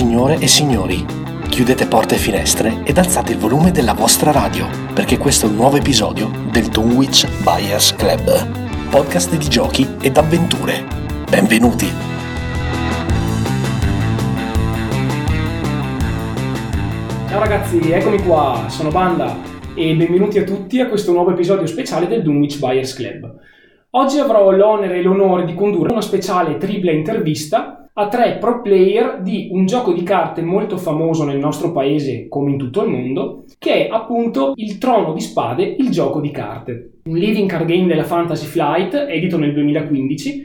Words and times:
Signore 0.00 0.38
e 0.38 0.46
signori, 0.46 1.04
chiudete 1.50 1.86
porte 1.86 2.14
e 2.14 2.18
finestre 2.18 2.80
ed 2.84 2.96
alzate 2.96 3.32
il 3.32 3.38
volume 3.38 3.70
della 3.70 3.92
vostra 3.92 4.30
radio, 4.32 4.66
perché 4.94 5.18
questo 5.18 5.44
è 5.44 5.50
un 5.50 5.56
nuovo 5.56 5.76
episodio 5.76 6.30
del 6.50 6.68
Dunwich 6.68 7.28
Buyers 7.42 7.94
Club, 7.96 8.88
podcast 8.88 9.36
di 9.36 9.46
giochi 9.46 9.86
ed 10.00 10.16
avventure. 10.16 10.86
Benvenuti! 11.28 11.86
Ciao 17.28 17.38
ragazzi, 17.38 17.90
eccomi 17.90 18.22
qua, 18.22 18.64
sono 18.68 18.88
Banda 18.88 19.36
e 19.74 19.94
benvenuti 19.94 20.38
a 20.38 20.44
tutti 20.44 20.80
a 20.80 20.88
questo 20.88 21.12
nuovo 21.12 21.32
episodio 21.32 21.66
speciale 21.66 22.06
del 22.06 22.22
Dunwich 22.22 22.58
Buyers 22.58 22.94
Club. 22.94 23.34
Oggi 23.90 24.18
avrò 24.18 24.50
l'onere 24.50 24.96
e 24.96 25.02
l'onore 25.02 25.44
di 25.44 25.54
condurre 25.54 25.92
una 25.92 26.00
speciale 26.00 26.56
tripla 26.56 26.90
intervista 26.90 27.79
a 28.00 28.08
tre 28.08 28.38
pro 28.38 28.62
player 28.62 29.20
di 29.20 29.50
un 29.52 29.66
gioco 29.66 29.92
di 29.92 30.02
carte 30.02 30.40
molto 30.40 30.78
famoso 30.78 31.24
nel 31.24 31.38
nostro 31.38 31.70
paese 31.70 32.28
come 32.28 32.50
in 32.50 32.56
tutto 32.56 32.82
il 32.82 32.88
mondo, 32.88 33.44
che 33.58 33.86
è 33.86 33.90
appunto 33.90 34.54
il 34.56 34.78
Trono 34.78 35.12
di 35.12 35.20
Spade, 35.20 35.76
il 35.78 35.90
gioco 35.90 36.20
di 36.20 36.30
carte. 36.30 36.92
Un 37.04 37.18
living 37.18 37.48
card 37.48 37.66
game 37.66 37.86
della 37.86 38.04
Fantasy 38.04 38.46
Flight, 38.46 38.94
edito 38.94 39.36
nel 39.36 39.52
2015, 39.52 40.44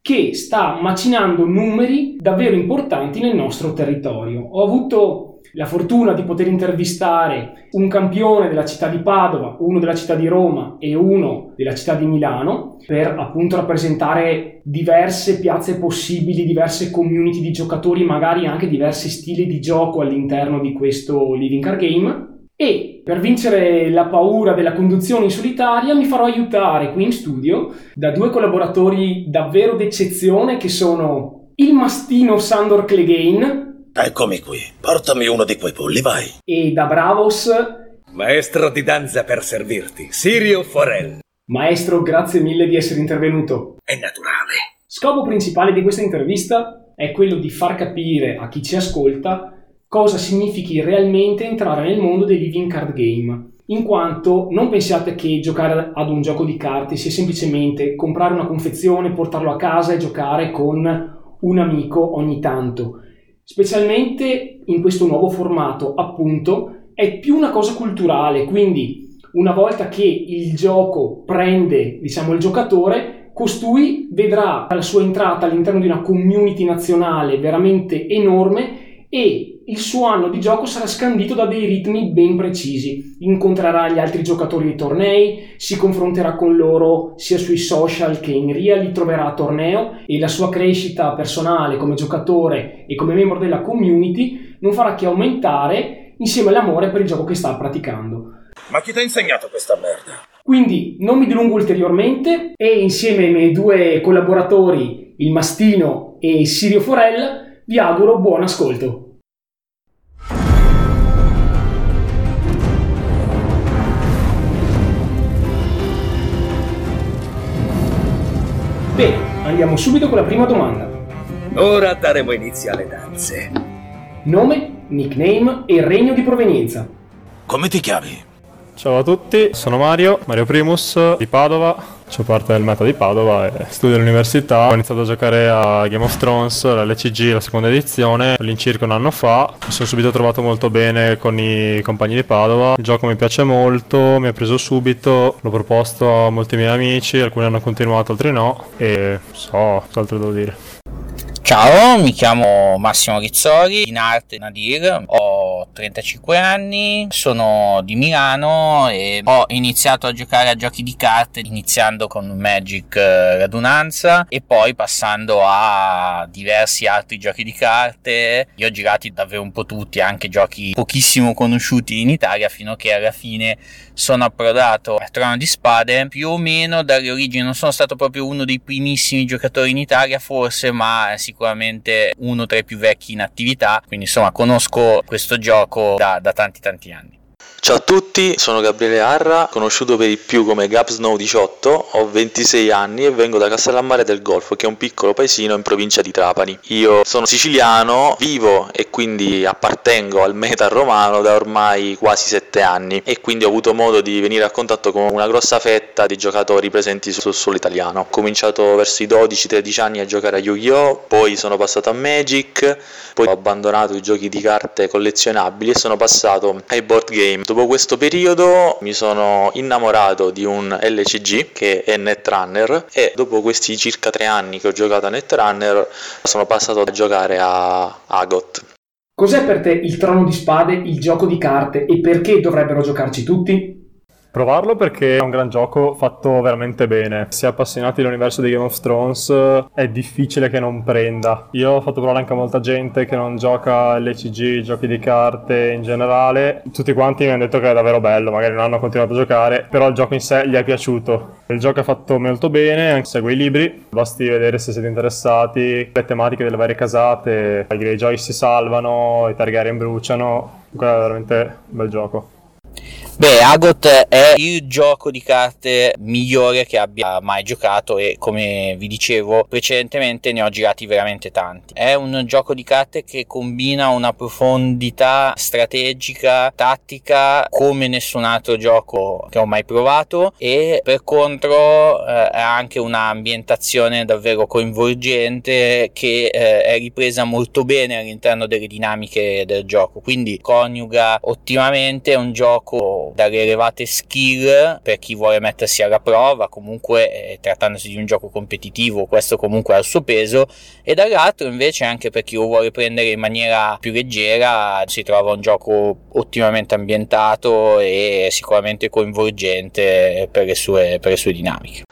che 0.00 0.34
sta 0.34 0.78
macinando 0.80 1.44
numeri 1.44 2.16
davvero 2.18 2.54
importanti 2.54 3.20
nel 3.20 3.36
nostro 3.36 3.74
territorio. 3.74 4.40
Ho 4.40 4.62
avuto 4.62 5.33
la 5.54 5.66
fortuna 5.66 6.12
di 6.12 6.22
poter 6.22 6.48
intervistare 6.48 7.68
un 7.72 7.88
campione 7.88 8.48
della 8.48 8.64
città 8.64 8.88
di 8.88 8.98
Padova, 8.98 9.56
uno 9.60 9.78
della 9.78 9.94
città 9.94 10.14
di 10.14 10.26
Roma 10.26 10.76
e 10.78 10.94
uno 10.94 11.52
della 11.56 11.74
città 11.74 11.94
di 11.94 12.06
Milano 12.06 12.78
per 12.86 13.16
appunto 13.18 13.56
rappresentare 13.56 14.60
diverse 14.64 15.38
piazze 15.38 15.78
possibili, 15.78 16.44
diverse 16.44 16.90
community 16.90 17.40
di 17.40 17.52
giocatori, 17.52 18.04
magari 18.04 18.46
anche 18.46 18.68
diversi 18.68 19.08
stili 19.08 19.46
di 19.46 19.60
gioco 19.60 20.00
all'interno 20.00 20.60
di 20.60 20.72
questo 20.72 21.34
living 21.34 21.62
car 21.62 21.76
game. 21.76 22.32
E 22.56 23.02
per 23.04 23.20
vincere 23.20 23.90
la 23.90 24.06
paura 24.06 24.54
della 24.54 24.72
conduzione 24.72 25.24
in 25.24 25.30
solitaria 25.30 25.94
mi 25.94 26.04
farò 26.04 26.24
aiutare 26.24 26.92
qui 26.92 27.04
in 27.04 27.12
studio 27.12 27.72
da 27.94 28.12
due 28.12 28.30
collaboratori 28.30 29.26
davvero 29.28 29.74
d'eccezione 29.74 30.56
che 30.56 30.68
sono 30.68 31.50
il 31.56 31.72
mastino 31.72 32.38
Sandor 32.38 32.84
Clegane 32.84 33.64
Eccomi 33.96 34.40
qui, 34.40 34.58
portami 34.80 35.28
uno 35.28 35.44
di 35.44 35.56
quei 35.56 35.72
polli, 35.72 36.00
vai. 36.00 36.26
e 36.44 36.72
da 36.72 36.86
Bravos 36.86 37.48
Maestro 38.10 38.70
di 38.70 38.82
danza 38.82 39.22
per 39.22 39.44
servirti, 39.44 40.08
Sirio 40.10 40.64
Forel. 40.64 41.20
Maestro, 41.44 42.02
grazie 42.02 42.40
mille 42.40 42.66
di 42.66 42.74
essere 42.74 42.98
intervenuto. 42.98 43.76
È 43.84 43.94
naturale. 43.94 44.74
Scopo 44.88 45.22
principale 45.22 45.72
di 45.72 45.82
questa 45.82 46.02
intervista 46.02 46.92
è 46.96 47.12
quello 47.12 47.36
di 47.36 47.50
far 47.50 47.76
capire 47.76 48.36
a 48.36 48.48
chi 48.48 48.64
ci 48.64 48.74
ascolta 48.74 49.52
cosa 49.86 50.18
significhi 50.18 50.80
realmente 50.80 51.44
entrare 51.44 51.86
nel 51.86 52.00
mondo 52.00 52.24
dei 52.24 52.40
living 52.40 52.68
card 52.68 52.94
game. 52.94 53.50
In 53.66 53.84
quanto 53.84 54.48
non 54.50 54.70
pensiate 54.70 55.14
che 55.14 55.38
giocare 55.38 55.92
ad 55.94 56.08
un 56.08 56.20
gioco 56.20 56.44
di 56.44 56.56
carte 56.56 56.96
sia 56.96 57.12
semplicemente 57.12 57.94
comprare 57.94 58.34
una 58.34 58.46
confezione, 58.46 59.12
portarlo 59.12 59.52
a 59.52 59.56
casa 59.56 59.92
e 59.92 59.98
giocare 59.98 60.50
con 60.50 61.12
un 61.38 61.58
amico 61.58 62.16
ogni 62.16 62.40
tanto. 62.40 62.98
Specialmente 63.44 64.60
in 64.64 64.80
questo 64.80 65.06
nuovo 65.06 65.28
formato, 65.28 65.94
appunto, 65.94 66.88
è 66.94 67.18
più 67.18 67.36
una 67.36 67.50
cosa 67.50 67.74
culturale, 67.74 68.44
quindi 68.44 69.18
una 69.32 69.52
volta 69.52 69.88
che 69.88 70.04
il 70.04 70.54
gioco 70.54 71.22
prende, 71.26 71.98
diciamo, 72.00 72.32
il 72.32 72.38
giocatore, 72.38 73.30
costui 73.34 74.08
vedrà 74.12 74.66
la 74.70 74.80
sua 74.80 75.02
entrata 75.02 75.44
all'interno 75.44 75.80
di 75.80 75.86
una 75.86 76.00
community 76.00 76.64
nazionale 76.64 77.38
veramente 77.38 78.08
enorme 78.08 79.06
e 79.08 79.53
il 79.66 79.78
suo 79.78 80.06
anno 80.06 80.28
di 80.28 80.40
gioco 80.40 80.66
sarà 80.66 80.86
scandito 80.86 81.34
da 81.34 81.46
dei 81.46 81.64
ritmi 81.64 82.10
ben 82.10 82.36
precisi. 82.36 83.16
Incontrerà 83.20 83.88
gli 83.88 83.98
altri 83.98 84.22
giocatori 84.22 84.66
dei 84.66 84.76
tornei, 84.76 85.54
si 85.56 85.76
confronterà 85.76 86.34
con 86.34 86.56
loro 86.56 87.14
sia 87.16 87.38
sui 87.38 87.56
social 87.56 88.20
che 88.20 88.32
in 88.32 88.52
real, 88.52 88.80
li 88.80 88.92
troverà 88.92 89.26
a 89.26 89.34
torneo 89.34 89.98
e 90.06 90.18
la 90.18 90.28
sua 90.28 90.50
crescita 90.50 91.14
personale 91.14 91.76
come 91.76 91.94
giocatore 91.94 92.84
e 92.86 92.94
come 92.94 93.14
membro 93.14 93.38
della 93.38 93.60
community 93.60 94.56
non 94.60 94.72
farà 94.72 94.94
che 94.94 95.06
aumentare 95.06 96.14
insieme 96.18 96.50
all'amore 96.50 96.90
per 96.90 97.00
il 97.00 97.06
gioco 97.06 97.24
che 97.24 97.34
sta 97.34 97.54
praticando. 97.54 98.32
Ma 98.68 98.80
chi 98.80 98.92
ti 98.92 98.98
ha 98.98 99.02
insegnato 99.02 99.48
questa 99.48 99.74
merda? 99.74 100.22
Quindi 100.42 100.96
non 101.00 101.18
mi 101.18 101.26
dilungo 101.26 101.54
ulteriormente 101.54 102.52
e 102.56 102.80
insieme 102.80 103.24
ai 103.24 103.32
miei 103.32 103.52
due 103.52 104.00
collaboratori, 104.02 105.14
il 105.16 105.32
Mastino 105.32 106.16
e 106.20 106.44
Sirio 106.44 106.80
Forel, 106.80 107.62
vi 107.66 107.78
auguro 107.78 108.18
buon 108.18 108.42
ascolto. 108.42 109.03
Andiamo 119.44 119.76
subito 119.76 120.08
con 120.08 120.18
la 120.18 120.24
prima 120.24 120.46
domanda. 120.46 120.88
Ora 121.56 121.94
daremo 121.94 122.32
inizio 122.32 122.72
alle 122.72 122.88
danze. 122.88 123.50
Nome, 124.24 124.84
nickname 124.88 125.64
e 125.66 125.82
regno 125.82 126.14
di 126.14 126.22
provenienza. 126.22 126.86
Come 127.46 127.68
ti 127.68 127.80
chiami? 127.80 128.24
Ciao 128.76 128.98
a 128.98 129.02
tutti, 129.04 129.50
sono 129.52 129.78
Mario, 129.78 130.18
Mario 130.26 130.44
Primus 130.44 131.16
di 131.16 131.28
Padova, 131.28 131.76
faccio 132.04 132.24
parte 132.24 132.52
del 132.52 132.62
meta 132.62 132.82
di 132.82 132.92
Padova 132.92 133.46
e 133.46 133.66
studio 133.68 133.94
all'università. 133.96 134.68
Ho 134.68 134.74
iniziato 134.74 135.02
a 135.02 135.04
giocare 135.04 135.48
a 135.48 135.86
Game 135.86 136.04
of 136.04 136.16
Thrones, 136.16 136.64
l'LCG, 136.64 137.32
la 137.32 137.40
seconda 137.40 137.68
edizione, 137.68 138.34
all'incirca 138.36 138.84
un 138.84 138.90
anno 138.90 139.12
fa. 139.12 139.54
Mi 139.64 139.72
sono 139.72 139.86
subito 139.86 140.10
trovato 140.10 140.42
molto 140.42 140.70
bene 140.70 141.16
con 141.18 141.38
i 141.38 141.80
compagni 141.82 142.16
di 142.16 142.24
Padova. 142.24 142.74
Il 142.76 142.84
gioco 142.84 143.06
mi 143.06 143.14
piace 143.14 143.44
molto, 143.44 144.18
mi 144.18 144.26
ha 144.26 144.32
preso 144.32 144.58
subito, 144.58 145.38
l'ho 145.40 145.50
proposto 145.50 146.26
a 146.26 146.30
molti 146.30 146.56
miei 146.56 146.68
amici, 146.68 147.20
alcuni 147.20 147.46
hanno 147.46 147.60
continuato, 147.60 148.10
altri 148.12 148.32
no 148.32 148.70
e 148.76 149.20
so, 149.30 149.84
cos'altro 149.86 150.18
devo 150.18 150.32
dire. 150.32 150.56
Ciao, 151.44 151.98
mi 151.98 152.12
chiamo 152.12 152.78
Massimo 152.78 153.18
Rizzoli, 153.18 153.88
in 153.88 153.98
arte 153.98 154.38
Nadir, 154.38 155.04
ho 155.06 155.33
35 155.72 156.38
anni, 156.38 157.06
sono 157.10 157.80
di 157.82 157.96
Milano 157.96 158.88
e 158.88 159.22
ho 159.24 159.44
iniziato 159.48 160.06
a 160.06 160.12
giocare 160.12 160.48
a 160.48 160.54
giochi 160.54 160.82
di 160.82 160.94
carte 160.96 161.40
iniziando 161.40 162.06
con 162.06 162.26
Magic 162.38 162.96
eh, 162.96 163.38
Radunanza 163.38 164.26
e 164.28 164.40
poi 164.40 164.74
passando 164.74 165.40
a 165.42 166.26
diversi 166.30 166.86
altri 166.86 167.18
giochi 167.18 167.44
di 167.44 167.52
carte. 167.52 168.48
Io 168.56 168.66
ho 168.66 168.70
girati 168.70 169.12
davvero 169.12 169.42
un 169.42 169.52
po' 169.52 169.66
tutti, 169.66 170.00
anche 170.00 170.28
giochi 170.28 170.72
pochissimo 170.74 171.34
conosciuti 171.34 172.00
in 172.00 172.10
Italia 172.10 172.48
fino 172.48 172.72
a 172.72 172.76
che 172.76 172.92
alla 172.92 173.10
fine 173.12 173.56
sono 173.94 174.24
approdato 174.24 174.96
al 174.96 175.10
Trono 175.10 175.36
di 175.36 175.46
Spade 175.46 176.08
più 176.08 176.30
o 176.30 176.36
meno 176.36 176.82
dalle 176.82 177.10
origini 177.10 177.44
non 177.44 177.54
sono 177.54 177.70
stato 177.70 177.94
proprio 177.94 178.26
uno 178.26 178.44
dei 178.44 178.60
primissimi 178.60 179.24
giocatori 179.24 179.70
in 179.70 179.78
Italia 179.78 180.18
forse 180.18 180.72
ma 180.72 181.14
sicuramente 181.16 182.12
uno 182.18 182.46
tra 182.46 182.58
i 182.58 182.64
più 182.64 182.76
vecchi 182.76 183.12
in 183.12 183.20
attività 183.20 183.80
quindi 183.86 184.06
insomma 184.06 184.32
conosco 184.32 185.02
questo 185.06 185.38
gioco 185.38 185.53
da, 185.98 186.20
da 186.20 186.32
tanti 186.32 186.60
tanti 186.60 186.92
anni 186.92 187.18
Ciao 187.64 187.76
a 187.76 187.80
tutti, 187.80 188.34
sono 188.36 188.60
Gabriele 188.60 189.00
Arra, 189.00 189.48
conosciuto 189.50 189.96
per 189.96 190.08
di 190.08 190.18
più 190.18 190.44
come 190.44 190.66
Gapsnow18, 190.66 191.84
ho 191.92 192.10
26 192.10 192.70
anni 192.70 193.06
e 193.06 193.10
vengo 193.10 193.38
da 193.38 193.48
Castellammare 193.48 194.04
del 194.04 194.20
Golfo, 194.20 194.54
che 194.54 194.66
è 194.66 194.68
un 194.68 194.76
piccolo 194.76 195.14
paesino 195.14 195.54
in 195.54 195.62
provincia 195.62 196.02
di 196.02 196.10
Trapani. 196.10 196.58
Io 196.64 197.00
sono 197.06 197.24
siciliano, 197.24 198.16
vivo 198.18 198.68
e 198.70 198.90
quindi 198.90 199.46
appartengo 199.46 200.22
al 200.22 200.34
meta 200.34 200.68
romano 200.68 201.22
da 201.22 201.36
ormai 201.36 201.96
quasi 201.98 202.28
7 202.28 202.60
anni 202.60 203.00
e 203.02 203.22
quindi 203.22 203.46
ho 203.46 203.48
avuto 203.48 203.72
modo 203.72 204.02
di 204.02 204.20
venire 204.20 204.44
a 204.44 204.50
contatto 204.50 204.92
con 204.92 205.10
una 205.10 205.26
grossa 205.26 205.58
fetta 205.58 206.04
di 206.04 206.18
giocatori 206.18 206.68
presenti 206.68 207.12
sul 207.12 207.32
suolo 207.32 207.56
italiano. 207.56 208.00
Ho 208.00 208.06
cominciato 208.10 208.74
verso 208.74 209.02
i 209.04 209.06
12-13 209.06 209.80
anni 209.80 210.00
a 210.00 210.04
giocare 210.04 210.36
a 210.36 210.40
Yu-Gi-Oh!, 210.40 211.04
poi 211.08 211.34
sono 211.34 211.56
passato 211.56 211.88
a 211.88 211.94
Magic, 211.94 212.76
poi 213.14 213.26
ho 213.26 213.30
abbandonato 213.30 213.94
i 213.94 214.02
giochi 214.02 214.28
di 214.28 214.42
carte 214.42 214.86
collezionabili 214.86 215.70
e 215.70 215.78
sono 215.78 215.96
passato 215.96 216.62
ai 216.66 216.82
board 216.82 217.10
game. 217.10 217.42
Dopo 217.54 217.68
questo 217.68 217.96
periodo 217.96 218.78
mi 218.80 218.92
sono 218.92 219.50
innamorato 219.52 220.32
di 220.32 220.44
un 220.44 220.76
LCG 220.76 221.52
che 221.52 221.84
è 221.84 221.96
Netrunner 221.96 222.86
e 222.92 223.12
dopo 223.14 223.42
questi 223.42 223.76
circa 223.76 224.10
tre 224.10 224.24
anni 224.26 224.58
che 224.58 224.66
ho 224.66 224.72
giocato 224.72 225.06
a 225.06 225.10
Netrunner 225.10 225.88
sono 226.24 226.46
passato 226.46 226.80
a 226.80 226.90
giocare 226.90 227.38
a 227.38 228.00
Agot. 228.08 228.64
Cos'è 229.14 229.44
per 229.44 229.60
te 229.60 229.70
il 229.70 229.96
Trono 229.98 230.24
di 230.24 230.32
Spade, 230.32 230.72
il 230.72 230.98
gioco 230.98 231.26
di 231.26 231.38
carte 231.38 231.84
e 231.84 232.00
perché 232.00 232.40
dovrebbero 232.40 232.82
giocarci 232.82 233.22
tutti? 233.22 233.83
Provarlo 234.34 234.74
perché 234.74 235.18
è 235.18 235.20
un 235.20 235.30
gran 235.30 235.48
gioco 235.48 235.94
fatto 235.94 236.40
veramente 236.40 236.88
bene. 236.88 237.28
Se 237.28 237.46
appassionati 237.46 238.02
dell'universo 238.02 238.42
di 238.42 238.50
Game 238.50 238.64
of 238.64 238.80
Thrones 238.80 239.32
è 239.72 239.86
difficile 239.86 240.50
che 240.50 240.58
non 240.58 240.82
prenda. 240.82 241.46
Io 241.52 241.70
ho 241.70 241.80
fatto 241.80 242.00
provare 242.00 242.18
anche 242.18 242.32
a 242.32 242.34
molta 242.34 242.58
gente 242.58 243.04
che 243.04 243.14
non 243.14 243.36
gioca 243.36 243.96
LCG, 243.96 244.62
giochi 244.62 244.88
di 244.88 244.98
carte 244.98 245.70
in 245.70 245.84
generale. 245.84 246.64
Tutti 246.72 246.92
quanti 246.94 247.22
mi 247.22 247.30
hanno 247.30 247.44
detto 247.44 247.60
che 247.60 247.70
è 247.70 247.74
davvero 247.74 248.00
bello, 248.00 248.32
magari 248.32 248.54
non 248.54 248.64
hanno 248.64 248.80
continuato 248.80 249.12
a 249.12 249.16
giocare, 249.18 249.68
però 249.70 249.86
il 249.86 249.94
gioco 249.94 250.14
in 250.14 250.20
sé 250.20 250.48
gli 250.48 250.54
è 250.54 250.64
piaciuto. 250.64 251.36
Il 251.46 251.60
gioco 251.60 251.78
è 251.78 251.84
fatto 251.84 252.18
molto 252.18 252.50
bene, 252.50 253.04
segue 253.04 253.34
i 253.34 253.36
libri, 253.36 253.84
basti 253.88 254.28
vedere 254.28 254.58
se 254.58 254.72
siete 254.72 254.88
interessati. 254.88 255.92
Le 255.92 256.04
tematiche 256.04 256.42
delle 256.42 256.56
varie 256.56 256.74
casate, 256.74 257.68
i 257.70 257.76
Greyjoy 257.76 258.18
si 258.18 258.32
salvano, 258.32 259.28
i 259.30 259.36
Targaryen 259.36 259.78
bruciano. 259.78 260.62
Comunque 260.72 260.88
è 260.88 261.00
veramente 261.00 261.56
un 261.68 261.76
bel 261.76 261.88
gioco. 261.88 262.30
Beh, 263.16 263.42
Agot 263.42 263.86
è 264.08 264.34
il 264.38 264.66
gioco 264.66 265.12
di 265.12 265.22
carte 265.22 265.94
migliore 265.98 266.66
che 266.66 266.78
abbia 266.78 267.20
mai 267.20 267.44
giocato 267.44 267.96
e 267.96 268.16
come 268.18 268.74
vi 268.76 268.88
dicevo 268.88 269.46
precedentemente 269.48 270.32
ne 270.32 270.42
ho 270.42 270.48
girati 270.48 270.84
veramente 270.84 271.30
tanti. 271.30 271.74
È 271.74 271.94
un 271.94 272.24
gioco 272.26 272.54
di 272.54 272.64
carte 272.64 273.04
che 273.04 273.24
combina 273.28 273.90
una 273.90 274.12
profondità 274.12 275.32
strategica, 275.36 276.52
tattica 276.52 277.46
come 277.50 277.86
nessun 277.86 278.24
altro 278.24 278.56
gioco 278.56 279.28
che 279.30 279.38
ho 279.38 279.46
mai 279.46 279.64
provato 279.64 280.32
e 280.36 280.80
per 280.82 281.04
contro 281.04 282.04
eh, 282.04 282.10
ha 282.10 282.56
anche 282.56 282.80
un'ambientazione 282.80 284.04
davvero 284.04 284.48
coinvolgente 284.48 285.90
che 285.92 286.26
eh, 286.32 286.62
è 286.62 286.78
ripresa 286.78 287.22
molto 287.22 287.64
bene 287.64 288.00
all'interno 288.00 288.48
delle 288.48 288.66
dinamiche 288.66 289.44
del 289.46 289.64
gioco, 289.64 290.00
quindi 290.00 290.40
coniuga 290.40 291.18
ottimamente 291.20 292.16
un 292.16 292.32
gioco 292.32 293.02
dalle 293.14 293.42
elevate 293.42 293.86
skill 293.86 294.80
per 294.82 294.98
chi 294.98 295.14
vuole 295.14 295.40
mettersi 295.40 295.82
alla 295.82 296.00
prova, 296.00 296.48
comunque 296.48 297.32
eh, 297.32 297.38
trattandosi 297.40 297.88
di 297.88 297.96
un 297.96 298.06
gioco 298.06 298.28
competitivo, 298.28 299.06
questo 299.06 299.36
comunque 299.36 299.74
ha 299.74 299.78
il 299.78 299.84
suo 299.84 300.02
peso, 300.02 300.46
e 300.82 300.94
dall'altro 300.94 301.46
invece 301.46 301.84
anche 301.84 302.10
per 302.10 302.22
chi 302.22 302.36
lo 302.36 302.46
vuole 302.46 302.70
prendere 302.70 303.10
in 303.10 303.20
maniera 303.20 303.76
più 303.80 303.92
leggera 303.92 304.82
si 304.86 305.02
trova 305.02 305.32
un 305.32 305.40
gioco 305.40 305.96
ottimamente 306.12 306.74
ambientato 306.74 307.80
e 307.80 308.28
sicuramente 308.30 308.88
coinvolgente 308.88 310.28
per 310.30 310.44
le 310.44 310.54
sue, 310.54 310.98
per 311.00 311.12
le 311.12 311.16
sue 311.16 311.32
dinamiche. 311.32 311.83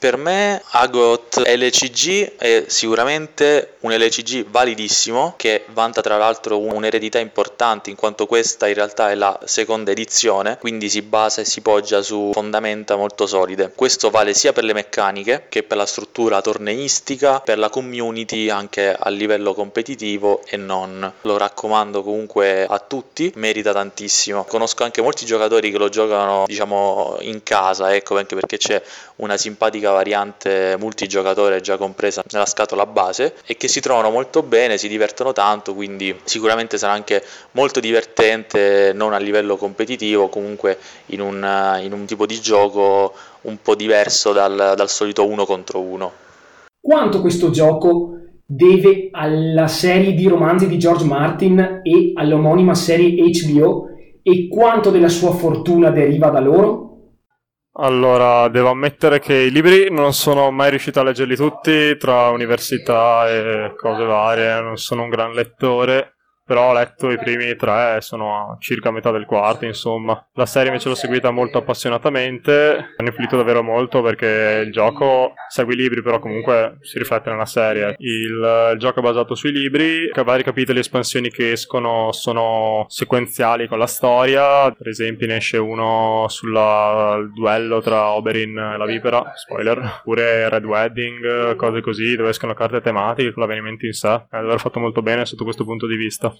Per 0.00 0.16
me 0.16 0.62
Agot 0.70 1.42
LCG 1.44 2.36
è 2.38 2.64
sicuramente 2.68 3.74
un 3.80 3.92
LCG 3.92 4.46
validissimo 4.48 5.34
che 5.36 5.64
vanta 5.74 6.00
tra 6.00 6.16
l'altro 6.16 6.58
un'eredità 6.58 7.18
importante 7.18 7.90
in 7.90 7.96
quanto 7.96 8.24
questa 8.24 8.66
in 8.66 8.72
realtà 8.72 9.10
è 9.10 9.14
la 9.14 9.38
seconda 9.44 9.90
edizione, 9.90 10.56
quindi 10.58 10.88
si 10.88 11.02
basa 11.02 11.42
e 11.42 11.44
si 11.44 11.60
poggia 11.60 12.00
su 12.00 12.30
fondamenta 12.32 12.96
molto 12.96 13.26
solide. 13.26 13.72
Questo 13.74 14.08
vale 14.08 14.32
sia 14.32 14.54
per 14.54 14.64
le 14.64 14.72
meccaniche 14.72 15.44
che 15.50 15.64
per 15.64 15.76
la 15.76 15.84
struttura 15.84 16.40
torneistica, 16.40 17.40
per 17.40 17.58
la 17.58 17.68
community 17.68 18.48
anche 18.48 18.96
a 18.98 19.10
livello 19.10 19.52
competitivo 19.52 20.40
e 20.46 20.56
non. 20.56 21.12
Lo 21.20 21.36
raccomando 21.36 22.02
comunque 22.02 22.64
a 22.64 22.78
tutti, 22.78 23.30
merita 23.36 23.74
tantissimo. 23.74 24.44
Conosco 24.44 24.82
anche 24.82 25.02
molti 25.02 25.26
giocatori 25.26 25.70
che 25.70 25.76
lo 25.76 25.90
giocano 25.90 26.44
diciamo 26.46 27.18
in 27.20 27.42
casa, 27.42 27.94
ecco 27.94 28.16
anche 28.16 28.34
perché 28.34 28.56
c'è 28.56 28.82
una 29.16 29.36
simpatica 29.36 29.88
variante 29.90 30.76
multigiocatore 30.78 31.60
già 31.60 31.76
compresa 31.76 32.22
nella 32.30 32.46
scatola 32.46 32.86
base 32.86 33.34
e 33.46 33.56
che 33.56 33.68
si 33.68 33.80
trovano 33.80 34.10
molto 34.10 34.42
bene, 34.42 34.78
si 34.78 34.88
divertono 34.88 35.32
tanto, 35.32 35.74
quindi 35.74 36.18
sicuramente 36.24 36.78
sarà 36.78 36.92
anche 36.92 37.22
molto 37.52 37.80
divertente 37.80 38.92
non 38.94 39.12
a 39.12 39.18
livello 39.18 39.56
competitivo, 39.56 40.28
comunque 40.28 40.78
in 41.06 41.20
un, 41.20 41.80
in 41.82 41.92
un 41.92 42.04
tipo 42.06 42.26
di 42.26 42.40
gioco 42.40 43.14
un 43.42 43.58
po' 43.62 43.74
diverso 43.74 44.32
dal, 44.32 44.74
dal 44.76 44.88
solito 44.88 45.26
uno 45.26 45.44
contro 45.44 45.80
uno. 45.80 46.12
Quanto 46.80 47.20
questo 47.20 47.50
gioco 47.50 48.14
deve 48.44 49.10
alla 49.12 49.68
serie 49.68 50.12
di 50.12 50.26
romanzi 50.26 50.66
di 50.66 50.78
George 50.78 51.04
Martin 51.04 51.80
e 51.82 52.12
all'omonima 52.14 52.74
serie 52.74 53.14
HBO 53.14 53.86
e 54.22 54.48
quanto 54.48 54.90
della 54.90 55.08
sua 55.08 55.32
fortuna 55.32 55.90
deriva 55.90 56.30
da 56.30 56.40
loro? 56.40 56.89
Allora, 57.82 58.48
devo 58.48 58.68
ammettere 58.68 59.20
che 59.20 59.34
i 59.34 59.50
libri 59.50 59.90
non 59.90 60.12
sono 60.12 60.50
mai 60.50 60.68
riuscito 60.68 61.00
a 61.00 61.02
leggerli 61.02 61.34
tutti 61.34 61.96
tra 61.96 62.28
università 62.28 63.26
e 63.26 63.72
cose 63.74 64.04
varie, 64.04 64.60
non 64.60 64.76
sono 64.76 65.04
un 65.04 65.08
gran 65.08 65.32
lettore 65.32 66.16
però 66.50 66.70
ho 66.70 66.72
letto 66.72 67.12
i 67.12 67.16
primi 67.16 67.54
tre, 67.54 67.98
sono 68.00 68.50
a 68.50 68.56
circa 68.58 68.90
metà 68.90 69.12
del 69.12 69.24
quarto, 69.24 69.66
insomma. 69.66 70.20
La 70.32 70.46
serie 70.46 70.70
invece 70.70 70.88
l'ho 70.88 70.96
seguita 70.96 71.30
molto 71.30 71.58
appassionatamente, 71.58 72.94
mi 72.98 73.06
ha 73.06 73.08
influito 73.08 73.36
davvero 73.36 73.62
molto 73.62 74.02
perché 74.02 74.64
il 74.64 74.72
gioco 74.72 75.34
segue 75.48 75.74
i 75.74 75.76
libri, 75.76 76.02
però 76.02 76.18
comunque 76.18 76.78
si 76.80 76.98
riflette 76.98 77.30
nella 77.30 77.46
serie. 77.46 77.94
Il, 77.98 78.72
il 78.72 78.78
gioco 78.80 78.98
è 78.98 79.02
basato 79.02 79.36
sui 79.36 79.52
libri, 79.52 80.10
vari 80.24 80.42
capitoli 80.42 80.78
e 80.78 80.80
espansioni 80.80 81.30
che 81.30 81.52
escono 81.52 82.10
sono 82.10 82.84
sequenziali 82.88 83.68
con 83.68 83.78
la 83.78 83.86
storia, 83.86 84.72
per 84.72 84.88
esempio 84.88 85.28
ne 85.28 85.36
esce 85.36 85.56
uno 85.56 86.26
sul 86.26 87.30
duello 87.32 87.80
tra 87.80 88.10
Oberyn 88.14 88.58
e 88.58 88.76
la 88.76 88.86
Vipera, 88.86 89.34
spoiler, 89.36 89.78
oppure 89.78 90.48
Red 90.48 90.64
Wedding, 90.64 91.54
cose 91.54 91.80
così, 91.80 92.16
dove 92.16 92.30
escono 92.30 92.54
carte 92.54 92.80
tematiche 92.80 93.32
con 93.32 93.44
l'avvenimento 93.44 93.86
in 93.86 93.92
sé. 93.92 94.08
È 94.28 94.36
davvero 94.36 94.58
fatto 94.58 94.80
molto 94.80 95.00
bene 95.00 95.24
sotto 95.24 95.44
questo 95.44 95.62
punto 95.62 95.86
di 95.86 95.94
vista. 95.94 96.34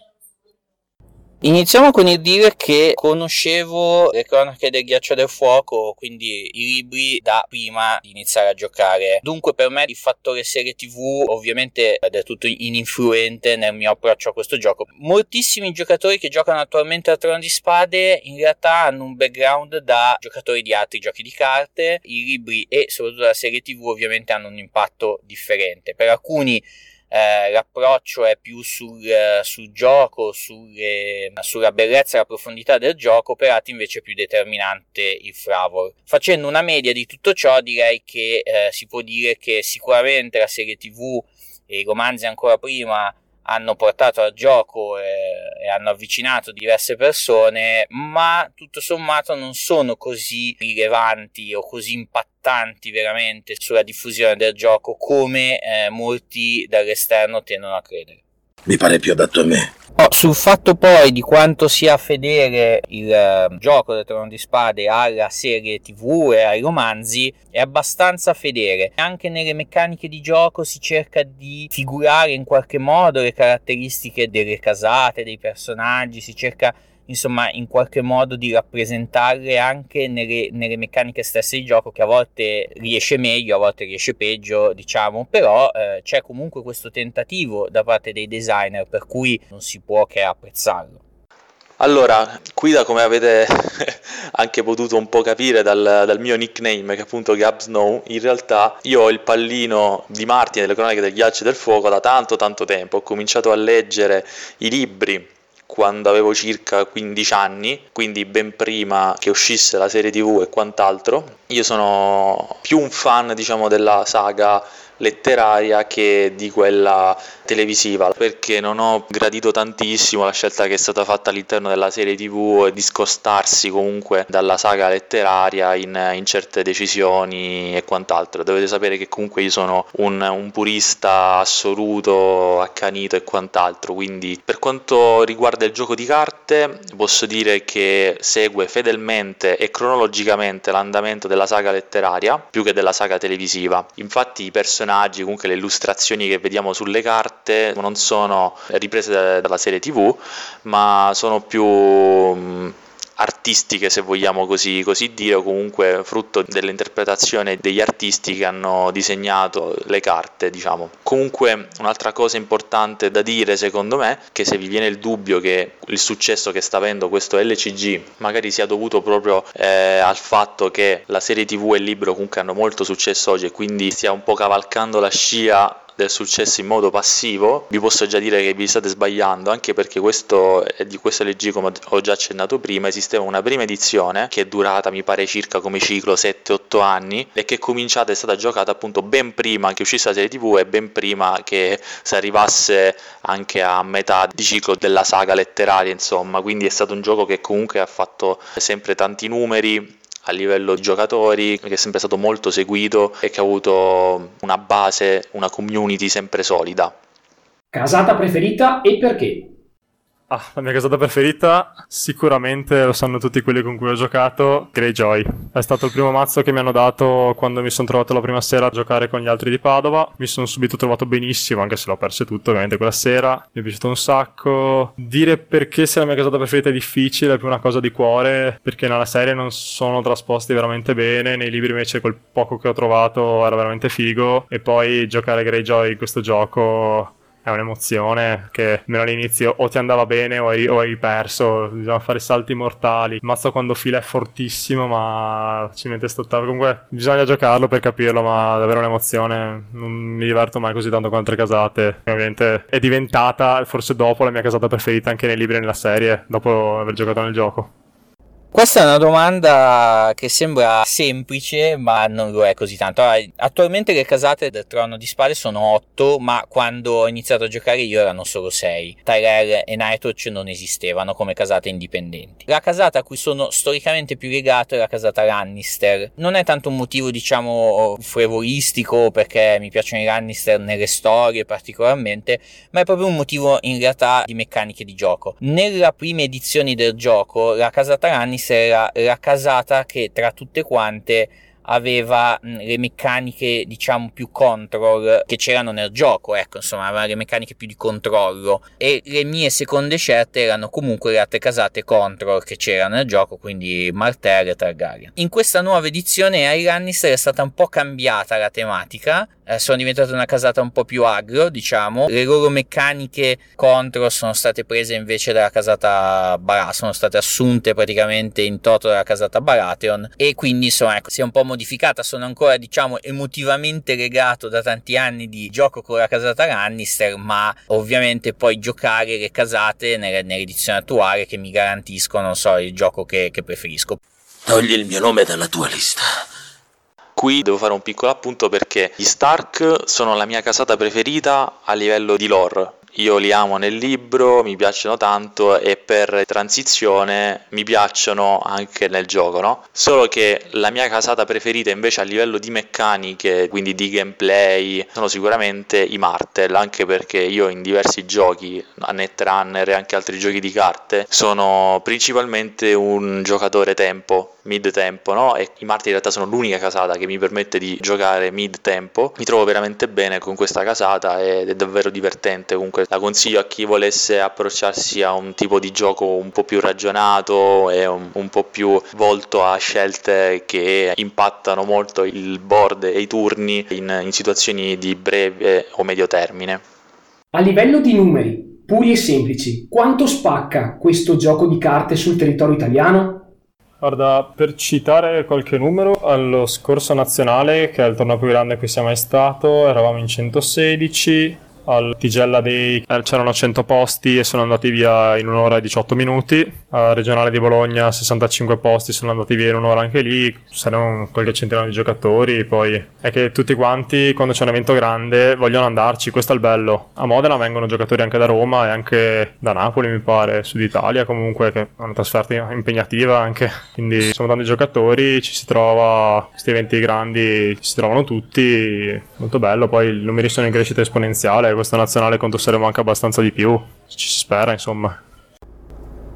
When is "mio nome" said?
334.87-335.25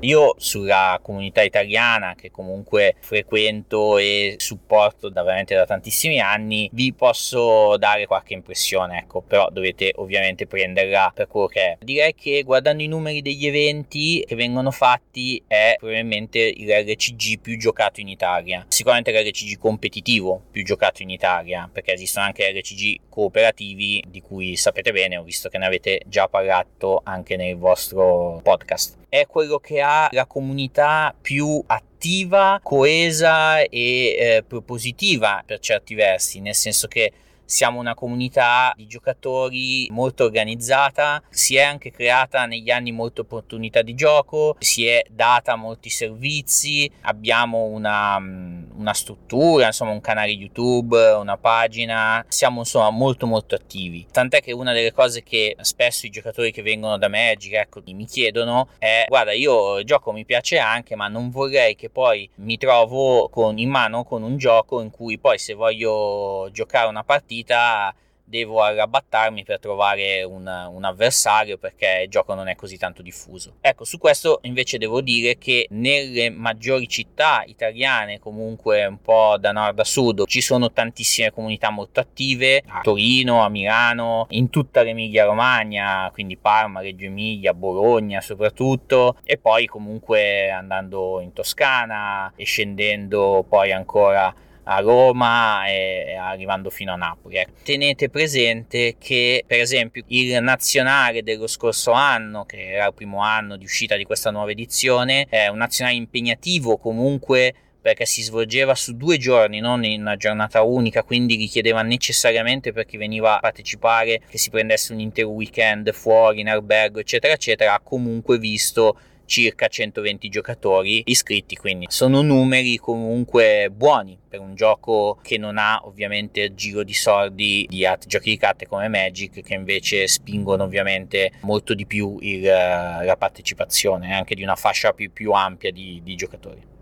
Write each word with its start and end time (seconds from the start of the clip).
Io 0.05 0.35
sulla 0.37 0.99
comunità 1.01 1.41
italiana 1.41 2.15
che 2.15 2.31
comunque 2.31 2.95
frequento 3.01 3.97
e 3.97 4.35
supporto 4.37 5.09
da 5.09 5.23
veramente 5.23 5.55
da 5.55 5.65
tantissimi 5.65 6.21
anni 6.21 6.69
vi 6.75 6.93
posso 6.93 7.79
dare 7.79 8.05
qualche 8.07 8.35
impressione, 8.35 8.99
ecco, 8.99 9.23
però 9.23 9.49
dovete 9.51 9.93
ovviamente 9.97 10.47
prenderla 10.47 11.11
per 11.15 11.27
quello 11.27 11.47
che 11.47 11.61
è. 11.61 11.79
Direi 11.81 12.15
che 12.15 12.43
guardando 12.43 12.83
i 12.83 12.87
numeri 12.87 13.23
degli 13.23 13.47
eventi 13.47 14.23
che 14.27 14.35
vengono 14.35 14.71
fatti 14.71 15.43
è 15.47 15.77
probabilmente 15.79 16.39
il 16.39 16.71
RCG 16.71 17.41
più 17.41 17.57
giocato 17.57 18.01
in 18.01 18.09
Italia. 18.09 18.67
Sicuramente 18.69 19.11
l'RCG 19.11 19.57
competitivo 19.59 20.43
più 20.51 20.65
giocato 20.65 21.01
in 21.01 21.09
Italia, 21.09 21.67
perché 21.73 21.95
esistono 21.95 22.27
anche 22.27 22.53
RCG 22.53 23.09
cooperativi 23.09 24.05
di 24.07 24.21
cui 24.21 24.55
sapete 24.57 24.93
bene, 24.93 25.17
ho 25.17 25.23
visto 25.23 25.49
che 25.49 25.57
ne 25.57 25.65
avete 25.65 26.03
già 26.05 26.29
parlato 26.29 27.01
anche 27.05 27.37
nel 27.37 27.57
vostro 27.57 28.41
podcast 28.43 29.04
è 29.15 29.29
quello 29.29 29.59
che 29.59 29.81
ha 29.81 30.09
la 30.11 30.27
comunità 30.27 31.15
più 31.21 31.63
attiva, 31.69 32.59
coesa 32.61 33.61
e 33.61 33.69
eh, 33.71 34.45
propositiva 34.45 35.41
per 35.47 35.61
certi 35.61 35.95
versi, 35.95 36.41
nel 36.41 36.57
senso 36.57 36.89
che 36.89 37.13
siamo 37.45 37.79
una 37.79 37.95
comunità 37.95 38.73
di 38.77 38.89
giocatori 38.89 39.87
molto 39.93 40.25
organizzata, 40.25 41.23
si 41.31 41.55
è 41.55 41.63
anche 41.63 41.93
creata 41.93 42.47
negli 42.47 42.71
anni 42.71 42.91
molte 42.91 43.21
opportunità 43.21 43.83
di 43.83 43.95
gioco, 43.95 44.57
si 44.59 44.87
è 44.87 45.05
data 45.09 45.55
molti 45.55 45.91
servizi, 45.91 46.91
abbiamo 47.03 47.67
una, 47.67 48.19
mm, 48.19 48.64
una 48.77 48.93
struttura, 48.93 49.67
insomma 49.67 49.93
un 49.93 50.01
canale 50.01 50.31
YouTube, 50.31 50.99
una 51.13 51.37
pagina, 51.37 52.25
siamo 52.29 52.61
insomma 52.61 52.91
molto 52.91 53.27
molto 53.27 53.55
attivi. 53.55 54.07
Tant'è 54.11 54.43
che 54.43 54.53
una 54.53 54.73
delle 54.73 54.93
cose 54.93 55.23
che 55.23 55.57
spesso 55.61 56.07
i 56.07 56.11
giocatori 56.11 56.53
che 56.53 56.63
vengono 56.63 56.99
da 56.99 57.09
Magic 57.09 57.53
ecco, 57.53 57.83
mi 57.87 58.07
chiedono 58.07 58.69
è 58.79 59.05
guarda 59.09 59.33
io 59.33 59.79
il 59.79 59.85
gioco 59.85 60.13
mi 60.13 60.25
piace 60.25 60.59
anche 60.59 60.97
ma 60.97 61.09
non 61.09 61.31
vorrei 61.31 61.77
che 61.77 61.91
poi 61.91 62.29
mi 62.37 62.57
trovo 62.57 63.29
con, 63.29 63.59
in 63.59 63.71
mano 63.71 64.05
con 64.05 64.23
un 64.23 64.37
gioco 64.37 64.81
in 64.81 64.91
cui 64.91 65.19
poi 65.19 65.39
se 65.39 65.55
voglio 65.55 66.49
giocare 66.53 66.89
una 66.89 67.05
partita 67.05 67.95
devo 68.25 68.63
arrabattarmi 68.63 69.45
per 69.45 69.61
trovare 69.61 70.23
un, 70.23 70.47
un, 70.47 70.85
avversario 70.85 71.59
perché 71.59 72.03
il 72.05 72.11
gioco 72.11 72.35
non 72.35 72.49
è 72.49 72.57
così 72.57 72.79
tanto 72.79 73.03
diffuso. 73.03 73.57
Ecco, 73.61 73.85
su 73.85 73.99
questo 73.99 74.41
invece 74.43 74.79
devo 74.79 75.03
dire 75.03 75.37
che 75.37 75.67
nelle 75.71 76.31
maggiori 76.31 76.89
città 76.89 77.45
italiane, 77.47 78.19
comunque 78.19 78.87
un 78.87 79.01
po' 79.01 79.37
da 79.39 79.53
nord 79.53 79.79
a 79.79 79.85
sud, 79.85 80.25
ci 80.27 80.41
sono 80.41 80.73
tantissime 80.73 81.31
comunità 81.31 81.71
molto 81.71 82.01
attive, 82.01 82.63
a 82.67 82.81
Torino, 82.83 83.45
a 83.45 83.49
Milano, 83.49 84.27
in 84.31 84.49
tutta 84.49 84.83
l'Emilia 84.83 85.25
Romagna, 85.27 86.11
quindi 86.13 86.37
Parma, 86.37 86.81
Reggio 86.81 87.05
Emilia, 87.05 87.53
Bologna 87.53 88.21
soprattutto, 88.21 89.19
e 89.25 89.37
poi 89.37 89.67
comunque 89.67 90.51
andando 90.51 91.21
in 91.21 91.33
Toscana 91.33 92.33
e 92.35 92.45
scendendo 92.45 93.45
poi 93.49 93.71
ancora 93.73 94.35
a 94.65 94.81
Roma 94.81 95.67
e 95.69 96.17
arrivando 96.17 96.71
fino 96.71 96.93
a 96.93 96.97
Napoli. 96.97 97.37
Ecco. 97.37 97.53
Tenete 97.63 98.09
presente 98.09 98.97
che 98.99 99.45
per 99.47 99.61
esempio 99.61 100.05
il 100.09 100.43
nazionale 100.43 101.23
dello 101.23 101.47
scorso 101.47 101.93
anno, 101.93 102.45
che 102.45 102.73
era 102.73 102.87
il 102.87 102.95
primo 102.95 103.23
anno 103.23 103.57
di 103.57 103.65
uscita 103.65 103.97
di 103.97 104.05
questa 104.05 104.31
nuova 104.31 104.51
edizione, 104.51 105.27
è 105.29 105.49
un 105.49 105.59
nazionale 105.59 105.97
impegnativo 105.97 106.77
comunque 106.79 107.55
perché 107.85 108.07
si 108.07 108.23
svolgeva 108.23 108.75
su 108.75 108.97
due 108.97 109.19
giorni, 109.19 109.61
non 109.61 109.85
in 109.85 110.01
una 110.01 110.17
giornata 110.17 110.63
unica, 110.63 111.03
quindi 111.03 111.37
richiedeva 111.37 111.83
necessariamente 111.83 112.73
per 112.73 112.87
chi 112.87 112.97
veniva 112.97 113.37
a 113.37 113.41
partecipare 113.41 114.23
che 114.27 114.39
si 114.39 114.49
prendesse 114.49 114.95
un 114.95 115.01
intero 115.01 115.29
weekend 115.29 115.93
fuori 115.93 116.41
in 116.41 116.49
albergo, 116.49 116.99
eccetera, 117.01 117.35
eccetera, 117.35 117.75
ha 117.75 117.81
comunque 117.81 118.39
visto 118.39 118.97
circa 119.27 119.69
120 119.69 120.29
giocatori 120.29 121.03
iscritti, 121.07 121.57
quindi 121.57 121.87
sono 121.89 122.23
numeri 122.23 122.77
comunque 122.77 123.71
buoni 123.71 124.19
per 124.29 124.41
un 124.41 124.55
gioco 124.55 125.19
che 125.23 125.39
non 125.39 125.59
ha 125.59 125.81
ovviamente 125.85 126.41
il 126.41 126.55
giro 126.55 126.83
di 126.83 126.95
soldi 126.95 127.67
di 127.69 127.87
altri 127.87 128.09
giochi 128.09 128.31
di 128.31 128.37
carte 128.37 128.67
come 128.67 128.89
Magic 128.89 129.43
che 129.43 129.55
invece 129.55 130.07
spingono 130.07 130.65
ovviamente 130.65 131.33
molto 131.41 131.75
di 131.75 131.87
più 131.87 132.19
il, 132.21 132.43
la 132.43 133.17
partecipazione 133.19 134.13
anche 134.15 134.35
di 134.35 134.43
una 134.43 134.57
fascia 134.57 134.93
più, 134.93 135.13
più 135.13 135.33
ampia 135.33 135.71
di, 135.71 136.01
di 136.03 136.15
giocatori. 136.17 136.74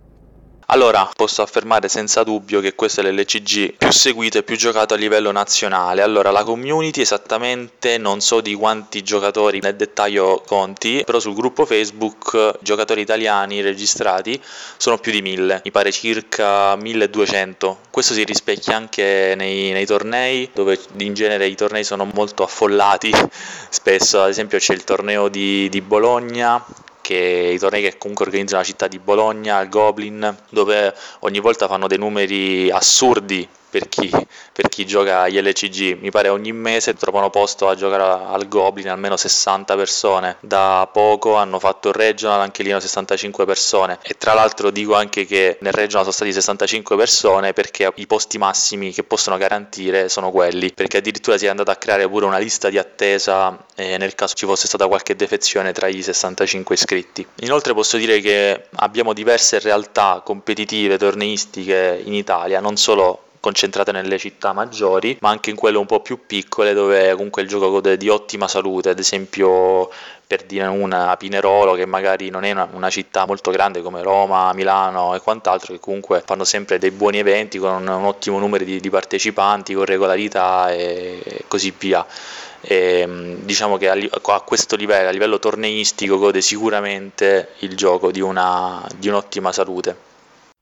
Allora, 0.67 1.11
posso 1.15 1.43
affermare 1.43 1.89
senza 1.89 2.23
dubbio 2.23 2.61
che 2.61 2.75
questo 2.75 3.01
è 3.01 3.05
l'LCG 3.11 3.75
più 3.77 3.91
seguito 3.91 4.39
e 4.39 4.43
più 4.43 4.57
giocato 4.57 4.95
a 4.95 4.97
livello 4.97 5.31
nazionale. 5.31 6.03
Allora, 6.03 6.31
la 6.31 6.45
community 6.45 7.01
esattamente 7.03 7.99
non 7.99 8.21
so 8.21 8.41
di 8.41 8.55
quanti 8.55 9.03
giocatori 9.03 9.61
nel 9.61 9.77
dettaglio 9.77 10.43
conti, 10.47 11.03
però 11.05 11.19
sul 11.19 11.35
gruppo 11.35 11.67
Facebook 11.67 12.59
giocatori 12.61 13.03
italiani 13.03 13.61
registrati 13.61 14.41
sono 14.77 14.99
più 14.99 15.13
di 15.13 15.21
1000, 15.21 15.61
mi 15.65 15.71
pare 15.71 15.93
circa 15.93 16.75
1200. 16.77 17.79
Questo 17.91 18.15
si 18.15 18.25
rispecchia 18.25 18.77
anche 18.77 19.35
nei, 19.37 19.73
nei 19.73 19.85
tornei, 19.85 20.49
dove 20.55 20.79
in 20.99 21.13
genere 21.13 21.49
i 21.49 21.55
tornei 21.55 21.85
sono 21.85 22.09
molto 22.15 22.45
affollati. 22.45 23.13
Spesso, 23.69 24.23
ad 24.23 24.31
esempio, 24.31 24.59
c'è 24.59 24.73
il 24.73 24.85
torneo 24.85 25.29
di, 25.29 25.69
di 25.69 25.81
Bologna 25.83 26.65
che 27.03 27.51
i 27.55 27.59
tornei 27.59 27.83
che 27.83 27.99
comunque 27.99 28.25
organizzano 28.25 28.63
la 28.63 28.67
città 28.67 28.89
di 28.89 28.99
Bologna, 28.99 29.61
il 29.61 29.69
Goblin, 29.69 30.35
dove 30.49 30.95
ogni 31.21 31.41
volta 31.41 31.69
fanno 31.69 31.87
dei 31.87 31.99
numeri 31.99 32.71
assurdi 32.71 33.47
per 33.73 33.89
chi, 33.89 34.11
per 34.53 34.69
chi, 34.69 34.85
gioca 34.85 35.23
agli 35.23 35.41
LCG. 35.41 35.99
Mi 35.99 36.11
pare 36.11 36.29
ogni 36.29 36.53
mese 36.53 36.93
trovano 36.93 37.31
posto 37.31 37.69
a 37.69 37.75
giocare 37.75 38.03
al 38.03 38.47
Goblin 38.47 38.91
almeno 38.91 39.17
60 39.17 39.75
persone. 39.77 40.37
Da 40.41 40.87
poco 40.93 41.37
hanno 41.37 41.59
fatto 41.59 41.89
il 41.89 41.95
regional, 41.95 42.41
anche 42.41 42.63
lì 42.63 42.71
hanno 42.71 42.81
65 42.81 43.47
persone. 43.47 43.99
E 44.03 44.15
tra 44.19 44.35
l'altro 44.35 44.69
dico 44.69 44.95
anche 44.95 45.25
che 45.25 45.57
nel 45.63 45.73
regional 45.73 46.03
sono 46.03 46.13
stati 46.13 46.35
65 46.35 46.97
persone 46.97 47.55
perché 47.55 47.91
i 47.95 48.07
posti 48.07 48.37
massimi 48.37 48.93
che 48.93 49.05
possono 49.05 49.39
garantire 49.39 50.11
sono 50.11 50.31
quelli. 50.31 50.71
Perché 50.75 50.99
addirittura 50.99 51.39
si 51.39 51.47
è 51.47 51.49
andato 51.49 51.71
a 51.71 51.77
creare 51.77 52.07
pure 52.07 52.27
una 52.27 52.39
lista 52.39 52.69
di 52.69 52.77
attesa 52.77 53.59
eh, 53.75 53.97
nel 53.97 54.15
caso 54.15 54.35
ci 54.35 54.45
fosse 54.45 54.67
stata 54.67 54.87
qualche 54.87 55.17
defezione 55.17 55.73
tra 55.73 55.87
i 55.87 56.03
65 56.03 56.75
iscritti. 56.75 57.27
Inoltre 57.41 57.73
posso 57.73 57.97
dire 57.97 58.21
che 58.21 58.67
abbiamo 58.77 59.15
diverse 59.15 59.59
realtà 59.61 60.21
competitive, 60.25 60.99
torneistiche 60.99 62.01
in 62.05 62.13
Italia, 62.13 62.61
non 62.61 62.77
solo 62.77 63.31
concentrate 63.43 63.91
nelle 63.91 64.19
città 64.19 64.53
maggiori, 64.53 65.19
ma 65.21 65.31
anche 65.31 65.51
in 65.51 65.57
quelle 65.57 65.77
un 65.77 65.85
po' 65.85 65.99
più 65.99 66.27
piccole 66.27 66.75
dove 66.75 67.13
comunque 67.15 67.43
il 67.43 67.49
gioco 67.49 67.71
gode 67.71 67.97
di 67.97 68.09
ottima 68.09 68.47
salute, 68.47 68.91
ad 68.91 69.01
esempio 69.01 69.91
per 70.25 70.45
dire 70.45 70.67
una 70.69 71.17
Pinerolo 71.17 71.75
che 71.75 71.85
magari 71.85 72.31
non 72.31 72.45
è 72.45 72.53
una, 72.53 72.69
una, 72.73 72.89
città 72.89 73.27
molto 73.27 73.51
grande 73.51 73.83
come 73.83 74.01
Roma, 74.01 74.53
Milano 74.53 75.17
e 75.17 75.21
quant'altro 75.21 75.75
che 75.75 75.81
comunque 75.81 76.23
fanno 76.25 76.45
sempre 76.45 76.79
dei 76.79 76.93
buoni 76.93 77.19
eventi 77.19 77.59
con 77.59 77.73
un, 77.73 77.89
un 77.89 78.05
ottimo 78.05 78.39
numero 78.39 78.63
di, 78.63 78.79
di, 78.79 78.91
partecipanti, 78.91 79.75
con 79.75 79.87
regolarità 79.87 80.73
e 80.73 81.45
così 81.49 81.75
via. 81.77 82.07
E, 82.61 83.37
diciamo 83.43 83.77
che 83.77 83.89
a, 83.89 83.97
a, 83.97 84.41
questo 84.41 84.77
livello, 84.77 85.09
a 85.09 85.11
livello 85.11 85.41
torneistico, 85.41 86.17
gode 86.17 86.41
sicuramente 86.41 87.55
il 87.59 87.77
gioco 87.77 88.13
di, 88.13 88.21
una, 88.21 88.87
di 88.97 89.09
un'ottima 89.09 89.51
salute 89.51 90.11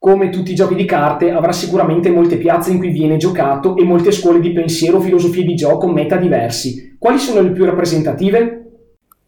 come 0.01 0.31
tutti 0.31 0.53
i 0.53 0.55
giochi 0.55 0.75
di 0.75 0.87
carte, 0.87 1.31
avrà 1.31 1.53
sicuramente 1.53 2.09
molte 2.09 2.39
piazze 2.39 2.71
in 2.71 2.79
cui 2.79 2.89
viene 2.89 3.19
giocato 3.19 3.77
e 3.77 3.85
molte 3.85 4.13
scuole 4.13 4.41
di 4.41 4.51
pensiero 4.51 4.99
filosofie 4.99 5.45
di 5.45 5.55
gioco 5.55 5.89
meta 5.89 6.17
diversi. 6.17 6.97
Quali 6.99 7.19
sono 7.19 7.43
le 7.43 7.51
più 7.51 7.67
rappresentative? 7.67 8.65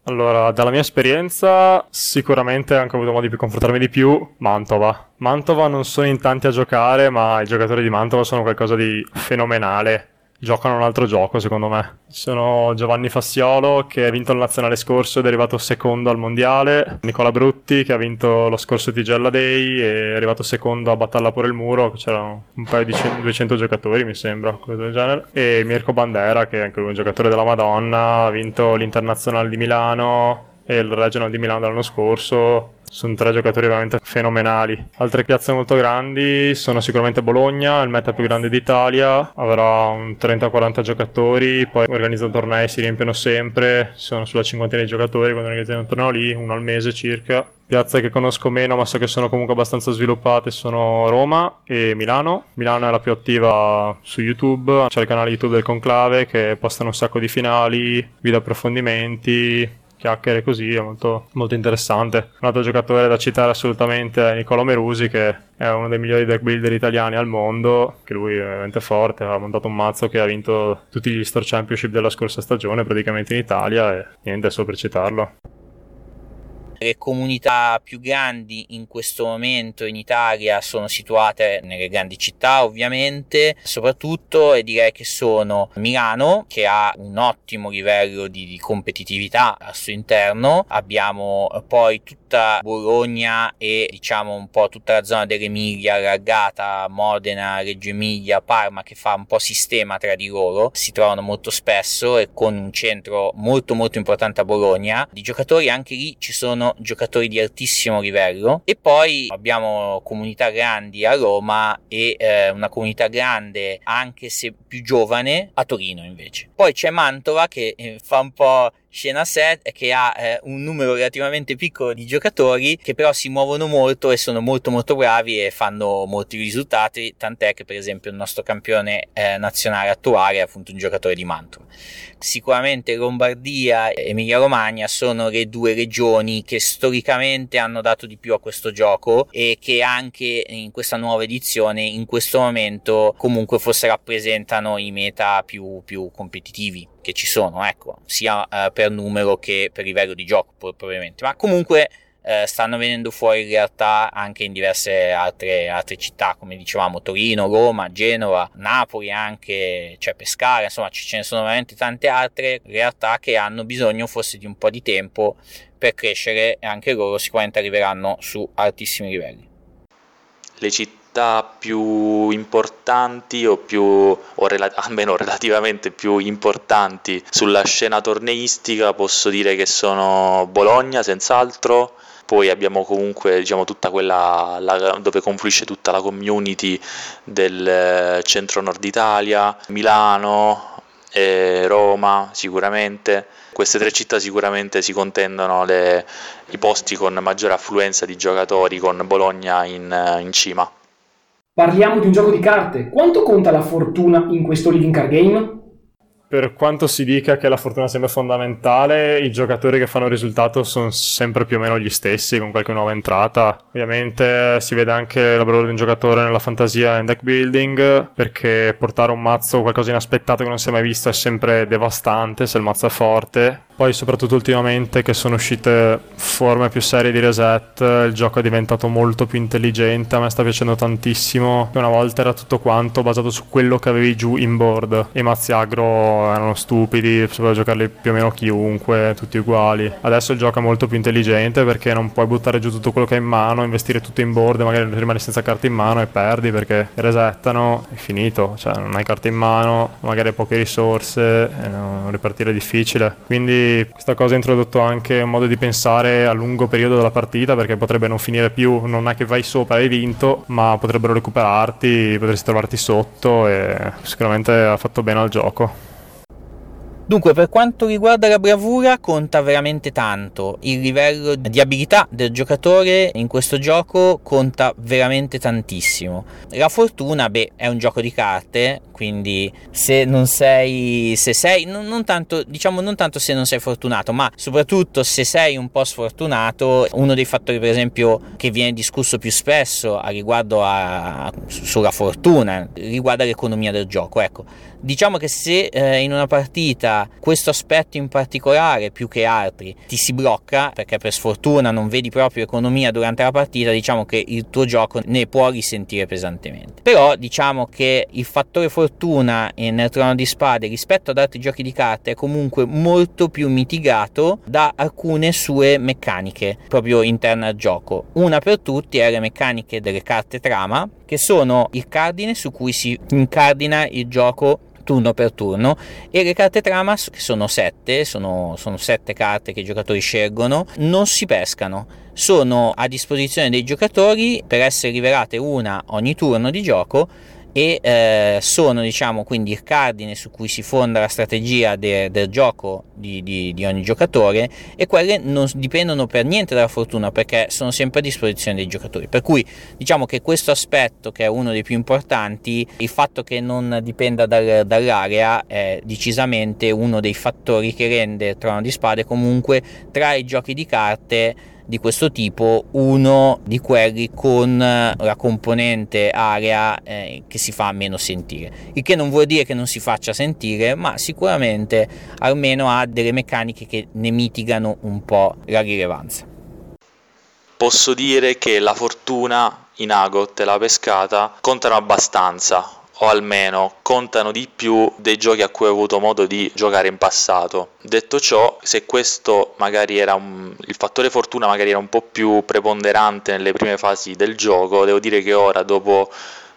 Allora, 0.05 0.51
dalla 0.51 0.71
mia 0.71 0.79
esperienza, 0.79 1.85
sicuramente 1.91 2.75
anche 2.75 2.95
ho 2.95 2.99
avuto 2.99 3.13
modo 3.13 3.27
di 3.27 3.35
confrontarmi 3.35 3.77
di 3.77 3.87
più, 3.87 4.19
Mantova. 4.39 5.11
Mantova 5.17 5.67
non 5.67 5.85
sono 5.85 6.07
in 6.07 6.19
tanti 6.19 6.47
a 6.47 6.49
giocare, 6.49 7.11
ma 7.11 7.39
i 7.39 7.45
giocatori 7.45 7.83
di 7.83 7.89
Mantova 7.91 8.23
sono 8.23 8.41
qualcosa 8.41 8.75
di 8.75 9.05
fenomenale 9.11 10.12
giocano 10.43 10.75
un 10.75 10.81
altro 10.81 11.05
gioco 11.05 11.39
secondo 11.39 11.69
me. 11.69 11.99
Sono 12.09 12.73
Giovanni 12.75 13.07
Fassiolo 13.07 13.85
che 13.87 14.05
ha 14.05 14.09
vinto 14.09 14.33
il 14.33 14.37
nazionale 14.37 14.75
scorso 14.75 15.19
ed 15.19 15.25
è 15.25 15.27
arrivato 15.29 15.57
secondo 15.57 16.09
al 16.09 16.17
mondiale, 16.17 16.99
Nicola 17.03 17.31
Brutti 17.31 17.83
che 17.83 17.93
ha 17.93 17.97
vinto 17.97 18.49
lo 18.49 18.57
scorso 18.57 18.91
Tigella 18.91 19.29
Day 19.29 19.79
e 19.79 20.11
è 20.11 20.15
arrivato 20.15 20.43
secondo 20.43 20.91
a 20.91 20.97
Battalla 20.97 21.31
per 21.31 21.45
il 21.45 21.53
Muro, 21.53 21.91
c'erano 21.91 22.47
un 22.55 22.65
paio 22.65 22.83
di 22.83 22.93
200 23.21 23.55
giocatori 23.55 24.03
mi 24.03 24.13
sembra, 24.13 24.51
cosa 24.51 24.75
del 24.75 24.91
genere, 24.91 25.27
e 25.31 25.63
Mirko 25.65 25.93
Bandera 25.93 26.45
che 26.47 26.59
è 26.59 26.63
anche 26.63 26.81
un 26.81 26.93
giocatore 26.93 27.29
della 27.29 27.45
Madonna, 27.45 28.25
ha 28.25 28.29
vinto 28.29 28.75
l'Internazionale 28.75 29.47
di 29.47 29.55
Milano 29.57 30.51
e 30.65 30.77
il 30.77 30.91
Regional 30.91 31.29
di 31.29 31.37
Milano 31.37 31.61
dell'anno 31.61 31.81
scorso 31.81 32.81
sono 32.93 33.15
tre 33.15 33.31
giocatori 33.31 33.65
veramente 33.65 33.97
fenomenali. 34.03 34.89
Altre 34.97 35.23
piazze 35.23 35.51
molto 35.51 35.75
grandi 35.75 36.53
sono 36.53 36.79
sicuramente 36.79 37.23
Bologna, 37.23 37.81
il 37.81 37.89
meta 37.89 38.13
più 38.13 38.23
grande 38.23 38.49
d'Italia, 38.49 39.33
avrà 39.35 39.87
un 39.87 40.15
30-40 40.19 40.81
giocatori, 40.81 41.67
poi 41.67 41.87
organizza 41.89 42.29
tornei, 42.29 42.67
si 42.67 42.81
riempiono 42.81 43.11
sempre, 43.11 43.93
sono 43.95 44.25
sulla 44.25 44.43
cinquantina 44.43 44.83
di 44.83 44.87
giocatori 44.87 45.31
quando 45.31 45.49
organizzano 45.49 45.79
un 45.79 45.87
torneo 45.87 46.11
lì, 46.11 46.33
uno 46.33 46.53
al 46.53 46.61
mese 46.61 46.93
circa. 46.93 47.49
Piazze 47.65 47.99
che 48.01 48.11
conosco 48.11 48.51
meno 48.51 48.75
ma 48.75 48.85
so 48.85 48.99
che 48.99 49.07
sono 49.07 49.29
comunque 49.29 49.53
abbastanza 49.53 49.91
sviluppate 49.91 50.51
sono 50.51 51.09
Roma 51.09 51.61
e 51.63 51.93
Milano. 51.95 52.45
Milano 52.55 52.87
è 52.87 52.91
la 52.91 52.99
più 52.99 53.11
attiva 53.11 53.97
su 54.03 54.21
YouTube, 54.21 54.85
c'è 54.89 55.01
il 55.01 55.07
canale 55.07 55.31
YouTube 55.31 55.55
del 55.55 55.63
Conclave 55.63 56.27
che 56.27 56.57
postano 56.59 56.89
un 56.89 56.95
sacco 56.95 57.17
di 57.17 57.27
finali, 57.27 58.07
video 58.19 58.37
approfondimenti, 58.37 59.81
chiacchiere 60.03 60.43
così, 60.43 60.73
è 60.73 60.81
molto, 60.81 61.27
molto 61.33 61.55
interessante. 61.55 62.31
Un 62.41 62.47
altro 62.47 62.61
giocatore 62.61 63.07
da 63.07 63.17
citare 63.17 63.51
assolutamente 63.51 64.31
è 64.31 64.35
Niccolo 64.35 64.65
Merusi, 64.65 65.07
che 65.07 65.33
è 65.55 65.69
uno 65.69 65.87
dei 65.87 65.97
migliori 65.97 66.25
deck 66.25 66.41
builder 66.41 66.73
italiani 66.73 67.15
al 67.15 67.25
mondo, 67.25 67.99
che 68.03 68.13
lui 68.13 68.35
è 68.35 68.39
veramente 68.39 68.81
forte, 68.81 69.23
ha 69.23 69.37
montato 69.37 69.67
un 69.67 69.75
mazzo 69.75 70.09
che 70.09 70.19
ha 70.19 70.25
vinto 70.25 70.81
tutti 70.91 71.09
gli 71.09 71.23
Store 71.23 71.45
Championship 71.47 71.89
della 71.89 72.09
scorsa 72.09 72.41
stagione 72.41 72.83
praticamente 72.83 73.33
in 73.33 73.39
Italia 73.39 73.97
e 73.97 74.05
niente, 74.23 74.47
è 74.47 74.51
solo 74.51 74.65
per 74.65 74.75
citarlo 74.75 75.31
le 76.83 76.97
comunità 76.97 77.79
più 77.83 77.99
grandi 77.99 78.65
in 78.69 78.87
questo 78.87 79.25
momento 79.25 79.85
in 79.85 79.95
Italia 79.95 80.61
sono 80.61 80.87
situate 80.87 81.61
nelle 81.63 81.87
grandi 81.87 82.17
città 82.17 82.63
ovviamente 82.63 83.55
soprattutto 83.63 84.53
e 84.53 84.63
direi 84.63 84.91
che 84.91 85.05
sono 85.05 85.69
Milano 85.75 86.45
che 86.47 86.65
ha 86.65 86.93
un 86.97 87.17
ottimo 87.17 87.69
livello 87.69 88.27
di, 88.27 88.45
di 88.45 88.57
competitività 88.57 89.57
al 89.59 89.75
suo 89.75 89.91
interno. 89.93 90.65
Abbiamo 90.67 91.49
poi 91.67 92.03
tutta 92.03 92.59
Bologna 92.61 93.53
e 93.57 93.87
diciamo 93.89 94.35
un 94.35 94.49
po' 94.49 94.69
tutta 94.69 94.93
la 94.93 95.03
zona 95.03 95.25
dell'Emilia 95.25 95.95
allargata 95.95 96.87
Modena, 96.89 97.61
Reggio 97.61 97.89
Emilia, 97.89 98.41
Parma 98.41 98.83
che 98.83 98.95
fa 98.95 99.13
un 99.13 99.25
po' 99.25 99.39
sistema 99.39 99.97
tra 99.97 100.15
di 100.15 100.27
loro 100.27 100.71
si 100.73 100.91
trovano 100.91 101.21
molto 101.21 101.49
spesso 101.49 102.17
e 102.17 102.29
con 102.33 102.55
un 102.55 102.71
centro 102.71 103.31
molto 103.35 103.75
molto 103.75 103.97
importante 103.97 104.41
a 104.41 104.45
Bologna. 104.45 105.07
Di 105.11 105.21
giocatori 105.21 105.69
anche 105.69 105.95
lì 105.95 106.15
ci 106.19 106.33
sono 106.33 106.72
giocatori 106.79 107.27
di 107.27 107.39
altissimo 107.39 108.01
livello 108.01 108.61
e 108.65 108.75
poi 108.75 109.27
abbiamo 109.29 110.01
comunità 110.03 110.49
grandi 110.49 111.05
a 111.05 111.15
Roma 111.15 111.79
e 111.87 112.15
eh, 112.17 112.49
una 112.49 112.69
comunità 112.69 113.07
grande 113.07 113.79
anche 113.83 114.29
se 114.29 114.53
più 114.67 114.83
giovane 114.83 115.51
a 115.53 115.65
Torino 115.65 116.03
invece. 116.03 116.49
Poi 116.55 116.73
c'è 116.73 116.89
Mantova 116.89 117.47
che 117.47 117.73
eh, 117.77 117.99
fa 118.01 118.19
un 118.19 118.31
po' 118.31 118.71
scena 118.93 119.25
set 119.25 119.71
che 119.71 119.91
ha 119.91 120.13
eh, 120.15 120.39
un 120.43 120.61
numero 120.61 120.93
relativamente 120.93 121.55
piccolo 121.55 121.95
di 121.95 122.05
giocatori 122.05 122.77
che 122.77 122.93
però 122.93 123.11
si 123.11 123.27
muovono 123.27 123.65
molto 123.65 124.11
e 124.11 124.17
sono 124.17 124.39
molto 124.39 124.69
molto 124.69 124.95
bravi 124.95 125.43
e 125.43 125.49
fanno 125.49 126.05
molti 126.05 126.37
risultati 126.37 127.15
tant'è 127.17 127.55
che 127.55 127.65
per 127.65 127.75
esempio 127.75 128.11
il 128.11 128.17
nostro 128.17 128.43
campione 128.43 129.07
eh, 129.13 129.37
nazionale 129.39 129.89
attuale 129.89 130.37
è 130.37 130.41
appunto 130.41 130.71
un 130.71 130.77
giocatore 130.77 131.15
di 131.15 131.25
Mantova 131.25 131.65
sicuramente 132.19 132.93
Lombardia 132.93 133.89
e 133.89 134.09
Emilia 134.09 134.37
Romagna 134.37 134.87
sono 134.87 135.29
le 135.29 135.49
due 135.49 135.73
regioni 135.73 136.43
che 136.43 136.59
storicamente 136.59 137.57
hanno 137.57 137.81
dato 137.81 138.05
di 138.05 138.17
più 138.17 138.35
a 138.35 138.39
questo 138.39 138.71
gioco 138.71 139.27
e 139.31 139.57
che 139.59 139.81
anche 139.81 140.45
in 140.47 140.69
questa 140.69 140.97
nuova 140.97 141.23
edizione 141.23 141.81
in 141.81 142.05
questo 142.05 142.39
momento 142.39 143.15
comunque 143.17 143.57
forse 143.57 143.87
rappresentano 143.87 144.77
i 144.77 144.91
meta 144.91 145.41
più, 145.41 145.81
più 145.83 146.11
competitivi 146.13 146.87
che 147.03 147.13
ci 147.13 147.27
sono, 147.27 147.63
ecco, 147.65 147.99
sia 148.05 148.47
eh, 148.47 148.71
per 148.71 148.82
numero 148.91 149.37
che 149.37 149.69
per 149.71 149.85
livello 149.85 150.13
di 150.13 150.25
gioco 150.25 150.53
probabilmente, 150.57 151.23
ma 151.23 151.35
comunque 151.35 151.89
eh, 152.23 152.45
stanno 152.47 152.77
venendo 152.77 153.11
fuori 153.11 153.41
in 153.41 153.49
realtà 153.49 154.09
anche 154.11 154.43
in 154.43 154.53
diverse 154.53 155.11
altre, 155.11 155.67
altre, 155.67 155.97
città, 155.97 156.35
come 156.39 156.55
dicevamo 156.55 157.01
Torino, 157.01 157.47
Roma, 157.47 157.91
Genova, 157.91 158.49
Napoli 158.55 159.11
anche, 159.11 159.95
cioè 159.99 160.15
Pescara, 160.15 160.63
insomma 160.63 160.89
ce 160.89 161.17
ne 161.17 161.23
sono 161.23 161.41
veramente 161.41 161.75
tante 161.75 162.07
altre 162.07 162.61
realtà 162.65 163.19
che 163.19 163.35
hanno 163.35 163.65
bisogno 163.65 164.07
forse 164.07 164.37
di 164.37 164.45
un 164.45 164.57
po' 164.57 164.69
di 164.69 164.81
tempo 164.81 165.35
per 165.77 165.93
crescere 165.93 166.57
e 166.59 166.65
anche 166.65 166.93
loro 166.93 167.17
sicuramente 167.17 167.59
arriveranno 167.59 168.17
su 168.21 168.49
altissimi 168.55 169.09
livelli. 169.09 169.49
Le 170.59 170.71
città 170.71 171.02
città 171.13 171.47
più 171.59 172.31
importanti 172.31 173.45
o 173.45 173.57
più 173.57 173.83
o 173.83 174.47
rela- 174.47 174.71
almeno 174.81 175.15
relativamente 175.15 175.91
più 175.91 176.17
importanti 176.17 177.23
sulla 177.29 177.63
scena 177.63 178.01
torneistica 178.01 178.93
posso 178.93 179.29
dire 179.29 179.55
che 179.55 179.67
sono 179.67 180.47
Bologna 180.51 181.03
senz'altro. 181.03 181.93
Poi 182.25 182.49
abbiamo 182.49 182.83
comunque 182.83 183.37
diciamo 183.39 183.63
tutta 183.63 183.91
quella 183.91 184.57
la, 184.59 184.97
dove 184.99 185.21
confluisce 185.21 185.65
tutta 185.65 185.91
la 185.91 186.01
community 186.01 186.79
del 187.23 187.67
eh, 187.67 188.23
centro 188.23 188.61
nord 188.61 188.83
Italia 188.83 189.55
Milano 189.67 190.81
eh, 191.11 191.67
Roma 191.67 192.29
sicuramente. 192.31 193.27
Queste 193.51 193.77
tre 193.77 193.91
città 193.91 194.17
sicuramente 194.17 194.81
si 194.81 194.93
contendono 194.93 195.63
le, 195.63 196.07
i 196.47 196.57
posti 196.57 196.95
con 196.95 197.13
maggiore 197.21 197.53
affluenza 197.53 198.07
di 198.07 198.15
giocatori 198.15 198.79
con 198.79 198.99
Bologna 199.05 199.63
in, 199.65 200.17
in 200.21 200.31
cima 200.31 200.67
Parliamo 201.55 201.99
di 201.99 202.07
un 202.07 202.11
gioco 202.11 202.31
di 202.31 202.39
carte. 202.39 202.89
Quanto 202.89 203.21
conta 203.21 203.51
la 203.51 203.61
fortuna 203.61 204.25
in 204.31 204.41
questo 204.41 204.71
living 204.71 204.91
card 204.91 205.11
game? 205.11 205.62
Per 206.33 206.55
quanto 206.55 206.87
si 206.87 207.05
dica 207.05 207.37
che 207.37 207.47
la 207.47 207.57
fortuna 207.57 207.87
sembra 207.87 208.09
fondamentale, 208.09 209.19
i 209.19 209.31
giocatori 209.31 209.77
che 209.77 209.85
fanno 209.85 210.07
risultato 210.07 210.63
sono 210.63 210.89
sempre 210.89 211.45
più 211.45 211.57
o 211.57 211.59
meno 211.59 211.77
gli 211.77 211.91
stessi, 211.91 212.39
con 212.39 212.49
qualche 212.49 212.73
nuova 212.73 212.89
entrata. 212.89 213.55
Ovviamente 213.67 214.59
si 214.59 214.73
vede 214.73 214.91
anche 214.91 215.19
il 215.19 215.37
lavoro 215.37 215.61
di 215.61 215.69
un 215.69 215.75
giocatore 215.75 216.23
nella 216.23 216.39
fantasia 216.39 216.97
in 216.97 217.05
deck 217.05 217.21
building, 217.21 218.09
perché 218.15 218.75
portare 218.75 219.11
un 219.11 219.21
mazzo 219.21 219.59
o 219.59 219.61
qualcosa 219.61 219.91
inaspettato 219.91 220.41
che 220.41 220.49
non 220.49 220.57
si 220.57 220.69
è 220.69 220.71
mai 220.71 220.81
visto 220.81 221.07
è 221.07 221.13
sempre 221.13 221.67
devastante 221.67 222.47
se 222.47 222.57
il 222.57 222.63
mazzo 222.63 222.87
è 222.87 222.89
forte. 222.89 223.65
Poi 223.75 223.91
soprattutto 223.91 224.35
ultimamente 224.35 225.01
che 225.01 225.15
sono 225.15 225.33
uscite 225.33 225.99
forme 226.13 226.69
più 226.69 226.79
serie 226.79 227.11
di 227.11 227.19
reset, 227.19 227.79
il 227.79 228.13
gioco 228.13 228.37
è 228.37 228.43
diventato 228.43 228.87
molto 228.87 229.25
più 229.25 229.39
intelligente, 229.39 230.15
a 230.15 230.19
me 230.19 230.29
sta 230.29 230.43
piacendo 230.43 230.75
tantissimo. 230.75 231.71
Una 231.73 231.87
volta 231.87 232.21
era 232.21 232.33
tutto 232.33 232.59
quanto 232.59 233.01
basato 233.01 233.31
su 233.31 233.49
quello 233.49 233.79
che 233.79 233.89
avevi 233.89 234.15
giù 234.15 234.37
in 234.37 234.57
board. 234.57 235.07
I 235.13 235.23
mazzi 235.23 235.53
agro 235.53 236.22
erano 236.31 236.53
stupidi, 236.53 237.21
si 237.21 237.35
poteva 237.37 237.53
giocarli 237.53 237.89
più 237.89 238.11
o 238.11 238.13
meno 238.13 238.31
chiunque, 238.31 239.13
tutti 239.17 239.37
uguali. 239.37 239.91
Adesso 240.01 240.33
il 240.33 240.37
gioco 240.37 240.59
è 240.59 240.61
molto 240.61 240.87
più 240.87 240.97
intelligente 240.97 241.63
perché 241.63 241.93
non 241.93 242.11
puoi 242.11 242.25
buttare 242.25 242.59
giù 242.59 242.69
tutto 242.69 242.91
quello 242.91 243.07
che 243.07 243.15
hai 243.15 243.21
in 243.21 243.27
mano, 243.27 243.63
investire 243.63 244.01
tutto 244.01 244.21
in 244.21 244.33
board, 244.33 244.61
magari 244.61 244.89
rimani 244.93 245.19
senza 245.19 245.41
carte 245.41 245.67
in 245.67 245.73
mano 245.73 246.01
e 246.01 246.05
perdi 246.07 246.51
perché 246.51 246.89
resettano, 246.95 247.85
è 247.93 247.95
finito, 247.95 248.55
cioè 248.57 248.73
non 248.75 248.95
hai 248.95 249.03
carte 249.03 249.27
in 249.27 249.35
mano, 249.35 249.97
magari 250.01 250.29
hai 250.29 250.33
poche 250.33 250.57
risorse, 250.57 251.49
e 251.63 251.67
no, 251.67 252.09
ripartire 252.09 252.51
è 252.51 252.53
difficile. 252.53 253.15
Quindi 253.25 253.87
questa 253.91 254.15
cosa 254.15 254.33
ha 254.33 254.37
introdotto 254.37 254.79
anche 254.79 255.21
un 255.21 255.29
modo 255.29 255.47
di 255.47 255.57
pensare 255.57 256.25
a 256.25 256.33
lungo 256.33 256.67
periodo 256.67 256.95
della 256.95 257.11
partita 257.11 257.55
perché 257.55 257.77
potrebbe 257.77 258.07
non 258.07 258.17
finire 258.17 258.49
più, 258.49 258.85
non 258.85 259.07
è 259.09 259.15
che 259.15 259.25
vai 259.25 259.43
sopra 259.43 259.77
e 259.77 259.83
hai 259.83 259.87
vinto, 259.87 260.43
ma 260.47 260.77
potrebbero 260.79 261.13
recuperarti, 261.13 262.17
potresti 262.19 262.45
trovarti 262.45 262.77
sotto 262.77 263.47
e 263.47 263.91
sicuramente 264.01 264.51
ha 264.51 264.77
fatto 264.77 265.03
bene 265.03 265.19
al 265.19 265.29
gioco. 265.29 265.91
Dunque, 267.05 267.33
per 267.33 267.49
quanto 267.49 267.85
riguarda 267.85 268.29
la 268.29 268.39
bravura, 268.39 268.97
conta 268.97 269.41
veramente 269.41 269.91
tanto. 269.91 270.57
Il 270.61 270.79
livello 270.79 271.35
di 271.35 271.59
abilità 271.59 272.07
del 272.09 272.31
giocatore 272.31 273.11
in 273.15 273.27
questo 273.27 273.59
gioco 273.59 274.21
conta 274.23 274.73
veramente 274.77 275.37
tantissimo. 275.37 276.23
La 276.51 276.69
fortuna, 276.69 277.29
beh, 277.29 277.51
è 277.57 277.67
un 277.67 277.77
gioco 277.77 277.99
di 277.99 278.13
carte, 278.13 278.79
quindi 278.93 279.51
se 279.69 280.05
non 280.05 280.27
sei, 280.27 281.15
se 281.17 281.33
sei, 281.33 281.65
non, 281.65 281.87
non 281.87 282.05
tanto, 282.05 282.41
diciamo 282.41 282.79
non 282.79 282.95
tanto 282.95 283.19
se 283.19 283.33
non 283.33 283.45
sei 283.45 283.59
fortunato, 283.59 284.13
ma 284.13 284.31
soprattutto 284.35 285.03
se 285.03 285.25
sei 285.25 285.57
un 285.57 285.69
po' 285.69 285.83
sfortunato, 285.83 286.87
uno 286.93 287.13
dei 287.13 287.25
fattori, 287.25 287.59
per 287.59 287.69
esempio, 287.69 288.21
che 288.37 288.49
viene 288.49 288.71
discusso 288.71 289.17
più 289.17 289.29
spesso 289.29 289.99
a 289.99 290.07
riguardo 290.07 290.63
a, 290.63 291.29
sulla 291.47 291.91
fortuna, 291.91 292.65
riguarda 292.75 293.25
l'economia 293.25 293.71
del 293.71 293.87
gioco. 293.87 294.21
Ecco, 294.21 294.45
diciamo 294.83 295.17
che 295.17 295.29
se 295.29 295.67
eh, 295.67 296.01
in 296.01 296.11
una 296.11 296.27
partita 296.27 297.07
questo 297.19 297.49
aspetto 297.49 297.95
in 297.95 298.09
particolare 298.09 298.91
più 298.91 299.07
che 299.07 299.23
altri 299.23 299.73
ti 299.87 299.95
si 299.95 300.11
blocca 300.11 300.71
perché 300.73 300.97
per 300.97 301.13
sfortuna 301.13 301.71
non 301.71 301.87
vedi 301.87 302.09
proprio 302.09 302.43
economia 302.43 302.91
durante 302.91 303.23
la 303.23 303.31
partita, 303.31 303.71
diciamo 303.71 304.05
che 304.05 304.21
il 304.27 304.49
tuo 304.49 304.65
gioco 304.65 305.01
ne 305.05 305.25
può 305.25 305.49
risentire 305.49 306.05
pesantemente. 306.05 306.81
Però 306.81 307.15
diciamo 307.15 307.65
che 307.67 308.07
il 308.11 308.25
fattore 308.25 308.67
fortuna 308.67 309.49
nel 309.55 309.89
trono 309.89 310.15
di 310.15 310.25
spade 310.25 310.67
rispetto 310.67 311.11
ad 311.11 311.17
altri 311.17 311.39
giochi 311.39 311.63
di 311.63 311.71
carte 311.71 312.11
è 312.11 312.15
comunque 312.15 312.65
molto 312.65 313.29
più 313.29 313.49
mitigato 313.49 314.39
da 314.45 314.73
alcune 314.75 315.31
sue 315.31 315.77
meccaniche 315.77 316.57
proprio 316.67 317.01
interne 317.01 317.47
al 317.47 317.55
gioco. 317.55 318.07
Una 318.13 318.39
per 318.39 318.59
tutti 318.59 318.97
è 318.97 319.09
le 319.09 319.21
meccaniche 319.21 319.79
delle 319.79 320.03
carte 320.03 320.39
trama 320.39 320.89
che 321.05 321.17
sono 321.17 321.69
il 321.71 321.87
cardine 321.87 322.33
su 322.33 322.51
cui 322.51 322.73
si 322.73 322.99
incardina 323.11 323.87
il 323.87 324.07
gioco 324.07 324.71
turno 324.83 325.13
per 325.13 325.31
turno. 325.31 325.77
E 326.09 326.23
le 326.23 326.33
carte 326.33 326.61
trama 326.61 326.95
che 326.95 327.19
sono 327.19 327.47
sette 327.47 328.05
sono, 328.05 328.55
sono 328.57 328.77
sette 328.77 329.13
carte 329.13 329.53
che 329.53 329.61
i 329.61 329.65
giocatori 329.65 329.99
scelgono 329.99 330.65
non 330.77 331.07
si 331.07 331.25
pescano. 331.25 331.87
Sono 332.13 332.71
a 332.75 332.87
disposizione 332.87 333.49
dei 333.49 333.63
giocatori 333.63 334.43
per 334.45 334.61
essere 334.61 334.93
rivelate 334.93 335.37
una 335.37 335.81
ogni 335.87 336.13
turno 336.13 336.51
di 336.51 336.61
gioco 336.61 337.07
e 337.53 337.79
eh, 337.81 338.39
sono 338.41 338.81
diciamo 338.81 339.23
quindi 339.23 339.51
il 339.51 339.63
cardine 339.63 340.15
su 340.15 340.31
cui 340.31 340.47
si 340.47 340.63
fonda 340.63 340.99
la 340.99 341.07
strategia 341.07 341.75
de, 341.75 342.09
del 342.09 342.27
gioco 342.27 342.85
di, 342.95 343.21
di, 343.21 343.53
di, 343.53 343.63
ogni 343.65 343.83
giocatore 343.83 344.49
e 344.75 344.87
quelle 344.87 345.19
non 345.19 345.47
dipendono 345.53 346.07
per 346.07 346.25
niente 346.25 346.55
dalla 346.55 346.67
fortuna 346.67 347.11
perché 347.11 347.45
sono 347.49 347.69
sempre 347.69 347.99
a 347.99 348.03
disposizione 348.03 348.57
dei 348.57 348.67
giocatori. 348.67 349.07
Per 349.07 349.21
cui 349.21 349.45
diciamo 349.77 350.05
che 350.05 350.21
questo 350.21 350.49
aspetto 350.49 351.11
che 351.11 351.25
è 351.25 351.27
uno 351.27 351.51
dei 351.51 351.61
più 351.61 351.75
importanti 351.75 352.67
il 352.77 352.89
fatto 352.89 353.21
che 353.23 353.39
non 353.39 353.79
dipenda 353.83 354.25
dal, 354.25 354.63
dall'area 354.65 355.45
è 355.45 355.79
decisamente 355.83 356.71
uno 356.71 356.99
dei 356.99 357.13
fattori 357.13 357.73
che 357.73 357.87
rende 357.87 358.37
trono 358.37 358.61
di 358.61 358.71
spade 358.71 359.05
comunque 359.05 359.61
tra 359.91 360.13
i 360.15 360.25
giochi 360.25 360.55
di 360.55 360.65
carte 360.65 361.35
di 361.65 361.77
questo 361.77 362.11
tipo 362.11 362.65
uno 362.71 363.39
di 363.43 363.59
quelli 363.59 364.09
con 364.13 364.61
eh, 364.61 364.93
la 364.97 365.15
componente 365.15 366.09
area 366.09 366.81
eh, 366.83 367.23
che 367.27 367.37
si 367.37 367.51
fa 367.51 367.71
meno 367.71 367.97
sentire. 367.97 368.71
Il 368.73 368.83
che 368.83 368.95
non 368.95 369.09
vuol 369.09 369.25
dire 369.25 369.45
che 369.45 369.53
non 369.53 369.67
si 369.67 369.79
faccia 369.79 370.13
sentire 370.13 370.75
ma 370.75 370.97
sicuramente 370.97 371.87
almeno 372.19 372.69
ha 372.69 372.85
delle 372.85 373.11
meccaniche 373.11 373.65
che 373.65 373.87
ne 373.91 374.11
mitigano 374.11 374.77
un 374.81 375.03
po' 375.03 375.35
la 375.45 375.61
rilevanza. 375.61 376.25
Posso 377.55 377.93
dire 377.93 378.37
che 378.37 378.59
la 378.59 378.73
fortuna 378.73 379.67
in 379.77 379.91
Agot 379.91 380.39
e 380.39 380.45
la 380.45 380.57
pescata 380.57 381.33
contano 381.39 381.75
abbastanza 381.75 382.81
o 383.03 383.09
almeno 383.09 383.75
contano 383.81 384.31
di 384.31 384.47
più 384.53 384.89
dei 384.95 385.17
giochi 385.17 385.41
a 385.41 385.49
cui 385.49 385.67
ho 385.67 385.71
avuto 385.71 385.99
modo 385.99 386.25
di 386.25 386.49
giocare 386.55 386.87
in 386.87 386.97
passato. 386.97 387.71
Detto 387.81 388.17
ciò, 388.17 388.57
se 388.61 388.85
questo 388.85 389.55
magari 389.57 389.97
era 389.97 390.13
un, 390.13 390.55
il 390.67 390.75
fattore 390.77 391.09
fortuna 391.09 391.47
magari 391.47 391.71
era 391.71 391.79
un 391.79 391.89
po' 391.89 392.01
più 392.01 392.43
preponderante 392.45 393.33
nelle 393.33 393.51
prime 393.51 393.77
fasi 393.77 394.13
del 394.13 394.37
gioco, 394.37 394.85
devo 394.85 394.99
dire 394.99 395.21
che 395.21 395.33
ora 395.33 395.63
dopo 395.63 396.09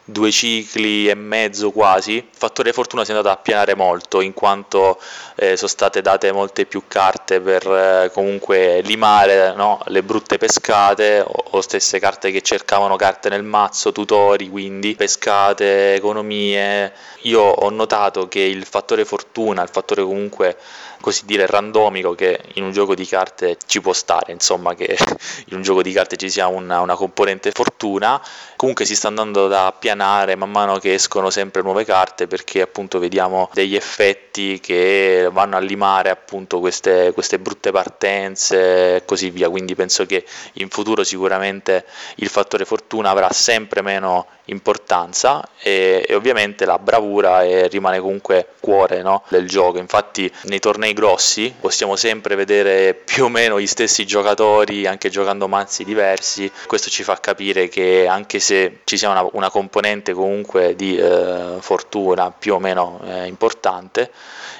due 0.04 0.30
cicli 0.30 1.08
e 1.08 1.14
mezzo 1.14 1.72
quasi, 1.72 2.12
il 2.12 2.24
fattore 2.30 2.72
fortuna 2.72 3.04
si 3.04 3.10
è 3.10 3.14
andato 3.14 3.34
a 3.34 3.38
appianare 3.38 3.74
molto 3.74 4.20
in 4.20 4.32
quanto 4.32 5.00
eh, 5.34 5.56
sono 5.56 5.68
state 5.68 6.00
date 6.00 6.30
molte 6.30 6.64
più 6.64 6.84
carte 6.86 7.15
per 7.26 7.66
eh, 7.66 8.10
comunque 8.12 8.80
limare 8.82 9.54
no? 9.54 9.80
le 9.86 10.02
brutte 10.02 10.38
pescate 10.38 11.20
o, 11.20 11.44
o, 11.50 11.60
stesse 11.60 11.98
carte 11.98 12.30
che 12.30 12.40
cercavano 12.40 12.96
carte 12.96 13.28
nel 13.28 13.42
mazzo, 13.42 13.92
tutori, 13.92 14.48
quindi 14.48 14.94
pescate, 14.94 15.94
economie. 15.94 16.92
Io 17.22 17.42
ho 17.42 17.70
notato 17.70 18.28
che 18.28 18.40
il 18.40 18.64
fattore 18.64 19.04
fortuna, 19.04 19.62
il 19.62 19.68
fattore 19.68 20.02
comunque 20.02 20.56
così 21.00 21.24
dire 21.24 21.46
randomico 21.46 22.14
che 22.14 22.40
in 22.54 22.64
un 22.64 22.72
gioco 22.72 22.94
di 22.94 23.06
carte 23.06 23.58
ci 23.66 23.80
può 23.80 23.92
stare, 23.92 24.32
insomma 24.32 24.74
che 24.74 24.96
in 25.46 25.56
un 25.56 25.62
gioco 25.62 25.82
di 25.82 25.92
carte 25.92 26.16
ci 26.16 26.30
sia 26.30 26.48
una, 26.48 26.80
una 26.80 26.94
componente 26.94 27.50
fortuna, 27.52 28.20
comunque 28.56 28.84
si 28.84 28.96
sta 28.96 29.08
andando 29.08 29.46
ad 29.46 29.52
appianare 29.52 30.34
man 30.36 30.50
mano 30.50 30.78
che 30.78 30.94
escono 30.94 31.30
sempre 31.30 31.62
nuove 31.62 31.84
carte 31.84 32.26
perché 32.26 32.60
appunto 32.60 32.98
vediamo 32.98 33.50
degli 33.52 33.76
effetti 33.76 34.58
che 34.60 35.28
vanno 35.30 35.56
a 35.56 35.60
limare 35.60 36.10
appunto 36.10 36.58
queste, 36.60 37.12
queste 37.16 37.38
brutte 37.38 37.70
partenze 37.70 38.96
e 38.96 39.04
così 39.06 39.30
via, 39.30 39.48
quindi 39.48 39.74
penso 39.74 40.04
che 40.04 40.22
in 40.54 40.68
futuro 40.68 41.02
sicuramente 41.02 41.86
il 42.16 42.28
fattore 42.28 42.66
fortuna 42.66 43.08
avrà 43.08 43.30
sempre 43.32 43.80
meno 43.80 44.26
importanza 44.46 45.48
e, 45.58 46.04
e 46.06 46.14
ovviamente 46.14 46.66
la 46.66 46.78
bravura 46.78 47.42
è, 47.42 47.68
rimane 47.70 48.00
comunque 48.00 48.48
cuore 48.60 49.00
no, 49.00 49.22
del 49.30 49.48
gioco, 49.48 49.78
infatti 49.78 50.30
nei 50.42 50.58
tornei 50.58 50.92
grossi 50.92 51.54
possiamo 51.58 51.96
sempre 51.96 52.34
vedere 52.34 52.92
più 52.92 53.24
o 53.24 53.28
meno 53.30 53.58
gli 53.58 53.66
stessi 53.66 54.04
giocatori 54.04 54.86
anche 54.86 55.08
giocando 55.08 55.48
mazzi 55.48 55.84
diversi. 55.84 56.52
Questo 56.66 56.90
ci 56.90 57.02
fa 57.02 57.18
capire 57.18 57.68
che 57.68 58.06
anche 58.06 58.40
se 58.40 58.80
ci 58.84 58.98
sia 58.98 59.08
una, 59.08 59.26
una 59.32 59.48
componente 59.48 60.12
comunque 60.12 60.76
di 60.76 60.98
eh, 60.98 61.56
fortuna 61.60 62.30
più 62.30 62.52
o 62.52 62.58
meno 62.58 63.00
eh, 63.06 63.26
importante 63.26 64.10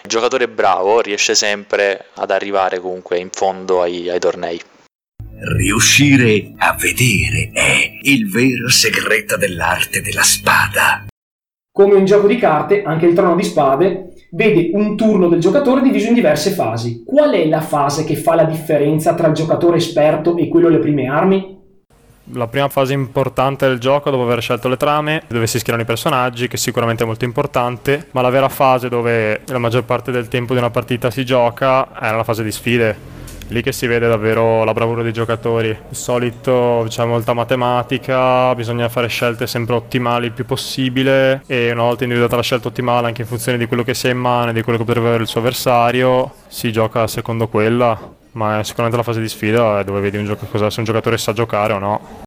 giocatore 0.06 0.48
bravo 0.48 1.00
riesce 1.00 1.34
sempre 1.34 2.06
ad 2.14 2.30
arrivare 2.30 2.80
comunque 2.80 3.18
in 3.18 3.30
fondo 3.30 3.82
ai, 3.82 4.08
ai 4.08 4.18
tornei 4.18 4.60
Riuscire 5.38 6.54
a 6.56 6.74
vedere 6.80 7.50
è 7.52 7.98
il 8.02 8.30
vero 8.30 8.70
segreto 8.70 9.36
dell'arte 9.36 10.00
della 10.00 10.22
spada. 10.22 11.04
Come 11.70 11.94
un 11.94 12.06
gioco 12.06 12.26
di 12.26 12.38
carte, 12.38 12.82
anche 12.82 13.04
il 13.04 13.12
trono 13.12 13.36
di 13.36 13.42
spade 13.42 14.14
vede 14.30 14.70
un 14.72 14.96
turno 14.96 15.28
del 15.28 15.40
giocatore 15.40 15.82
diviso 15.82 16.08
in 16.08 16.14
diverse 16.14 16.52
fasi. 16.52 17.02
Qual 17.04 17.32
è 17.32 17.46
la 17.46 17.60
fase 17.60 18.04
che 18.04 18.16
fa 18.16 18.34
la 18.34 18.44
differenza 18.44 19.14
tra 19.14 19.26
il 19.28 19.34
giocatore 19.34 19.76
esperto 19.76 20.38
e 20.38 20.48
quello 20.48 20.68
alle 20.68 20.78
prime 20.78 21.06
armi? 21.06 21.55
La 22.32 22.48
prima 22.48 22.68
fase 22.68 22.92
importante 22.92 23.68
del 23.68 23.78
gioco, 23.78 24.10
dopo 24.10 24.24
aver 24.24 24.42
scelto 24.42 24.68
le 24.68 24.76
trame, 24.76 25.22
dove 25.28 25.46
si 25.46 25.58
schierano 25.58 25.84
i 25.84 25.86
personaggi, 25.86 26.48
che 26.48 26.56
sicuramente 26.56 27.04
è 27.04 27.06
molto 27.06 27.24
importante, 27.24 28.08
ma 28.10 28.20
la 28.20 28.30
vera 28.30 28.48
fase 28.48 28.88
dove 28.88 29.42
la 29.46 29.58
maggior 29.58 29.84
parte 29.84 30.10
del 30.10 30.26
tempo 30.28 30.52
di 30.52 30.58
una 30.58 30.70
partita 30.70 31.10
si 31.10 31.24
gioca 31.24 31.98
è 31.98 32.10
la 32.10 32.24
fase 32.24 32.42
di 32.42 32.50
sfide 32.50 33.14
lì 33.48 33.62
che 33.62 33.72
si 33.72 33.86
vede 33.86 34.08
davvero 34.08 34.64
la 34.64 34.72
bravura 34.72 35.02
dei 35.02 35.12
giocatori. 35.12 35.76
Di 35.88 35.94
solito 35.94 36.84
c'è 36.88 37.04
molta 37.04 37.32
matematica, 37.32 38.54
bisogna 38.54 38.88
fare 38.88 39.08
scelte 39.08 39.46
sempre 39.46 39.74
ottimali 39.74 40.26
il 40.26 40.32
più 40.32 40.44
possibile 40.44 41.42
e 41.46 41.70
una 41.70 41.82
volta 41.82 42.04
individuata 42.04 42.36
la 42.36 42.42
scelta 42.42 42.68
ottimale 42.68 43.06
anche 43.06 43.22
in 43.22 43.28
funzione 43.28 43.58
di 43.58 43.66
quello 43.66 43.82
che 43.82 43.94
si 43.94 44.08
ha 44.08 44.10
in 44.10 44.18
mano 44.18 44.50
e 44.50 44.52
di 44.52 44.62
quello 44.62 44.78
che 44.78 44.84
potrebbe 44.84 45.08
avere 45.08 45.22
il 45.22 45.28
suo 45.28 45.40
avversario, 45.40 46.32
si 46.48 46.72
gioca 46.72 47.06
secondo 47.06 47.48
quella. 47.48 48.14
Ma 48.36 48.62
sicuramente 48.62 48.98
la 48.98 49.02
fase 49.02 49.20
di 49.20 49.28
sfida 49.28 49.80
è 49.80 49.84
dove 49.84 50.00
vedi 50.00 50.18
un 50.18 50.26
gioco- 50.26 50.46
se 50.70 50.78
un 50.78 50.84
giocatore 50.84 51.16
sa 51.16 51.32
giocare 51.32 51.72
o 51.72 51.78
no. 51.78 52.24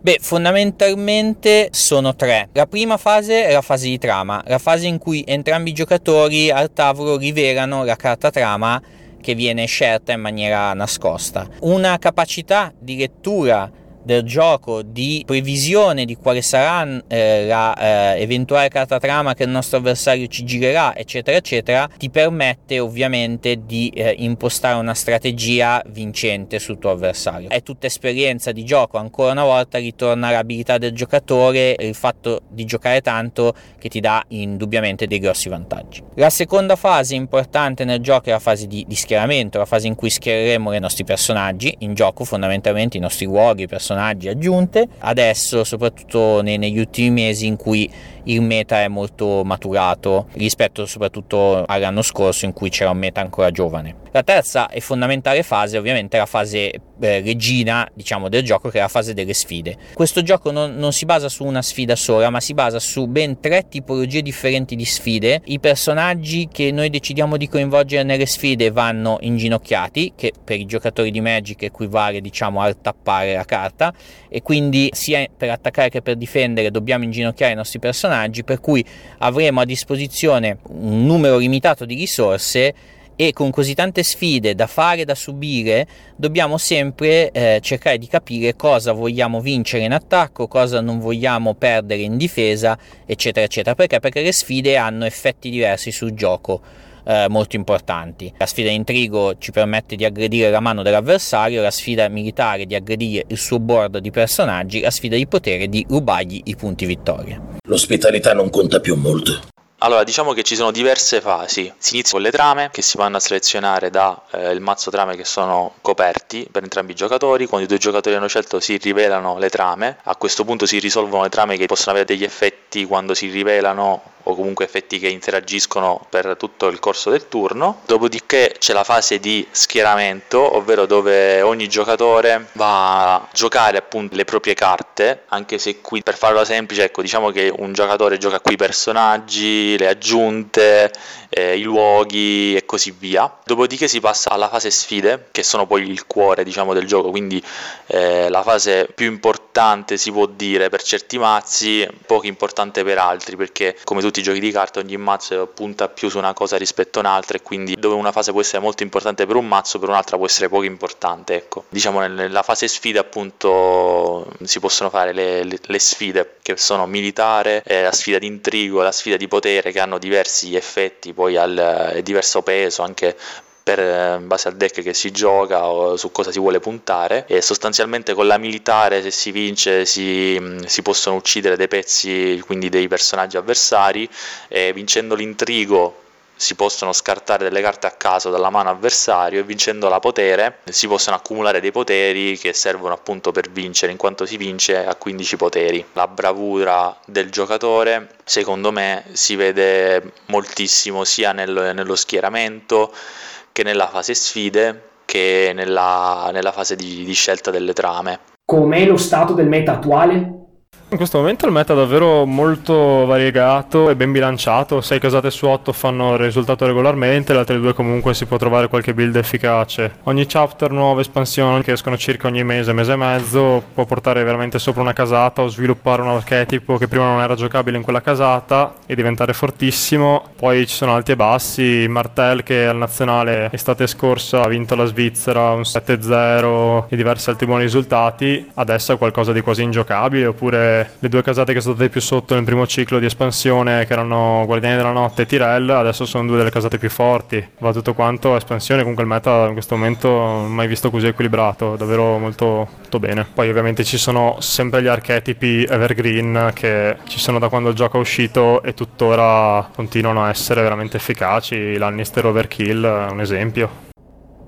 Beh, 0.00 0.18
fondamentalmente 0.20 1.68
sono 1.70 2.16
tre. 2.16 2.48
La 2.52 2.66
prima 2.66 2.96
fase 2.96 3.44
è 3.44 3.52
la 3.52 3.62
fase 3.62 3.86
di 3.86 3.98
trama, 3.98 4.42
la 4.46 4.58
fase 4.58 4.86
in 4.88 4.98
cui 4.98 5.24
entrambi 5.26 5.70
i 5.70 5.72
giocatori 5.72 6.50
al 6.50 6.72
tavolo 6.72 7.16
rivelano 7.16 7.84
la 7.84 7.96
carta 7.96 8.30
trama 8.30 8.80
che 9.20 9.34
viene 9.34 9.66
scelta 9.66 10.12
in 10.12 10.20
maniera 10.20 10.72
nascosta. 10.74 11.48
Una 11.60 11.96
capacità 11.98 12.72
di 12.78 12.96
lettura 12.96 13.70
del 14.06 14.22
gioco, 14.22 14.82
di 14.82 15.24
previsione 15.26 16.04
di 16.04 16.14
quale 16.14 16.40
sarà 16.40 16.86
eh, 17.08 17.44
la 17.46 17.76
eh, 17.76 18.68
carta 18.68 19.00
trama 19.00 19.34
che 19.34 19.42
il 19.42 19.48
nostro 19.48 19.78
avversario 19.78 20.28
ci 20.28 20.44
girerà, 20.44 20.96
eccetera, 20.96 21.36
eccetera, 21.36 21.90
ti 21.96 22.08
permette 22.08 22.78
ovviamente 22.78 23.66
di 23.66 23.88
eh, 23.88 24.14
impostare 24.18 24.78
una 24.78 24.94
strategia 24.94 25.82
vincente 25.88 26.60
sul 26.60 26.78
tuo 26.78 26.90
avversario. 26.90 27.48
È 27.48 27.62
tutta 27.64 27.88
esperienza 27.88 28.52
di 28.52 28.64
gioco, 28.64 28.96
ancora 28.96 29.32
una 29.32 29.42
volta 29.42 29.78
ritorna 29.78 30.30
l'abilità 30.30 30.78
del 30.78 30.92
giocatore 30.92 31.74
e 31.74 31.88
il 31.88 31.96
fatto 31.96 32.42
di 32.48 32.64
giocare 32.64 33.00
tanto 33.00 33.54
che 33.76 33.88
ti 33.88 33.98
dà 33.98 34.24
indubbiamente 34.28 35.08
dei 35.08 35.18
grossi 35.18 35.48
vantaggi. 35.48 36.00
La 36.14 36.30
seconda 36.30 36.76
fase 36.76 37.16
importante 37.16 37.84
nel 37.84 37.98
gioco 37.98 38.28
è 38.28 38.30
la 38.30 38.38
fase 38.38 38.68
di, 38.68 38.84
di 38.86 38.94
schieramento, 38.94 39.58
la 39.58 39.64
fase 39.64 39.88
in 39.88 39.96
cui 39.96 40.10
schiereremo 40.10 40.72
i 40.72 40.78
nostri 40.78 41.02
personaggi, 41.02 41.74
in 41.80 41.94
gioco 41.94 42.22
fondamentalmente 42.22 42.96
i 42.98 43.00
nostri 43.00 43.26
luoghi, 43.26 43.64
i 43.64 43.66
personaggi 43.66 43.94
personaggi 43.96 44.28
aggiunte, 44.28 44.88
adesso 44.98 45.64
soprattutto 45.64 46.42
nei, 46.42 46.58
negli 46.58 46.78
ultimi 46.78 47.10
mesi 47.10 47.46
in 47.46 47.56
cui 47.56 47.90
il 48.26 48.40
meta 48.40 48.80
è 48.80 48.88
molto 48.88 49.42
maturato 49.44 50.28
rispetto 50.32 50.86
soprattutto 50.86 51.64
all'anno 51.66 52.02
scorso 52.02 52.44
in 52.44 52.52
cui 52.52 52.70
c'era 52.70 52.90
un 52.90 52.98
meta 52.98 53.20
ancora 53.20 53.50
giovane. 53.50 54.04
La 54.12 54.22
terza 54.22 54.68
e 54.68 54.80
fondamentale 54.80 55.42
fase 55.42 55.76
ovviamente 55.76 56.16
è 56.16 56.20
la 56.20 56.26
fase 56.26 56.70
eh, 56.70 57.20
regina 57.20 57.88
diciamo 57.92 58.28
del 58.28 58.42
gioco 58.42 58.70
che 58.70 58.78
è 58.78 58.80
la 58.80 58.88
fase 58.88 59.14
delle 59.14 59.34
sfide. 59.34 59.76
Questo 59.92 60.22
gioco 60.22 60.50
non, 60.50 60.74
non 60.76 60.92
si 60.92 61.04
basa 61.04 61.28
su 61.28 61.44
una 61.44 61.62
sfida 61.62 61.94
sola 61.96 62.30
ma 62.30 62.40
si 62.40 62.54
basa 62.54 62.78
su 62.78 63.06
ben 63.06 63.40
tre 63.40 63.66
tipologie 63.68 64.22
differenti 64.22 64.74
di 64.74 64.84
sfide. 64.84 65.42
I 65.44 65.60
personaggi 65.60 66.48
che 66.50 66.72
noi 66.72 66.90
decidiamo 66.90 67.36
di 67.36 67.48
coinvolgere 67.48 68.02
nelle 68.02 68.26
sfide 68.26 68.70
vanno 68.70 69.18
inginocchiati 69.20 70.14
che 70.16 70.32
per 70.42 70.58
i 70.58 70.66
giocatori 70.66 71.10
di 71.10 71.20
Magic 71.20 71.62
equivale 71.62 72.20
diciamo 72.20 72.60
al 72.60 72.80
tappare 72.80 73.34
la 73.34 73.44
carta 73.44 73.92
e 74.28 74.42
quindi 74.42 74.88
sia 74.92 75.26
per 75.34 75.50
attaccare 75.50 75.90
che 75.90 76.02
per 76.02 76.16
difendere 76.16 76.70
dobbiamo 76.70 77.04
inginocchiare 77.04 77.52
i 77.52 77.56
nostri 77.56 77.78
personaggi 77.78 78.14
personaggi, 78.16 78.44
per 78.44 78.60
cui 78.60 78.84
avremo 79.18 79.60
a 79.60 79.64
disposizione 79.64 80.58
un 80.68 81.04
numero 81.04 81.36
limitato 81.36 81.84
di 81.84 81.94
risorse 81.94 82.74
e 83.18 83.32
con 83.32 83.50
così 83.50 83.74
tante 83.74 84.02
sfide 84.02 84.54
da 84.54 84.66
fare, 84.66 85.04
da 85.04 85.14
subire, 85.14 85.86
dobbiamo 86.16 86.58
sempre 86.58 87.30
eh, 87.30 87.60
cercare 87.62 87.96
di 87.96 88.08
capire 88.08 88.56
cosa 88.56 88.92
vogliamo 88.92 89.40
vincere 89.40 89.84
in 89.84 89.92
attacco, 89.92 90.46
cosa 90.48 90.80
non 90.80 90.98
vogliamo 90.98 91.54
perdere 91.54 92.02
in 92.02 92.18
difesa, 92.18 92.78
eccetera, 93.06 93.46
eccetera. 93.46 93.74
Perché? 93.74 94.00
Perché 94.00 94.20
le 94.20 94.32
sfide 94.32 94.76
hanno 94.76 95.06
effetti 95.06 95.48
diversi 95.48 95.92
sul 95.92 96.12
gioco. 96.12 96.60
Eh, 97.08 97.26
molto 97.28 97.54
importanti. 97.54 98.32
La 98.36 98.46
sfida 98.46 98.68
intrigo 98.68 99.38
ci 99.38 99.52
permette 99.52 99.94
di 99.94 100.04
aggredire 100.04 100.50
la 100.50 100.58
mano 100.58 100.82
dell'avversario, 100.82 101.62
la 101.62 101.70
sfida 101.70 102.08
militare 102.08 102.66
di 102.66 102.74
aggredire 102.74 103.24
il 103.28 103.38
suo 103.38 103.60
board 103.60 103.98
di 103.98 104.10
personaggi, 104.10 104.80
la 104.80 104.90
sfida 104.90 105.14
di 105.14 105.28
potere 105.28 105.68
di 105.68 105.86
rubargli 105.88 106.40
i 106.46 106.56
punti 106.56 106.84
vittoria. 106.84 107.40
L'ospitalità 107.68 108.34
non 108.34 108.50
conta 108.50 108.80
più 108.80 108.96
molto. 108.96 109.54
Allora, 109.80 110.02
diciamo 110.02 110.32
che 110.32 110.42
ci 110.42 110.56
sono 110.56 110.72
diverse 110.72 111.20
fasi. 111.20 111.72
Si 111.78 111.94
inizia 111.94 112.14
con 112.14 112.22
le 112.22 112.32
trame 112.32 112.70
che 112.72 112.82
si 112.82 112.96
vanno 112.96 113.18
a 113.18 113.20
selezionare 113.20 113.90
dal 113.90 114.18
eh, 114.32 114.58
mazzo 114.58 114.90
trame 114.90 115.14
che 115.14 115.24
sono 115.24 115.74
coperti 115.82 116.48
per 116.50 116.64
entrambi 116.64 116.90
i 116.90 116.96
giocatori. 116.96 117.46
Quando 117.46 117.66
i 117.66 117.68
due 117.68 117.78
giocatori 117.78 118.16
hanno 118.16 118.26
scelto 118.26 118.58
si 118.58 118.78
rivelano 118.78 119.38
le 119.38 119.50
trame. 119.50 119.98
A 120.04 120.16
questo 120.16 120.44
punto 120.44 120.66
si 120.66 120.80
risolvono 120.80 121.22
le 121.22 121.28
trame 121.28 121.56
che 121.56 121.66
possono 121.66 121.90
avere 121.90 122.06
degli 122.06 122.24
effetti 122.24 122.84
quando 122.84 123.14
si 123.14 123.28
rivelano 123.28 124.14
o 124.28 124.34
comunque 124.34 124.64
effetti 124.64 124.98
che 124.98 125.08
interagiscono 125.08 126.04
per 126.08 126.36
tutto 126.38 126.66
il 126.66 126.78
corso 126.78 127.10
del 127.10 127.28
turno. 127.28 127.82
Dopodiché 127.86 128.54
c'è 128.58 128.72
la 128.72 128.84
fase 128.84 129.18
di 129.18 129.46
schieramento, 129.50 130.56
ovvero 130.56 130.86
dove 130.86 131.42
ogni 131.42 131.68
giocatore 131.68 132.48
va 132.52 133.14
a 133.14 133.28
giocare 133.32 133.78
appunto 133.78 134.16
le 134.16 134.24
proprie 134.24 134.54
carte, 134.54 135.22
anche 135.28 135.58
se 135.58 135.80
qui 135.80 136.02
per 136.02 136.16
farlo 136.16 136.44
semplice, 136.44 136.84
ecco, 136.84 137.02
diciamo 137.02 137.30
che 137.30 137.52
un 137.56 137.72
giocatore 137.72 138.18
gioca 138.18 138.40
qui 138.40 138.54
i 138.54 138.56
personaggi, 138.56 139.78
le 139.78 139.88
aggiunte, 139.88 140.92
eh, 141.28 141.56
i 141.56 141.62
luoghi 141.62 142.56
e 142.56 142.64
così 142.64 142.94
via. 142.96 143.32
Dopodiché 143.44 143.88
si 143.88 144.00
passa 144.00 144.30
alla 144.30 144.48
fase 144.48 144.70
sfide, 144.70 145.28
che 145.30 145.42
sono 145.42 145.66
poi 145.66 145.88
il 145.88 146.06
cuore, 146.06 146.42
diciamo, 146.44 146.72
del 146.72 146.86
gioco, 146.86 147.10
quindi 147.10 147.42
eh, 147.86 148.28
la 148.28 148.42
fase 148.42 148.88
più 148.92 149.06
importante 149.06 149.96
si 149.96 150.10
può 150.10 150.26
dire 150.26 150.68
per 150.68 150.82
certi 150.82 151.18
mazzi, 151.18 151.86
poco 152.06 152.26
importante 152.26 152.82
per 152.82 152.98
altri, 152.98 153.36
perché 153.36 153.76
come 153.84 154.00
tutti 154.00 154.15
i 154.20 154.22
giochi 154.22 154.40
di 154.40 154.50
carte 154.50 154.78
ogni 154.78 154.96
mazzo 154.96 155.46
punta 155.46 155.88
più 155.88 156.08
su 156.08 156.18
una 156.18 156.32
cosa 156.32 156.56
rispetto 156.56 156.98
a 156.98 157.02
un'altra 157.02 157.36
e 157.38 157.42
quindi 157.42 157.74
dove 157.78 157.94
una 157.94 158.12
fase 158.12 158.32
può 158.32 158.40
essere 158.40 158.60
molto 158.60 158.82
importante 158.82 159.26
per 159.26 159.36
un 159.36 159.46
mazzo, 159.46 159.78
per 159.78 159.88
un'altra 159.88 160.16
può 160.16 160.26
essere 160.26 160.48
poco 160.48 160.64
importante, 160.64 161.34
ecco. 161.34 161.64
Diciamo 161.68 162.00
nella 162.06 162.42
fase 162.42 162.68
sfide 162.68 162.98
appunto 162.98 164.26
si 164.44 164.60
possono 164.60 164.90
fare 164.90 165.12
le, 165.12 165.44
le, 165.44 165.58
le 165.60 165.78
sfide 165.78 166.36
che 166.42 166.56
sono 166.56 166.86
militare, 166.86 167.62
eh, 167.64 167.82
la 167.82 167.92
sfida 167.92 168.18
di 168.18 168.26
intrigo, 168.26 168.82
la 168.82 168.92
sfida 168.92 169.16
di 169.16 169.28
potere 169.28 169.72
che 169.72 169.80
hanno 169.80 169.98
diversi 169.98 170.54
effetti 170.54 171.12
poi 171.12 171.36
al 171.36 171.92
eh, 171.96 172.02
diverso 172.02 172.42
peso 172.42 172.82
anche 172.82 173.16
per 173.66 173.80
eh, 173.80 174.16
in 174.20 174.28
base 174.28 174.46
al 174.46 174.54
deck 174.54 174.80
che 174.80 174.94
si 174.94 175.10
gioca 175.10 175.66
o 175.66 175.96
su 175.96 176.12
cosa 176.12 176.30
si 176.30 176.38
vuole 176.38 176.60
puntare. 176.60 177.24
E 177.26 177.42
sostanzialmente 177.42 178.14
con 178.14 178.28
la 178.28 178.38
militare 178.38 179.02
se 179.02 179.10
si 179.10 179.32
vince 179.32 179.84
si, 179.84 180.38
mm, 180.40 180.58
si 180.66 180.82
possono 180.82 181.16
uccidere 181.16 181.56
dei 181.56 181.66
pezzi 181.66 182.40
quindi 182.46 182.68
dei 182.68 182.86
personaggi 182.86 183.36
avversari. 183.36 184.08
E 184.46 184.72
vincendo 184.72 185.16
l'intrigo 185.16 186.02
si 186.36 186.54
possono 186.54 186.92
scartare 186.92 187.42
delle 187.42 187.60
carte 187.60 187.88
a 187.88 187.90
caso 187.90 188.30
dalla 188.30 188.50
mano 188.50 188.70
avversario. 188.70 189.40
E 189.40 189.42
vincendo 189.42 189.88
la 189.88 189.98
potere 189.98 190.58
si 190.70 190.86
possono 190.86 191.16
accumulare 191.16 191.58
dei 191.58 191.72
poteri 191.72 192.38
che 192.38 192.52
servono 192.52 192.94
appunto 192.94 193.32
per 193.32 193.50
vincere. 193.50 193.90
In 193.90 193.98
quanto 193.98 194.26
si 194.26 194.36
vince 194.36 194.86
a 194.86 194.94
15 194.94 195.36
poteri. 195.36 195.84
La 195.94 196.06
bravura 196.06 196.96
del 197.04 197.30
giocatore 197.30 198.10
secondo 198.22 198.70
me 198.70 199.06
si 199.10 199.34
vede 199.34 200.12
moltissimo 200.26 201.02
sia 201.02 201.32
nel, 201.32 201.72
nello 201.74 201.96
schieramento 201.96 202.92
che 203.56 203.62
nella 203.62 203.88
fase 203.88 204.12
sfide 204.12 204.82
che 205.06 205.52
nella, 205.54 206.28
nella 206.30 206.52
fase 206.52 206.76
di, 206.76 207.04
di 207.04 207.12
scelta 207.14 207.50
delle 207.50 207.72
trame. 207.72 208.20
Com'è 208.44 208.84
lo 208.84 208.98
stato 208.98 209.32
del 209.32 209.48
meta 209.48 209.72
attuale? 209.72 210.45
In 210.88 210.98
questo 210.98 211.18
momento 211.18 211.46
il 211.46 211.52
meta 211.52 211.72
è 211.72 211.76
davvero 211.76 212.24
molto 212.26 213.06
variegato 213.06 213.90
e 213.90 213.96
ben 213.96 214.12
bilanciato. 214.12 214.80
6 214.80 215.00
casate 215.00 215.32
su 215.32 215.44
8 215.48 215.72
fanno 215.72 216.12
il 216.12 216.20
risultato 216.20 216.64
regolarmente, 216.64 217.32
le 217.32 217.40
altre 217.40 217.58
due 217.58 217.74
comunque 217.74 218.14
si 218.14 218.24
può 218.24 218.36
trovare 218.36 218.68
qualche 218.68 218.94
build 218.94 219.16
efficace. 219.16 219.96
Ogni 220.04 220.26
chapter, 220.26 220.70
nuove 220.70 221.00
espansioni 221.00 221.64
che 221.64 221.72
escono 221.72 221.96
circa 221.96 222.28
ogni 222.28 222.44
mese, 222.44 222.72
mese 222.72 222.92
e 222.92 222.96
mezzo, 222.96 223.64
può 223.74 223.84
portare 223.84 224.22
veramente 224.22 224.60
sopra 224.60 224.82
una 224.82 224.92
casata 224.92 225.42
o 225.42 225.48
sviluppare 225.48 226.02
un 226.02 226.08
archetipo 226.08 226.78
che 226.78 226.86
prima 226.86 227.06
non 227.06 227.20
era 227.20 227.34
giocabile 227.34 227.78
in 227.78 227.82
quella 227.82 228.00
casata 228.00 228.74
e 228.86 228.94
diventare 228.94 229.32
fortissimo. 229.32 230.28
Poi 230.36 230.68
ci 230.68 230.76
sono 230.76 230.94
alti 230.94 231.10
e 231.10 231.16
bassi. 231.16 231.86
Martel 231.88 232.44
che 232.44 232.64
al 232.64 232.76
nazionale 232.76 233.48
estate 233.50 233.88
scorsa 233.88 234.44
ha 234.44 234.48
vinto 234.48 234.76
la 234.76 234.84
Svizzera 234.84 235.50
un 235.50 235.62
7-0 235.62 236.84
e 236.88 236.94
diversi 236.94 237.28
altri 237.28 237.46
buoni 237.46 237.62
risultati. 237.62 238.48
Adesso 238.54 238.92
è 238.92 238.98
qualcosa 238.98 239.32
di 239.32 239.40
quasi 239.40 239.64
ingiocabile 239.64 240.26
oppure 240.26 240.75
le 240.98 241.08
due 241.08 241.22
casate 241.22 241.52
che 241.52 241.60
sono 241.60 241.74
state 241.74 241.90
più 241.90 242.00
sotto 242.00 242.34
nel 242.34 242.44
primo 242.44 242.66
ciclo 242.66 242.98
di 242.98 243.06
espansione, 243.06 243.86
che 243.86 243.92
erano 243.92 244.42
Guardiani 244.46 244.76
della 244.76 244.92
Notte 244.92 245.22
e 245.22 245.26
Tyrell, 245.26 245.68
adesso 245.70 246.04
sono 246.04 246.26
due 246.26 246.36
delle 246.36 246.50
casate 246.50 246.78
più 246.78 246.90
forti. 246.90 247.46
Va 247.58 247.72
tutto 247.72 247.94
quanto 247.94 248.34
a 248.34 248.36
espansione, 248.36 248.80
comunque 248.80 249.04
il 249.04 249.10
meta 249.10 249.46
in 249.46 249.52
questo 249.52 249.76
momento 249.76 250.08
non 250.08 250.52
mai 250.52 250.66
visto 250.66 250.90
così 250.90 251.06
equilibrato, 251.06 251.76
davvero 251.76 252.18
molto, 252.18 252.68
molto 252.78 252.98
bene. 252.98 253.26
Poi 253.32 253.48
ovviamente 253.48 253.84
ci 253.84 253.98
sono 253.98 254.36
sempre 254.40 254.82
gli 254.82 254.88
archetipi 254.88 255.64
evergreen 255.68 256.50
che 256.54 256.96
ci 257.06 257.18
sono 257.18 257.38
da 257.38 257.48
quando 257.48 257.68
il 257.68 257.74
gioco 257.74 257.98
è 257.98 258.00
uscito 258.00 258.62
e 258.62 258.74
tuttora 258.74 259.68
continuano 259.74 260.24
a 260.24 260.28
essere 260.28 260.62
veramente 260.62 260.96
efficaci. 260.96 261.76
Lannister 261.76 262.26
Overkill 262.26 262.84
è 262.84 263.10
un 263.10 263.20
esempio. 263.20 263.85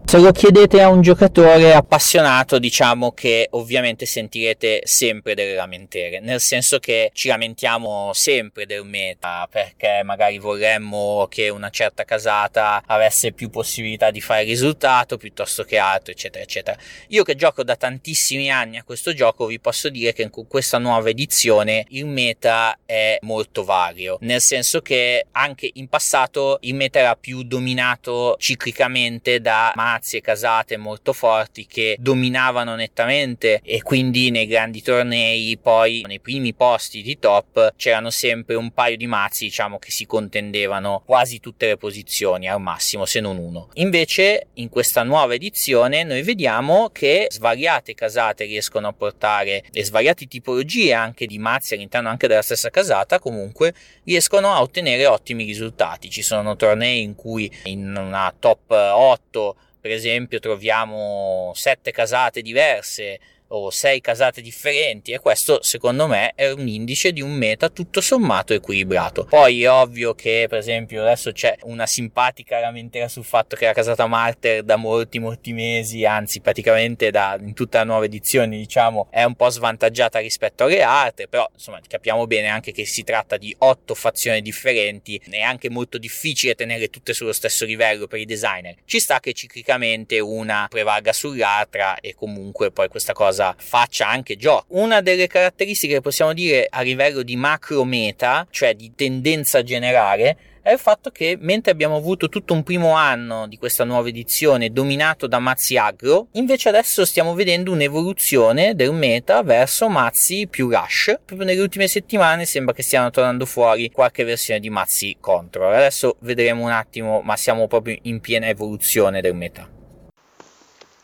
Se 0.09 0.17
lo 0.17 0.33
chiedete 0.33 0.81
a 0.81 0.89
un 0.89 1.03
giocatore 1.03 1.75
appassionato, 1.75 2.59
diciamo 2.59 3.13
che 3.13 3.47
ovviamente 3.51 4.07
sentirete 4.07 4.81
sempre 4.85 5.35
delle 5.35 5.55
lamentere, 5.55 6.21
nel 6.21 6.41
senso 6.41 6.79
che 6.79 7.11
ci 7.13 7.29
lamentiamo 7.29 8.13
sempre 8.15 8.65
del 8.65 8.87
meta, 8.87 9.47
perché 9.51 10.01
magari 10.05 10.39
vorremmo 10.39 11.27
che 11.29 11.51
una 11.51 11.69
certa 11.69 12.05
casata 12.05 12.83
avesse 12.87 13.33
più 13.33 13.51
possibilità 13.51 14.11
di 14.11 14.23
fare 14.23 14.45
risultato 14.45 15.19
piuttosto 15.19 15.63
che 15.65 15.77
altro, 15.77 16.13
eccetera, 16.13 16.43
eccetera. 16.43 16.79
Io 17.09 17.23
che 17.23 17.35
gioco 17.35 17.63
da 17.63 17.77
tantissimi 17.77 18.51
anni 18.51 18.79
a 18.79 18.85
questo 18.85 19.13
gioco, 19.13 19.45
vi 19.45 19.61
posso 19.61 19.91
dire 19.91 20.15
che 20.15 20.31
con 20.31 20.47
questa 20.47 20.79
nuova 20.79 21.11
edizione 21.11 21.85
il 21.91 22.07
meta 22.07 22.79
è 22.87 23.19
molto 23.21 23.63
vario, 23.63 24.17
nel 24.23 24.41
senso 24.41 24.81
che 24.81 25.27
anche 25.33 25.69
in 25.75 25.87
passato 25.89 26.57
il 26.63 26.75
meta 26.75 26.99
era 26.99 27.15
più 27.15 27.43
dominato 27.43 28.37
ciclicamente 28.39 29.43
da 29.43 29.73
mazzi 29.99 30.17
e 30.17 30.21
casate 30.21 30.77
molto 30.77 31.13
forti 31.13 31.67
che 31.67 31.97
dominavano 31.99 32.77
nettamente 32.77 33.61
e 33.65 33.83
quindi 33.83 34.31
nei 34.31 34.47
grandi 34.47 34.81
tornei 34.81 35.59
poi 35.61 36.05
nei 36.07 36.21
primi 36.21 36.55
posti 36.55 37.03
di 37.03 37.19
top 37.19 37.75
c'erano 37.77 38.11
sempre 38.11 38.55
un 38.55 38.71
paio 38.71 38.97
di 38.97 39.09
mazzi 39.09 39.45
diciamo 39.45 39.79
che 39.79 39.91
si 39.91 40.07
contendevano 40.07 41.03
quasi 41.05 41.41
tutte 41.41 41.67
le 41.67 41.77
posizioni 41.77 42.49
al 42.49 42.61
massimo 42.61 43.05
se 43.05 43.21
non 43.21 43.39
uno. 43.39 43.71
Invece 43.75 44.49
in 44.55 44.69
questa 44.69 45.03
nuova 45.03 45.35
edizione 45.35 46.05
noi 46.05 46.23
vediamo 46.23 46.91
che 46.93 47.27
svariate 47.29 47.95
casate 47.95 48.45
riescono 48.45 48.87
a 48.87 48.93
portare 48.93 49.65
e 49.73 49.85
svariate 49.85 50.27
tipologie 50.27 50.93
anche 50.93 51.27
di 51.27 51.39
mazzi 51.39 51.75
all'interno 51.75 52.09
anche 52.09 52.29
della 52.29 52.43
stessa 52.43 52.71
casata 52.71 53.19
comunque 53.19 53.75
riescono 54.05 54.53
a 54.53 54.63
ottenere 54.63 55.07
ottimi 55.07 55.45
risultati. 55.45 56.09
Ci 56.09 56.23
sono 56.23 56.55
tornei 56.55 57.03
in 57.03 57.17
cui 57.17 57.51
in 57.65 57.97
una 57.97 58.33
top 58.39 58.71
8 58.71 59.57
per 59.81 59.91
esempio 59.91 60.39
troviamo 60.39 61.53
sette 61.55 61.93
casate 61.93 62.43
diverse 62.43 63.19
o 63.49 63.71
sei 63.71 64.01
casate 64.01 64.41
differenti 64.41 65.13
e 65.13 65.19
questo 65.21 65.63
secondo 65.63 66.07
me 66.07 66.33
è 66.35 66.51
un 66.51 66.67
indice 66.69 67.13
di 67.13 67.23
un 67.23 67.33
meta 67.33 67.69
tutto 67.69 68.01
sommato 68.01 68.53
equilibrato. 68.53 69.25
Poi 69.25 69.63
è 69.63 69.71
ovvio 69.71 70.15
che 70.15 70.47
per 70.49 70.59
esempio 70.59 71.03
adesso 71.03 71.33
c'è 71.33 71.57
una 71.63 71.87
simpatica 71.87 72.59
lamentela 72.59 73.09
sul 73.09 73.25
fatto 73.25 73.57
che 73.57 73.67
la 73.67 73.73
casata 73.73 74.07
Marter 74.07 74.63
da 74.63 74.77
molti 74.77 75.19
molti 75.19 75.53
mesi, 75.53 76.05
anzi 76.05 76.41
praticamente 76.41 77.11
da 77.11 77.39
in 77.41 77.55
tutta 77.55 77.79
la 77.79 77.85
nuova 77.85 78.05
edizione 78.05 78.57
diciamo 78.57 79.09
è 79.11 79.25
un 79.25 79.35
po' 79.35 79.49
svantaggiata 79.49 80.19
rispetto 80.19 80.65
alle 80.65 80.83
altre, 80.83 81.29
però 81.29 81.49
insomma 81.53 81.81
capiamo 81.87 82.27
bene 82.27 82.49
anche 82.49 82.73
che 82.73 82.85
si 82.85 83.05
tratta 83.05 83.37
di 83.37 83.55
otto 83.59 83.95
fazioni 83.95 84.43
differenti, 84.43 85.21
è 85.31 85.41
anche 85.41 85.71
molto 85.71 85.99
difficile 85.99 86.55
tenere 86.55 86.89
tutte 86.89 87.15
sullo 87.15 87.33
stesso 87.33 87.65
livello 87.65 88.07
per 88.07 88.19
i 88.21 88.25
designer. 88.25 88.75
Ci 88.85 89.01
sta 89.01 89.21
che 89.21 89.33
ciclicamente 89.33 90.19
una 90.21 90.67
prevalga 90.69 91.13
sull'altra 91.13 91.99
e 92.01 92.15
comunque 92.15 92.71
poi 92.71 92.89
questa 92.89 93.13
cosa 93.13 93.38
cosa 93.39 93.55
faccia 93.57 94.09
anche 94.09 94.37
gioco. 94.37 94.65
Una 94.71 95.01
delle 95.01 95.29
caratteristiche 95.29 95.95
che 95.95 96.01
possiamo 96.01 96.33
dire 96.33 96.67
a 96.69 96.83
livello 96.83 97.23
di 97.23 97.37
macro 97.37 97.85
meta, 97.85 98.47
cioè 98.51 98.75
di 98.75 98.93
tendenza 98.97 99.63
generale, 99.63 100.37
è 100.61 100.73
il 100.73 100.79
fatto 100.79 101.11
che 101.11 101.39
mentre 101.41 101.73
abbiamo 101.73 101.97
avuto 101.97 102.29
tutto 102.29 102.53
un 102.53 102.63
primo 102.63 102.93
anno 102.93 103.47
di 103.47 103.57
questa 103.57 103.85
nuova 103.85 104.09
edizione 104.09 104.71
dominato 104.71 105.27
da 105.27 105.39
mazzi 105.39 105.79
agro, 105.79 106.27
invece 106.33 106.69
adesso 106.69 107.07
stiamo 107.07 107.33
vedendo 107.33 107.73
un'evoluzione 107.73 108.75
del 108.75 108.93
meta 108.93 109.43
verso 109.43 109.89
mazzi 109.89 110.47
più 110.51 110.69
rush. 110.69 111.21
Proprio 111.25 111.47
nelle 111.47 111.63
ultime 111.63 111.87
settimane 111.87 112.45
sembra 112.45 112.75
che 112.75 112.83
stiano 112.83 113.11
tornando 113.11 113.47
fuori 113.47 113.91
qualche 113.91 114.25
versione 114.25 114.61
di 114.61 114.69
mazzi 114.69 115.17
control. 115.21 115.75
Adesso 115.75 116.17
vedremo 116.21 116.65
un 116.65 116.71
attimo, 116.71 117.23
ma 117.23 117.37
siamo 117.37 117.67
proprio 117.67 117.97
in 118.03 118.21
piena 118.21 118.49
evoluzione 118.49 119.23
del 119.23 119.35
meta. 119.35 119.78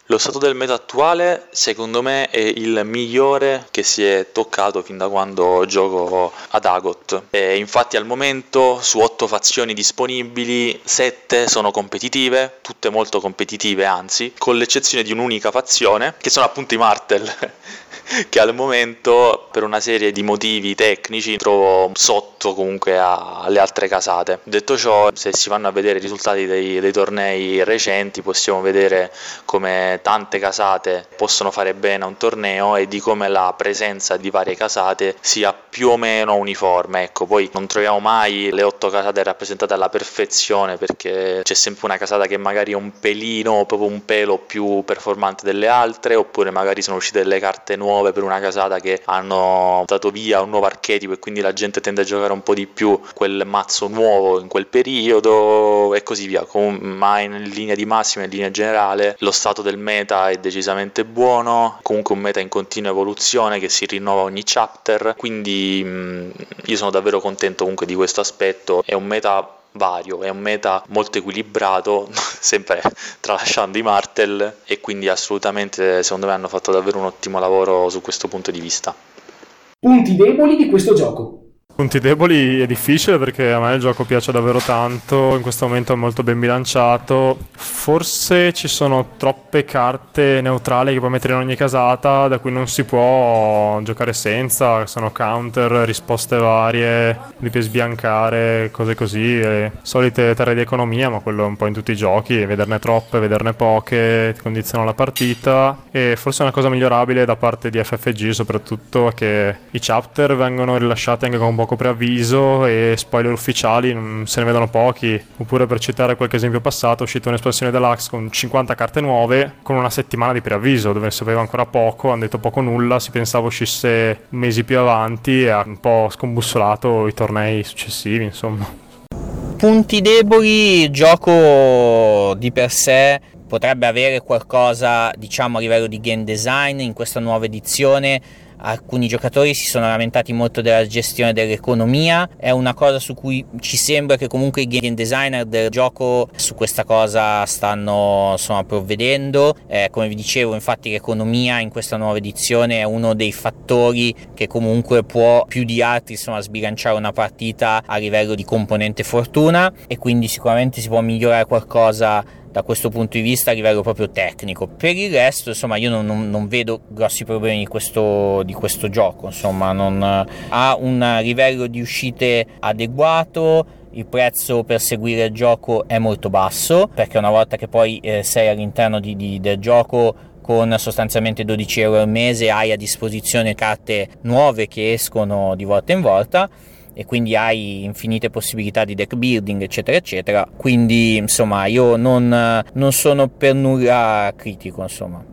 Lo 0.08 0.18
stato 0.18 0.38
del 0.38 0.54
meta 0.54 0.74
attuale 0.74 1.46
secondo 1.50 2.02
me 2.02 2.28
è 2.28 2.38
il 2.38 2.82
migliore 2.84 3.68
che 3.70 3.82
si 3.82 4.04
è 4.04 4.32
toccato 4.32 4.82
fin 4.82 4.98
da 4.98 5.08
quando 5.08 5.64
gioco 5.64 6.30
ad 6.50 6.66
Agot. 6.66 7.22
E 7.30 7.56
infatti 7.56 7.96
al 7.96 8.04
momento 8.04 8.80
su 8.82 8.98
8 8.98 9.26
fazioni 9.26 9.72
disponibili 9.72 10.78
7 10.84 11.48
sono 11.48 11.70
competitive, 11.70 12.58
tutte 12.60 12.90
molto 12.90 13.18
competitive 13.18 13.86
anzi, 13.86 14.34
con 14.36 14.58
l'eccezione 14.58 15.02
di 15.04 15.10
un'unica 15.10 15.50
fazione 15.50 16.16
che 16.18 16.28
sono 16.28 16.44
appunto 16.44 16.74
i 16.74 16.78
Martel. 16.78 17.24
che 18.28 18.40
al 18.40 18.54
momento 18.54 19.48
per 19.50 19.62
una 19.62 19.80
serie 19.80 20.12
di 20.12 20.22
motivi 20.22 20.74
tecnici 20.74 21.36
trovo 21.36 21.90
sotto 21.94 22.54
comunque 22.54 22.98
alle 22.98 23.58
altre 23.58 23.88
casate. 23.88 24.40
Detto 24.42 24.76
ciò, 24.76 25.10
se 25.14 25.32
si 25.32 25.48
vanno 25.48 25.68
a 25.68 25.70
vedere 25.70 25.98
i 25.98 26.02
risultati 26.02 26.46
dei, 26.46 26.80
dei 26.80 26.92
tornei 26.92 27.64
recenti 27.64 28.22
possiamo 28.22 28.60
vedere 28.60 29.12
come 29.44 30.00
tante 30.02 30.38
casate 30.38 31.06
possono 31.16 31.50
fare 31.50 31.74
bene 31.74 32.04
a 32.04 32.06
un 32.06 32.16
torneo 32.16 32.76
e 32.76 32.86
di 32.86 33.00
come 33.00 33.28
la 33.28 33.54
presenza 33.56 34.16
di 34.16 34.30
varie 34.30 34.54
casate 34.54 35.16
sia 35.20 35.52
più 35.52 35.88
o 35.88 35.96
meno 35.96 36.36
uniforme. 36.36 37.04
Ecco, 37.04 37.26
poi 37.26 37.48
non 37.52 37.66
troviamo 37.66 38.00
mai 38.00 38.50
le 38.52 38.62
otto 38.62 38.88
casate 38.90 39.22
rappresentate 39.22 39.72
alla 39.74 39.88
perfezione 39.88 40.76
perché 40.76 41.40
c'è 41.42 41.54
sempre 41.54 41.86
una 41.86 41.96
casata 41.96 42.26
che 42.26 42.36
magari 42.36 42.72
è 42.72 42.76
un 42.76 42.92
pelino, 42.98 43.64
proprio 43.64 43.88
un 43.88 44.04
pelo 44.04 44.38
più 44.38 44.82
performante 44.84 45.44
delle 45.44 45.68
altre, 45.68 46.14
oppure 46.14 46.50
magari 46.50 46.82
sono 46.82 46.96
uscite 46.96 47.20
delle 47.20 47.38
carte 47.38 47.76
nuove 47.76 47.93
nuove 47.94 48.12
per 48.12 48.24
una 48.24 48.40
casata 48.40 48.80
che 48.80 49.00
hanno 49.04 49.84
dato 49.86 50.10
via 50.10 50.40
un 50.40 50.50
nuovo 50.50 50.66
archetipo 50.66 51.12
e 51.12 51.18
quindi 51.18 51.40
la 51.40 51.52
gente 51.52 51.80
tende 51.80 52.00
a 52.00 52.04
giocare 52.04 52.32
un 52.32 52.42
po' 52.42 52.54
di 52.54 52.66
più 52.66 53.00
quel 53.14 53.44
mazzo 53.46 53.86
nuovo 53.86 54.40
in 54.40 54.48
quel 54.48 54.66
periodo 54.66 55.94
e 55.94 56.02
così 56.02 56.26
via. 56.26 56.44
Com- 56.44 56.78
ma 56.80 57.20
in 57.20 57.42
linea 57.42 57.74
di 57.74 57.86
massima, 57.86 58.24
in 58.24 58.30
linea 58.30 58.50
generale, 58.50 59.16
lo 59.20 59.30
stato 59.30 59.62
del 59.62 59.78
meta 59.78 60.28
è 60.30 60.36
decisamente 60.36 61.04
buono, 61.04 61.78
comunque 61.82 62.14
un 62.14 62.20
meta 62.20 62.40
in 62.40 62.48
continua 62.48 62.90
evoluzione 62.90 63.58
che 63.60 63.68
si 63.68 63.86
rinnova 63.86 64.22
ogni 64.22 64.42
chapter, 64.44 65.14
quindi 65.16 65.82
mh, 65.84 66.30
io 66.66 66.76
sono 66.76 66.90
davvero 66.90 67.20
contento 67.20 67.62
comunque 67.62 67.86
di 67.86 67.94
questo 67.94 68.20
aspetto, 68.20 68.82
è 68.84 68.94
un 68.94 69.04
meta 69.04 69.62
vario, 69.74 70.22
è 70.22 70.28
un 70.28 70.38
meta 70.38 70.82
molto 70.88 71.18
equilibrato, 71.18 72.08
sempre 72.12 72.82
tralasciando 73.20 73.78
i 73.78 73.82
Martel 73.82 74.58
e 74.64 74.80
quindi 74.80 75.08
assolutamente 75.08 76.02
secondo 76.02 76.26
me 76.26 76.32
hanno 76.32 76.48
fatto 76.48 76.72
davvero 76.72 76.98
un 76.98 77.04
ottimo 77.04 77.38
lavoro 77.38 77.88
su 77.88 78.00
questo 78.00 78.28
punto 78.28 78.50
di 78.50 78.60
vista. 78.60 78.94
Punti 79.78 80.16
deboli 80.16 80.56
di 80.56 80.68
questo 80.68 80.94
gioco. 80.94 81.43
Punti 81.76 81.98
deboli 81.98 82.60
è 82.60 82.66
difficile 82.66 83.18
perché 83.18 83.50
a 83.50 83.58
me 83.58 83.74
il 83.74 83.80
gioco 83.80 84.04
piace 84.04 84.30
davvero 84.30 84.60
tanto, 84.60 85.34
in 85.34 85.42
questo 85.42 85.66
momento 85.66 85.92
è 85.92 85.96
molto 85.96 86.22
ben 86.22 86.38
bilanciato. 86.38 87.36
Forse 87.50 88.52
ci 88.52 88.68
sono 88.68 89.14
troppe 89.16 89.64
carte 89.64 90.40
neutrali 90.40 90.92
che 90.92 91.00
puoi 91.00 91.10
mettere 91.10 91.32
in 91.32 91.40
ogni 91.40 91.56
casata 91.56 92.28
da 92.28 92.38
cui 92.38 92.52
non 92.52 92.68
si 92.68 92.84
può 92.84 93.80
giocare 93.82 94.12
senza, 94.12 94.86
sono 94.86 95.10
counter, 95.10 95.72
risposte 95.84 96.36
varie, 96.36 97.18
li 97.38 97.50
puoi 97.50 97.62
sbiancare, 97.64 98.70
cose 98.70 98.94
così, 98.94 99.42
solite 99.82 100.32
terre 100.36 100.54
di 100.54 100.60
economia, 100.60 101.10
ma 101.10 101.18
quello 101.18 101.44
un 101.44 101.56
po' 101.56 101.66
in 101.66 101.72
tutti 101.72 101.90
i 101.90 101.96
giochi, 101.96 102.44
vederne 102.44 102.78
troppe, 102.78 103.18
vederne 103.18 103.52
poche, 103.52 104.32
ti 104.36 104.42
condizionano 104.42 104.88
la 104.88 104.94
partita 104.94 105.76
e 105.90 106.14
forse 106.16 106.42
una 106.42 106.52
cosa 106.52 106.68
migliorabile 106.68 107.24
da 107.24 107.34
parte 107.34 107.68
di 107.68 107.82
FFG 107.82 108.30
soprattutto 108.30 109.08
è 109.08 109.14
che 109.14 109.56
i 109.72 109.80
chapter 109.80 110.36
vengono 110.36 110.76
rilasciati 110.76 111.24
anche 111.24 111.36
con 111.36 111.48
un 111.48 111.62
poco 111.64 111.76
preavviso 111.76 112.66
e 112.66 112.94
spoiler 112.96 113.32
ufficiali 113.32 113.92
non 113.94 114.24
se 114.26 114.40
ne 114.40 114.46
vedono 114.46 114.68
pochi. 114.68 115.20
Oppure 115.38 115.66
per 115.66 115.80
citare 115.80 116.14
qualche 116.14 116.36
esempio 116.36 116.60
passato, 116.60 117.00
è 117.00 117.02
uscita 117.02 117.30
un'espansione 117.30 117.72
deluxe 117.72 118.10
con 118.10 118.30
50 118.30 118.74
carte 118.74 119.00
nuove 119.00 119.54
con 119.62 119.76
una 119.76 119.90
settimana 119.90 120.32
di 120.32 120.40
preavviso 120.40 120.92
dove 120.92 121.10
si 121.10 121.18
sapeva 121.18 121.40
ancora 121.40 121.66
poco, 121.66 122.10
hanno 122.10 122.20
detto 122.20 122.38
poco 122.38 122.60
nulla, 122.60 123.00
si 123.00 123.10
pensava 123.10 123.46
uscisse 123.46 124.26
mesi 124.30 124.62
più 124.64 124.78
avanti 124.78 125.42
e 125.42 125.48
ha 125.48 125.62
un 125.64 125.80
po' 125.80 126.08
scombussolato 126.10 127.06
i 127.08 127.14
tornei 127.14 127.64
successivi, 127.64 128.24
insomma. 128.24 128.82
Punti 129.56 130.02
deboli, 130.02 130.90
gioco 130.90 132.34
di 132.36 132.52
per 132.52 132.70
sé 132.70 133.20
potrebbe 133.46 133.86
avere 133.86 134.20
qualcosa 134.20 135.12
diciamo 135.16 135.58
a 135.58 135.60
livello 135.60 135.86
di 135.86 136.00
game 136.00 136.24
design 136.24 136.80
in 136.80 136.92
questa 136.92 137.20
nuova 137.20 137.44
edizione 137.44 138.20
alcuni 138.64 139.06
giocatori 139.08 139.54
si 139.54 139.66
sono 139.66 139.86
lamentati 139.86 140.32
molto 140.32 140.60
della 140.60 140.86
gestione 140.86 141.32
dell'economia, 141.32 142.28
è 142.36 142.50
una 142.50 142.74
cosa 142.74 142.98
su 142.98 143.14
cui 143.14 143.44
ci 143.60 143.76
sembra 143.76 144.16
che 144.16 144.26
comunque 144.26 144.62
i 144.62 144.66
game 144.66 144.94
designer 144.94 145.44
del 145.44 145.70
gioco 145.70 146.28
su 146.34 146.54
questa 146.54 146.84
cosa 146.84 147.44
stanno 147.46 148.30
insomma, 148.32 148.64
provvedendo, 148.64 149.56
eh, 149.66 149.88
come 149.90 150.08
vi 150.08 150.14
dicevo 150.14 150.54
infatti 150.54 150.90
l'economia 150.90 151.60
in 151.60 151.70
questa 151.70 151.96
nuova 151.96 152.16
edizione 152.16 152.78
è 152.78 152.84
uno 152.84 153.14
dei 153.14 153.32
fattori 153.32 154.14
che 154.34 154.46
comunque 154.46 155.04
può 155.04 155.44
più 155.46 155.64
di 155.64 155.82
altri 155.82 156.14
insomma, 156.14 156.40
sbilanciare 156.40 156.96
una 156.96 157.12
partita 157.12 157.82
a 157.84 157.96
livello 157.96 158.34
di 158.34 158.44
componente 158.44 159.02
fortuna. 159.02 159.72
E 159.86 159.98
quindi 159.98 160.28
sicuramente 160.28 160.80
si 160.80 160.88
può 160.88 161.00
migliorare 161.00 161.44
qualcosa 161.44 162.24
da 162.54 162.62
questo 162.62 162.88
punto 162.88 163.16
di 163.16 163.20
vista 163.20 163.50
a 163.50 163.54
livello 163.54 163.82
proprio 163.82 164.10
tecnico. 164.10 164.68
Per 164.68 164.96
il 164.96 165.10
resto, 165.10 165.48
insomma, 165.48 165.74
io 165.74 165.90
non, 165.90 166.06
non, 166.06 166.30
non 166.30 166.46
vedo 166.46 166.82
grossi 166.86 167.24
problemi 167.24 167.58
di 167.58 167.66
questo, 167.66 168.44
di 168.44 168.52
questo 168.52 168.88
gioco, 168.88 169.26
insomma, 169.26 169.72
non, 169.72 170.00
ha 170.00 170.76
un 170.78 171.18
livello 171.20 171.66
di 171.66 171.80
uscite 171.80 172.46
adeguato 172.60 173.82
il 173.94 174.06
prezzo 174.06 174.62
per 174.62 174.80
seguire 174.80 175.24
il 175.24 175.32
gioco 175.32 175.86
è 175.88 175.98
molto 175.98 176.28
basso 176.30 176.88
perché 176.92 177.18
una 177.18 177.30
volta 177.30 177.56
che 177.56 177.68
poi 177.68 177.98
eh, 177.98 178.24
sei 178.24 178.48
all'interno 178.48 178.98
di, 178.98 179.14
di, 179.14 179.38
del 179.38 179.58
gioco 179.58 180.14
con 180.42 180.74
sostanzialmente 180.78 181.44
12 181.44 181.80
euro 181.80 182.00
al 182.00 182.08
mese 182.08 182.50
hai 182.50 182.72
a 182.72 182.76
disposizione 182.76 183.54
carte 183.54 184.08
nuove 184.22 184.66
che 184.66 184.94
escono 184.94 185.54
di 185.54 185.62
volta 185.62 185.92
in 185.92 186.00
volta 186.00 186.50
e 186.94 187.04
quindi 187.04 187.36
hai 187.36 187.84
infinite 187.84 188.30
possibilità 188.30 188.84
di 188.84 188.94
deck 188.94 189.14
building 189.14 189.62
eccetera 189.62 189.96
eccetera. 189.96 190.48
Quindi 190.56 191.16
insomma 191.16 191.66
io 191.66 191.96
non, 191.96 192.62
non 192.72 192.92
sono 192.92 193.28
per 193.28 193.54
nulla 193.54 194.32
critico 194.36 194.82
insomma. 194.82 195.24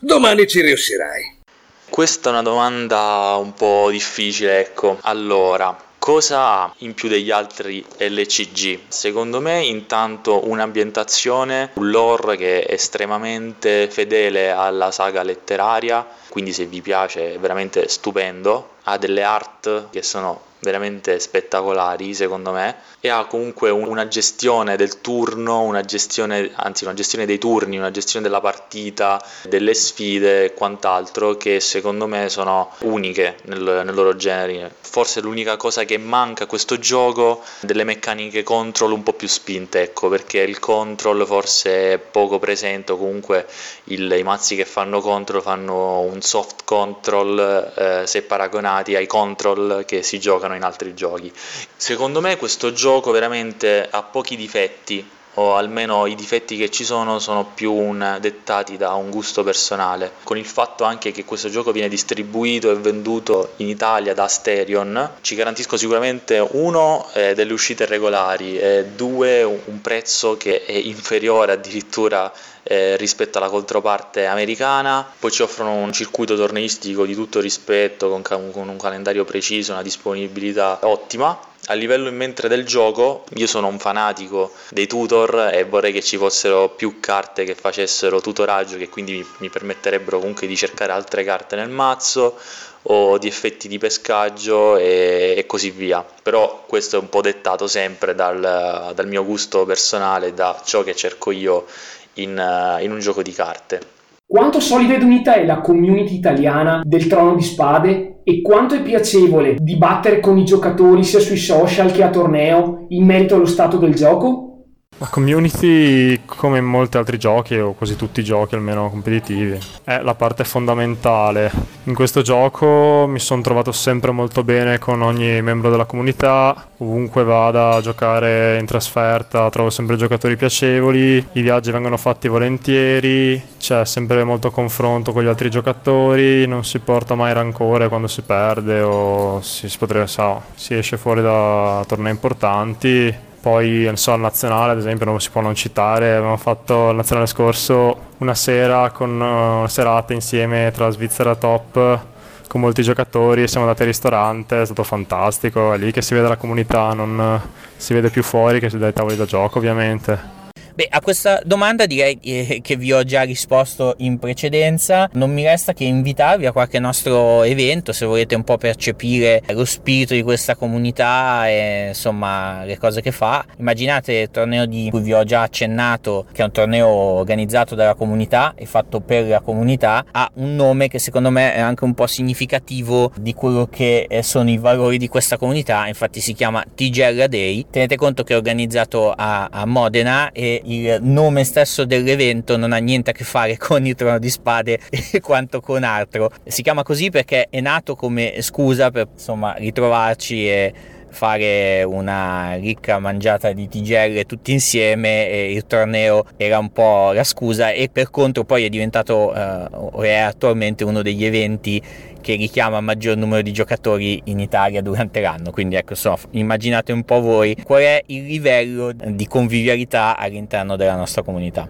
Domani 0.00 0.46
ci 0.46 0.60
riuscirai. 0.60 1.40
Questa 1.88 2.30
è 2.30 2.32
una 2.32 2.42
domanda 2.42 3.36
un 3.38 3.54
po' 3.54 3.88
difficile 3.90 4.60
ecco. 4.60 4.98
Allora 5.02 5.90
Cosa 6.02 6.40
ha 6.40 6.74
in 6.78 6.94
più 6.94 7.08
degli 7.08 7.30
altri 7.30 7.86
LCG? 7.96 8.80
Secondo 8.88 9.40
me 9.40 9.62
intanto 9.62 10.48
un'ambientazione, 10.48 11.70
un 11.74 11.90
lore 11.90 12.36
che 12.36 12.64
è 12.64 12.72
estremamente 12.72 13.88
fedele 13.88 14.50
alla 14.50 14.90
saga 14.90 15.22
letteraria, 15.22 16.04
quindi 16.28 16.52
se 16.52 16.66
vi 16.66 16.82
piace 16.82 17.34
è 17.34 17.38
veramente 17.38 17.86
stupendo, 17.86 18.70
ha 18.82 18.98
delle 18.98 19.22
art 19.22 19.90
che 19.90 20.02
sono 20.02 20.50
veramente 20.62 21.18
spettacolari 21.18 22.14
secondo 22.14 22.52
me 22.52 22.76
e 23.00 23.08
ha 23.08 23.24
comunque 23.24 23.70
una 23.70 24.06
gestione 24.06 24.76
del 24.76 25.00
turno, 25.00 25.62
una 25.62 25.80
gestione, 25.82 26.52
anzi 26.54 26.84
una 26.84 26.94
gestione 26.94 27.26
dei 27.26 27.38
turni, 27.38 27.76
una 27.76 27.90
gestione 27.90 28.24
della 28.24 28.40
partita, 28.40 29.20
delle 29.42 29.74
sfide 29.74 30.44
e 30.44 30.54
quant'altro 30.54 31.36
che 31.36 31.58
secondo 31.58 32.06
me 32.06 32.28
sono 32.28 32.70
uniche 32.82 33.38
nel, 33.46 33.82
nel 33.84 33.92
loro 33.92 34.14
genere. 34.14 34.72
Forse 34.80 35.20
l'unica 35.20 35.56
cosa 35.56 35.82
che 35.84 35.98
manca 35.98 36.44
a 36.44 36.46
questo 36.46 36.78
gioco 36.78 37.42
delle 37.60 37.82
meccaniche 37.82 38.44
control 38.44 38.92
un 38.92 39.02
po' 39.02 39.14
più 39.14 39.26
spinte, 39.26 39.82
ecco, 39.82 40.08
perché 40.08 40.38
il 40.38 40.60
control 40.60 41.26
forse 41.26 41.94
è 41.94 41.98
poco 41.98 42.38
presente 42.38 42.92
o 42.92 42.96
comunque 42.96 43.48
il, 43.84 44.14
i 44.16 44.22
mazzi 44.22 44.54
che 44.54 44.64
fanno 44.64 45.00
control 45.00 45.42
fanno 45.42 46.00
un 46.00 46.20
soft 46.22 46.62
control 46.64 47.72
eh, 47.76 48.06
se 48.06 48.22
paragonati 48.22 48.94
ai 48.94 49.06
control 49.06 49.84
che 49.84 50.04
si 50.04 50.20
giocano 50.20 50.51
in 50.56 50.62
altri 50.62 50.94
giochi. 50.94 51.32
Secondo 51.76 52.20
me 52.20 52.36
questo 52.36 52.72
gioco 52.72 53.10
veramente 53.10 53.88
ha 53.90 54.02
pochi 54.02 54.36
difetti 54.36 55.08
o 55.34 55.56
almeno 55.56 56.06
i 56.06 56.14
difetti 56.14 56.56
che 56.56 56.70
ci 56.70 56.84
sono 56.84 57.18
sono 57.18 57.44
più 57.54 57.72
un, 57.72 58.18
dettati 58.20 58.76
da 58.76 58.92
un 58.94 59.10
gusto 59.10 59.42
personale, 59.42 60.12
con 60.24 60.36
il 60.36 60.44
fatto 60.44 60.84
anche 60.84 61.12
che 61.12 61.24
questo 61.24 61.48
gioco 61.48 61.72
viene 61.72 61.88
distribuito 61.88 62.70
e 62.70 62.74
venduto 62.74 63.52
in 63.56 63.68
Italia 63.68 64.14
da 64.14 64.24
Asterion, 64.24 65.12
ci 65.20 65.34
garantisco 65.34 65.76
sicuramente 65.76 66.38
uno 66.38 67.08
eh, 67.14 67.34
delle 67.34 67.52
uscite 67.52 67.86
regolari 67.86 68.58
e 68.58 68.86
due 68.94 69.42
un 69.42 69.80
prezzo 69.80 70.36
che 70.36 70.64
è 70.64 70.72
inferiore 70.72 71.52
addirittura 71.52 72.32
eh, 72.64 72.96
rispetto 72.96 73.38
alla 73.38 73.48
controparte 73.48 74.26
americana, 74.26 75.06
poi 75.18 75.30
ci 75.30 75.42
offrono 75.42 75.74
un 75.74 75.92
circuito 75.92 76.36
torneistico 76.36 77.04
di 77.04 77.14
tutto 77.14 77.40
rispetto 77.40 78.08
con, 78.08 78.22
con 78.22 78.68
un 78.68 78.78
calendario 78.78 79.24
preciso, 79.24 79.72
una 79.72 79.82
disponibilità 79.82 80.78
ottima 80.82 81.50
a 81.66 81.74
livello 81.74 82.08
in 82.08 82.16
mente 82.16 82.48
del 82.48 82.66
gioco, 82.66 83.24
io 83.34 83.46
sono 83.46 83.68
un 83.68 83.78
fanatico 83.78 84.52
dei 84.70 84.88
tutor 84.88 85.50
e 85.52 85.64
vorrei 85.64 85.92
che 85.92 86.02
ci 86.02 86.16
fossero 86.16 86.70
più 86.70 86.98
carte 86.98 87.44
che 87.44 87.54
facessero 87.54 88.20
tutoraggio, 88.20 88.76
che 88.76 88.88
quindi 88.88 89.24
mi, 89.38 89.48
permetterebbero 89.48 90.18
comunque 90.18 90.48
di 90.48 90.56
cercare 90.56 90.92
altre 90.92 91.22
carte 91.22 91.54
nel 91.54 91.68
mazzo 91.68 92.36
o 92.84 93.16
di 93.16 93.28
effetti 93.28 93.68
di 93.68 93.78
pescaggio 93.78 94.76
e, 94.76 95.34
e, 95.36 95.46
così 95.46 95.70
via. 95.70 96.04
Però 96.22 96.64
questo 96.66 96.96
è 96.96 97.00
un 97.00 97.08
po' 97.08 97.20
dettato 97.20 97.68
sempre 97.68 98.16
dal, 98.16 98.92
dal 98.94 99.06
mio 99.06 99.24
gusto 99.24 99.64
personale, 99.64 100.34
da 100.34 100.60
ciò 100.64 100.82
che 100.82 100.96
cerco 100.96 101.30
io 101.30 101.66
in, 102.14 102.78
in 102.80 102.90
un 102.90 102.98
gioco 102.98 103.22
di 103.22 103.32
carte. 103.32 104.00
Quanto 104.32 104.60
solida 104.60 104.94
ed 104.94 105.02
unita 105.02 105.34
è 105.34 105.44
la 105.44 105.60
community 105.60 106.14
italiana 106.14 106.80
del 106.86 107.06
Trono 107.06 107.34
di 107.34 107.42
Spade 107.42 108.20
e 108.24 108.40
quanto 108.40 108.74
è 108.74 108.80
piacevole 108.80 109.56
dibattere 109.60 110.20
con 110.20 110.38
i 110.38 110.44
giocatori 110.46 111.04
sia 111.04 111.20
sui 111.20 111.36
social 111.36 111.92
che 111.92 112.02
a 112.02 112.08
torneo 112.08 112.86
in 112.88 113.04
merito 113.04 113.34
allo 113.34 113.44
stato 113.44 113.76
del 113.76 113.94
gioco? 113.94 114.51
La 114.98 115.08
community, 115.08 116.20
come 116.26 116.58
in 116.58 116.64
molti 116.64 116.96
altri 116.96 117.18
giochi, 117.18 117.58
o 117.58 117.72
quasi 117.72 117.96
tutti 117.96 118.20
i 118.20 118.24
giochi 118.24 118.54
almeno 118.54 118.88
competitivi, 118.88 119.58
è 119.82 120.00
la 120.00 120.14
parte 120.14 120.44
fondamentale. 120.44 121.50
In 121.84 121.94
questo 121.94 122.22
gioco 122.22 123.06
mi 123.08 123.18
sono 123.18 123.42
trovato 123.42 123.72
sempre 123.72 124.12
molto 124.12 124.44
bene 124.44 124.78
con 124.78 125.02
ogni 125.02 125.42
membro 125.42 125.70
della 125.70 125.86
comunità, 125.86 126.68
ovunque 126.76 127.24
vada 127.24 127.70
a 127.70 127.80
giocare 127.80 128.58
in 128.60 128.66
trasferta 128.66 129.50
trovo 129.50 129.70
sempre 129.70 129.96
giocatori 129.96 130.36
piacevoli, 130.36 131.16
i 131.32 131.42
viaggi 131.42 131.72
vengono 131.72 131.96
fatti 131.96 132.28
volentieri, 132.28 133.42
c'è 133.58 133.84
sempre 133.84 134.22
molto 134.22 134.52
confronto 134.52 135.12
con 135.12 135.24
gli 135.24 135.28
altri 135.28 135.50
giocatori, 135.50 136.46
non 136.46 136.64
si 136.64 136.78
porta 136.78 137.16
mai 137.16 137.32
rancore 137.32 137.88
quando 137.88 138.06
si 138.06 138.22
perde 138.22 138.80
o 138.82 139.40
si, 139.40 139.68
si, 139.68 139.78
potrebbe, 139.78 140.06
so, 140.06 140.42
si 140.54 140.74
esce 140.74 140.96
fuori 140.96 141.22
da 141.22 141.82
tornei 141.88 142.12
importanti 142.12 143.30
poi 143.42 143.82
non 143.86 143.96
so, 143.96 144.12
al 144.12 144.20
nazionale 144.20 144.72
ad 144.72 144.78
esempio 144.78 145.04
non 145.04 145.20
si 145.20 145.28
può 145.30 145.40
non 145.40 145.56
citare, 145.56 146.14
abbiamo 146.14 146.36
fatto 146.36 146.90
il 146.90 146.96
nazionale 146.96 147.26
scorso 147.26 148.10
una 148.18 148.36
sera 148.36 148.90
con 148.90 149.10
una 149.10 149.68
serata 149.68 150.12
insieme 150.14 150.70
tra 150.72 150.88
Svizzera 150.90 151.34
Top 151.34 152.00
con 152.46 152.60
molti 152.60 152.82
giocatori, 152.82 153.48
siamo 153.48 153.66
andati 153.66 153.82
al 153.82 153.88
ristorante, 153.88 154.60
è 154.60 154.64
stato 154.64 154.84
fantastico, 154.84 155.72
è 155.72 155.78
lì 155.78 155.90
che 155.90 156.02
si 156.02 156.14
vede 156.14 156.28
la 156.28 156.36
comunità, 156.36 156.92
non 156.92 157.40
si 157.76 157.94
vede 157.94 158.10
più 158.10 158.22
fuori 158.22 158.60
che 158.60 158.70
si 158.70 158.78
dai 158.78 158.92
tavoli 158.92 159.16
da 159.16 159.24
gioco 159.24 159.58
ovviamente. 159.58 160.41
Beh, 160.74 160.86
a 160.88 161.02
questa 161.02 161.42
domanda 161.44 161.84
direi 161.84 162.18
eh, 162.22 162.60
che 162.62 162.76
vi 162.76 162.94
ho 162.94 163.04
già 163.04 163.22
risposto 163.22 163.94
in 163.98 164.18
precedenza. 164.18 165.06
Non 165.12 165.30
mi 165.30 165.44
resta 165.44 165.74
che 165.74 165.84
invitarvi 165.84 166.46
a 166.46 166.52
qualche 166.52 166.78
nostro 166.78 167.42
evento 167.42 167.92
se 167.92 168.06
volete 168.06 168.34
un 168.34 168.42
po' 168.42 168.56
percepire 168.56 169.42
lo 169.48 169.66
spirito 169.66 170.14
di 170.14 170.22
questa 170.22 170.56
comunità 170.56 171.46
e 171.46 171.88
insomma 171.88 172.64
le 172.64 172.78
cose 172.78 173.02
che 173.02 173.12
fa. 173.12 173.44
Immaginate 173.58 174.12
il 174.12 174.30
torneo 174.30 174.64
di 174.64 174.88
cui 174.90 175.02
vi 175.02 175.12
ho 175.12 175.24
già 175.24 175.42
accennato, 175.42 176.24
che 176.32 176.40
è 176.40 176.44
un 176.46 176.52
torneo 176.52 176.88
organizzato 176.88 177.74
dalla 177.74 177.94
comunità 177.94 178.54
e 178.56 178.64
fatto 178.64 179.00
per 179.00 179.26
la 179.26 179.40
comunità, 179.40 180.06
ha 180.10 180.30
un 180.36 180.54
nome 180.54 180.88
che 180.88 180.98
secondo 180.98 181.30
me 181.30 181.52
è 181.52 181.60
anche 181.60 181.84
un 181.84 181.92
po' 181.92 182.06
significativo 182.06 183.12
di 183.20 183.34
quello 183.34 183.68
che 183.70 184.06
eh, 184.08 184.22
sono 184.22 184.48
i 184.48 184.56
valori 184.56 184.96
di 184.96 185.08
questa 185.08 185.36
comunità. 185.36 185.86
Infatti 185.86 186.20
si 186.20 186.32
chiama 186.32 186.64
TGR 186.74 187.28
Day. 187.28 187.66
Tenete 187.70 187.96
conto 187.96 188.24
che 188.24 188.32
è 188.32 188.36
organizzato 188.36 189.12
a, 189.12 189.48
a 189.50 189.66
Modena 189.66 190.32
e 190.32 190.60
il 190.64 190.98
nome 191.02 191.44
stesso 191.44 191.84
dell'evento 191.84 192.56
non 192.56 192.72
ha 192.72 192.78
niente 192.78 193.10
a 193.10 193.12
che 193.12 193.24
fare 193.24 193.56
con 193.58 193.86
il 193.86 193.94
trono 193.94 194.18
di 194.18 194.30
spade 194.30 194.78
quanto 195.20 195.60
con 195.60 195.82
altro. 195.82 196.30
Si 196.44 196.62
chiama 196.62 196.82
così 196.82 197.10
perché 197.10 197.48
è 197.50 197.60
nato 197.60 197.94
come 197.94 198.40
scusa 198.40 198.90
per 198.90 199.08
insomma 199.12 199.54
ritrovarci 199.54 200.48
e 200.48 200.72
fare 201.12 201.82
una 201.82 202.54
ricca 202.54 202.98
mangiata 202.98 203.52
di 203.52 203.68
tigelle 203.68 204.24
tutti 204.24 204.50
insieme 204.52 205.46
il 205.50 205.66
torneo 205.66 206.24
era 206.38 206.58
un 206.58 206.72
po' 206.72 207.12
la 207.12 207.22
scusa 207.22 207.70
e 207.70 207.90
per 207.92 208.10
contro 208.10 208.44
poi 208.44 208.64
è 208.64 208.68
diventato 208.70 209.30
uh, 209.30 210.00
è 210.00 210.14
attualmente 210.16 210.84
uno 210.84 211.02
degli 211.02 211.24
eventi 211.24 211.80
che 212.22 212.36
richiama 212.36 212.80
maggior 212.80 213.16
numero 213.16 213.42
di 213.42 213.52
giocatori 213.52 214.22
in 214.24 214.40
Italia 214.40 214.80
durante 214.80 215.20
l'anno. 215.20 215.50
Quindi 215.50 215.74
ecco, 215.74 215.94
so, 215.94 216.16
immaginate 216.30 216.92
un 216.92 217.04
po' 217.04 217.20
voi 217.20 217.54
qual 217.62 217.82
è 217.82 218.02
il 218.06 218.24
livello 218.24 218.92
di 218.92 219.26
convivialità 219.26 220.16
all'interno 220.16 220.76
della 220.76 220.96
nostra 220.96 221.22
comunità. 221.22 221.68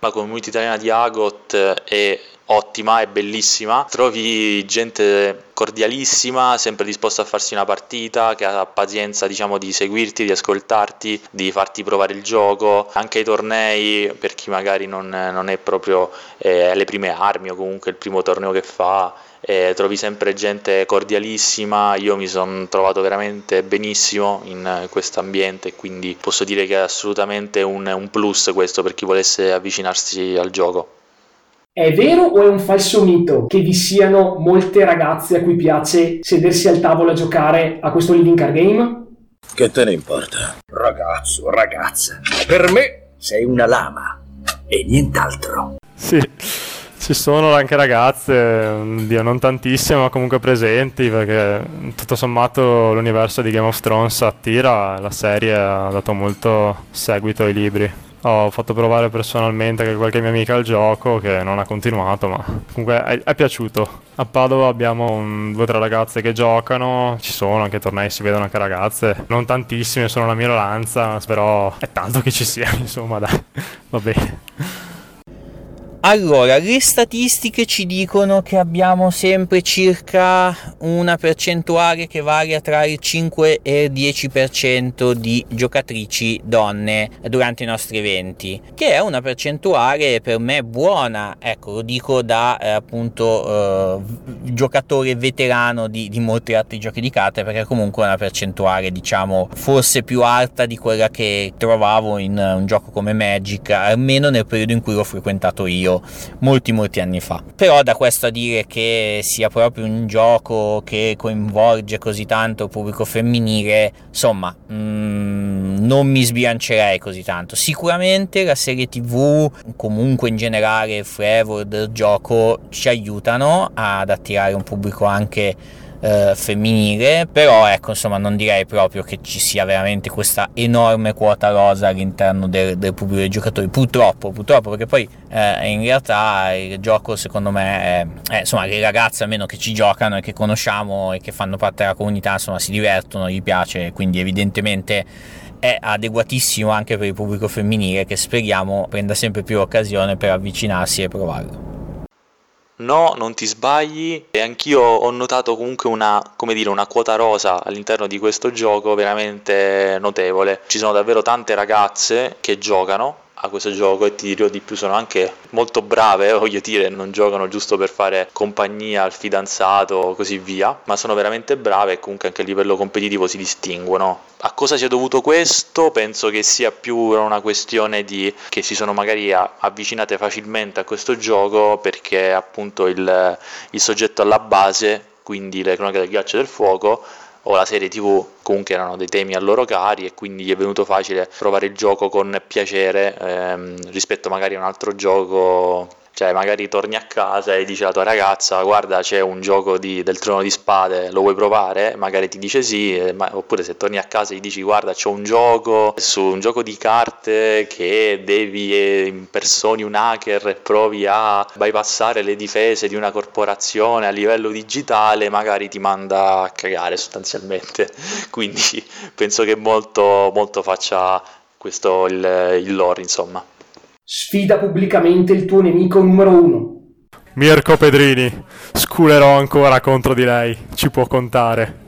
La 0.00 0.10
community 0.10 0.48
italiana 0.48 0.76
di 0.76 0.90
Agot 0.90 1.54
è 1.84 2.18
ottima, 2.52 3.00
è 3.00 3.06
bellissima, 3.06 3.86
trovi 3.88 4.64
gente 4.64 5.44
cordialissima, 5.54 6.58
sempre 6.58 6.84
disposta 6.84 7.22
a 7.22 7.24
farsi 7.24 7.54
una 7.54 7.64
partita, 7.64 8.34
che 8.34 8.44
ha 8.44 8.66
pazienza 8.66 9.26
diciamo 9.26 9.56
di 9.56 9.72
seguirti, 9.72 10.24
di 10.24 10.32
ascoltarti, 10.32 11.20
di 11.30 11.52
farti 11.52 11.84
provare 11.84 12.12
il 12.12 12.22
gioco, 12.22 12.88
anche 12.92 13.18
ai 13.18 13.24
tornei 13.24 14.12
per 14.14 14.34
chi 14.34 14.50
magari 14.50 14.86
non, 14.86 15.08
non 15.08 15.48
è 15.48 15.58
proprio 15.58 16.10
eh, 16.38 16.70
alle 16.70 16.84
prime 16.84 17.10
armi 17.10 17.50
o 17.50 17.54
comunque 17.54 17.92
il 17.92 17.96
primo 17.96 18.22
torneo 18.22 18.50
che 18.50 18.62
fa 18.62 19.14
eh, 19.40 19.72
trovi 19.76 19.96
sempre 19.96 20.34
gente 20.34 20.84
cordialissima, 20.86 21.94
io 21.96 22.16
mi 22.16 22.26
sono 22.26 22.66
trovato 22.68 23.00
veramente 23.00 23.62
benissimo 23.62 24.40
in 24.44 24.88
questo 24.90 25.20
ambiente 25.20 25.74
quindi 25.74 26.16
posso 26.20 26.44
dire 26.44 26.66
che 26.66 26.74
è 26.74 26.78
assolutamente 26.78 27.62
un, 27.62 27.86
un 27.86 28.10
plus 28.10 28.50
questo 28.52 28.82
per 28.82 28.94
chi 28.94 29.04
volesse 29.04 29.52
avvicinarsi 29.52 30.36
al 30.36 30.50
gioco. 30.50 30.98
È 31.72 31.94
vero 31.94 32.22
o 32.24 32.42
è 32.42 32.48
un 32.48 32.58
falso 32.58 33.04
mito 33.04 33.46
che 33.46 33.60
vi 33.60 33.72
siano 33.72 34.34
molte 34.40 34.84
ragazze 34.84 35.38
a 35.38 35.42
cui 35.44 35.54
piace 35.54 36.18
sedersi 36.20 36.66
al 36.66 36.80
tavolo 36.80 37.12
a 37.12 37.14
giocare 37.14 37.78
a 37.80 37.92
questo 37.92 38.12
living 38.12 38.36
card 38.36 38.54
game? 38.54 39.06
Che 39.54 39.70
te 39.70 39.84
ne 39.84 39.92
importa? 39.92 40.56
Ragazzo, 40.66 41.48
ragazza, 41.48 42.18
per 42.48 42.72
me 42.72 43.12
sei 43.18 43.44
una 43.44 43.66
lama 43.66 44.20
e 44.66 44.84
nient'altro. 44.84 45.76
Sì. 45.94 46.20
Ci 46.98 47.14
sono 47.14 47.54
anche 47.54 47.76
ragazze, 47.76 48.32
oddio, 48.32 49.22
non 49.22 49.38
tantissime, 49.38 50.00
ma 50.00 50.08
comunque 50.08 50.40
presenti, 50.40 51.08
perché 51.08 51.64
tutto 51.94 52.16
sommato 52.16 52.92
l'universo 52.94 53.42
di 53.42 53.52
Game 53.52 53.68
of 53.68 53.78
Thrones 53.78 54.20
attira, 54.22 54.98
la 54.98 55.10
serie 55.12 55.54
ha 55.54 55.88
dato 55.88 56.12
molto 56.14 56.86
seguito 56.90 57.44
ai 57.44 57.52
libri. 57.52 57.90
Ho 58.22 58.50
fatto 58.50 58.74
provare 58.74 59.08
personalmente 59.08 59.82
anche 59.82 59.96
qualche 59.96 60.20
mia 60.20 60.28
amica 60.28 60.54
al 60.54 60.62
gioco 60.62 61.18
che 61.18 61.42
non 61.42 61.58
ha 61.58 61.64
continuato, 61.64 62.28
ma 62.28 62.44
comunque 62.72 63.02
è, 63.02 63.22
è 63.22 63.34
piaciuto. 63.34 64.02
A 64.16 64.26
Padova 64.26 64.68
abbiamo 64.68 65.10
un, 65.10 65.52
due 65.52 65.62
o 65.62 65.66
tre 65.66 65.78
ragazze 65.78 66.20
che 66.20 66.32
giocano, 66.32 67.16
ci 67.20 67.32
sono 67.32 67.62
anche 67.62 67.78
tornei, 67.78 68.10
si 68.10 68.22
vedono 68.22 68.44
anche 68.44 68.58
ragazze, 68.58 69.24
non 69.28 69.46
tantissime, 69.46 70.08
sono 70.08 70.26
la 70.26 70.34
minoranza, 70.34 71.18
però 71.26 71.74
è 71.78 71.88
tanto 71.90 72.20
che 72.20 72.30
ci 72.30 72.44
sia, 72.44 72.70
insomma, 72.76 73.18
dai, 73.18 73.42
va 73.88 73.98
bene. 73.98 74.38
Allora, 76.02 76.56
le 76.56 76.80
statistiche 76.80 77.66
ci 77.66 77.84
dicono 77.84 78.40
che 78.40 78.56
abbiamo 78.56 79.10
sempre 79.10 79.60
circa 79.60 80.56
una 80.78 81.18
percentuale 81.18 82.06
che 82.06 82.22
varia 82.22 82.62
tra 82.62 82.86
il 82.86 82.96
5 82.98 83.58
e 83.60 83.84
il 83.84 83.92
10% 83.92 85.12
di 85.12 85.44
giocatrici 85.46 86.40
donne 86.42 87.10
durante 87.28 87.64
i 87.64 87.66
nostri 87.66 87.98
eventi, 87.98 88.58
che 88.74 88.92
è 88.92 88.98
una 89.00 89.20
percentuale 89.20 90.22
per 90.22 90.38
me 90.38 90.64
buona, 90.64 91.36
ecco, 91.38 91.72
lo 91.72 91.82
dico 91.82 92.22
da 92.22 92.56
eh, 92.56 92.70
appunto 92.70 93.98
eh, 93.98 94.52
giocatore 94.54 95.14
veterano 95.16 95.86
di, 95.86 96.08
di 96.08 96.18
molti 96.18 96.54
altri 96.54 96.78
giochi 96.78 97.02
di 97.02 97.10
carte, 97.10 97.44
perché 97.44 97.66
comunque 97.66 98.04
è 98.04 98.06
una 98.06 98.16
percentuale, 98.16 98.90
diciamo, 98.90 99.50
forse 99.52 100.02
più 100.02 100.22
alta 100.22 100.64
di 100.64 100.78
quella 100.78 101.10
che 101.10 101.52
trovavo 101.58 102.16
in 102.16 102.38
un 102.38 102.64
gioco 102.64 102.90
come 102.90 103.12
Magic, 103.12 103.68
almeno 103.68 104.30
nel 104.30 104.46
periodo 104.46 104.72
in 104.72 104.80
cui 104.80 104.94
l'ho 104.94 105.04
frequentato 105.04 105.66
io 105.66 105.88
io 105.90 106.02
molti 106.40 106.72
molti 106.72 107.00
anni 107.00 107.20
fa. 107.20 107.42
Però 107.54 107.82
da 107.82 107.94
questo 107.94 108.26
a 108.26 108.30
dire 108.30 108.66
che 108.66 109.20
sia 109.22 109.48
proprio 109.48 109.84
un 109.84 110.06
gioco 110.06 110.82
che 110.84 111.14
coinvolge 111.16 111.98
così 111.98 112.24
tanto 112.24 112.64
il 112.64 112.70
pubblico 112.70 113.04
femminile, 113.04 113.92
insomma, 114.08 114.54
mm, 114.72 115.84
non 115.84 116.06
mi 116.06 116.22
sbilancerei 116.22 116.98
così 116.98 117.22
tanto. 117.22 117.56
Sicuramente 117.56 118.44
la 118.44 118.54
serie 118.54 118.88
TV, 118.88 119.50
comunque 119.76 120.28
in 120.28 120.36
generale 120.36 120.98
il 120.98 121.04
del 121.66 121.90
gioco 121.92 122.60
ci 122.68 122.88
aiutano 122.88 123.70
ad 123.74 124.10
attirare 124.10 124.52
un 124.52 124.62
pubblico 124.62 125.04
anche 125.04 125.56
eh, 126.00 126.32
femminile, 126.34 127.28
però 127.30 127.66
ecco 127.66 127.90
insomma 127.90 128.18
non 128.18 128.36
direi 128.36 128.66
proprio 128.66 129.02
che 129.02 129.18
ci 129.22 129.38
sia 129.38 129.64
veramente 129.64 130.08
questa 130.08 130.50
enorme 130.54 131.12
quota 131.12 131.50
rosa 131.50 131.88
all'interno 131.88 132.48
del, 132.48 132.78
del 132.78 132.94
pubblico 132.94 133.20
dei 133.20 133.28
giocatori, 133.28 133.68
purtroppo, 133.68 134.30
purtroppo 134.30 134.70
perché 134.70 134.86
poi 134.86 135.08
eh, 135.28 135.70
in 135.70 135.82
realtà 135.82 136.52
il 136.54 136.78
gioco 136.78 137.16
secondo 137.16 137.50
me 137.50 137.80
è, 137.80 138.06
è, 138.30 138.38
insomma 138.40 138.64
le 138.64 138.80
ragazze 138.80 139.22
almeno 139.24 139.46
che 139.46 139.58
ci 139.58 139.72
giocano 139.74 140.16
e 140.16 140.20
che 140.20 140.32
conosciamo 140.32 141.12
e 141.12 141.20
che 141.20 141.32
fanno 141.32 141.56
parte 141.56 141.82
della 141.82 141.94
comunità 141.94 142.32
insomma 142.32 142.58
si 142.58 142.70
divertono, 142.70 143.28
gli 143.28 143.42
piace, 143.42 143.92
quindi 143.92 144.20
evidentemente 144.20 145.04
è 145.58 145.76
adeguatissimo 145.78 146.70
anche 146.70 146.96
per 146.96 147.06
il 147.06 147.14
pubblico 147.14 147.46
femminile 147.46 148.06
che 148.06 148.16
speriamo 148.16 148.86
prenda 148.88 149.14
sempre 149.14 149.42
più 149.42 149.60
occasione 149.60 150.16
per 150.16 150.30
avvicinarsi 150.30 151.02
e 151.02 151.08
provarlo. 151.08 151.89
No, 152.80 153.14
non 153.16 153.34
ti 153.34 153.46
sbagli. 153.46 154.26
E 154.30 154.40
anch'io 154.40 154.80
ho 154.80 155.10
notato 155.10 155.56
comunque 155.56 155.88
una, 155.88 156.22
dire, 156.54 156.68
una 156.68 156.86
quota 156.86 157.16
rosa 157.16 157.62
all'interno 157.62 158.06
di 158.06 158.18
questo 158.18 158.50
gioco 158.50 158.94
veramente 158.94 159.98
notevole. 160.00 160.60
Ci 160.66 160.78
sono 160.78 160.92
davvero 160.92 161.22
tante 161.22 161.54
ragazze 161.54 162.36
che 162.40 162.58
giocano 162.58 163.28
a 163.42 163.48
questo 163.48 163.72
gioco 163.72 164.04
e 164.04 164.14
ti 164.14 164.26
dirò 164.34 164.48
di 164.48 164.60
più 164.60 164.76
sono 164.76 164.92
anche 164.92 165.32
molto 165.50 165.80
brave, 165.82 166.32
voglio 166.38 166.60
dire, 166.60 166.88
non 166.88 167.10
giocano 167.10 167.48
giusto 167.48 167.76
per 167.76 167.88
fare 167.88 168.28
compagnia 168.32 169.02
al 169.02 169.12
fidanzato 169.12 169.94
o 169.96 170.14
così 170.14 170.38
via, 170.38 170.78
ma 170.84 170.96
sono 170.96 171.14
veramente 171.14 171.56
brave 171.56 171.92
e 171.92 172.00
comunque 172.00 172.28
anche 172.28 172.42
a 172.42 172.44
livello 172.44 172.76
competitivo 172.76 173.26
si 173.26 173.38
distinguono. 173.38 174.28
A 174.42 174.52
cosa 174.52 174.76
sia 174.76 174.88
dovuto 174.88 175.20
questo? 175.20 175.90
Penso 175.90 176.28
che 176.28 176.42
sia 176.42 176.70
più 176.70 176.96
una 176.96 177.40
questione 177.40 178.04
di 178.04 178.32
che 178.48 178.62
si 178.62 178.74
sono 178.74 178.92
magari 178.92 179.32
avvicinate 179.32 180.16
facilmente 180.18 180.80
a 180.80 180.84
questo 180.84 181.16
gioco 181.16 181.78
perché 181.78 182.32
appunto 182.32 182.86
il, 182.86 183.38
il 183.70 183.80
soggetto 183.80 184.22
alla 184.22 184.38
base, 184.38 185.04
quindi 185.22 185.62
le 185.62 185.76
cronache 185.76 186.00
del 186.00 186.08
ghiaccio 186.08 186.36
e 186.36 186.38
del 186.40 186.48
fuoco, 186.48 187.04
o 187.44 187.56
la 187.56 187.64
serie 187.64 187.88
tv 187.88 188.24
comunque 188.42 188.74
erano 188.74 188.96
dei 188.96 189.06
temi 189.06 189.34
a 189.34 189.40
loro 189.40 189.64
cari 189.64 190.04
e 190.04 190.14
quindi 190.14 190.44
gli 190.44 190.52
è 190.52 190.56
venuto 190.56 190.84
facile 190.84 191.28
provare 191.38 191.66
il 191.66 191.74
gioco 191.74 192.08
con 192.08 192.40
piacere 192.46 193.16
ehm, 193.18 193.90
rispetto 193.90 194.28
magari 194.28 194.54
a 194.54 194.58
un 194.58 194.64
altro 194.64 194.94
gioco 194.94 195.88
cioè 196.12 196.32
magari 196.32 196.68
torni 196.68 196.96
a 196.96 197.02
casa 197.02 197.54
e 197.54 197.64
dici 197.64 197.82
alla 197.82 197.92
tua 197.92 198.02
ragazza 198.02 198.62
guarda 198.62 199.00
c'è 199.00 199.20
un 199.20 199.40
gioco 199.40 199.78
di, 199.78 200.02
del 200.02 200.18
trono 200.18 200.42
di 200.42 200.50
spade, 200.50 201.10
lo 201.10 201.20
vuoi 201.20 201.34
provare? 201.34 201.94
Magari 201.96 202.28
ti 202.28 202.38
dice 202.38 202.62
sì, 202.62 202.96
eh, 202.96 203.12
ma, 203.12 203.30
oppure 203.32 203.62
se 203.62 203.76
torni 203.76 203.98
a 203.98 204.04
casa 204.04 204.32
e 204.32 204.36
gli 204.36 204.40
dici 204.40 204.62
guarda 204.62 204.92
c'è 204.92 205.08
un 205.08 205.22
gioco 205.24 205.94
su 205.96 206.22
un 206.22 206.40
gioco 206.40 206.62
di 206.62 206.76
carte 206.76 207.66
che 207.68 208.22
devi 208.24 208.74
eh, 208.74 209.06
impersoni 209.06 209.82
un 209.82 209.94
hacker 209.94 210.48
e 210.48 210.54
provi 210.54 211.06
a 211.06 211.46
bypassare 211.54 212.22
le 212.22 212.36
difese 212.36 212.88
di 212.88 212.94
una 212.94 213.10
corporazione 213.10 214.06
a 214.06 214.10
livello 214.10 214.50
digitale, 214.50 215.28
magari 215.28 215.68
ti 215.68 215.78
manda 215.78 216.42
a 216.42 216.50
cagare 216.50 216.96
sostanzialmente. 216.96 217.90
Quindi 218.30 218.84
penso 219.14 219.44
che 219.44 219.56
molto, 219.56 220.30
molto 220.34 220.62
faccia 220.62 221.22
questo 221.56 222.06
il, 222.06 222.60
il 222.62 222.74
lore, 222.74 223.02
insomma. 223.02 223.44
Sfida 224.12 224.58
pubblicamente 224.58 225.32
il 225.32 225.44
tuo 225.44 225.60
nemico 225.60 226.02
numero 226.02 226.30
uno. 226.30 226.80
Mirko 227.34 227.76
Pedrini, 227.76 228.42
sculerò 228.72 229.38
ancora 229.38 229.80
contro 229.80 230.14
di 230.14 230.24
lei, 230.24 230.56
ci 230.74 230.90
può 230.90 231.06
contare. 231.06 231.86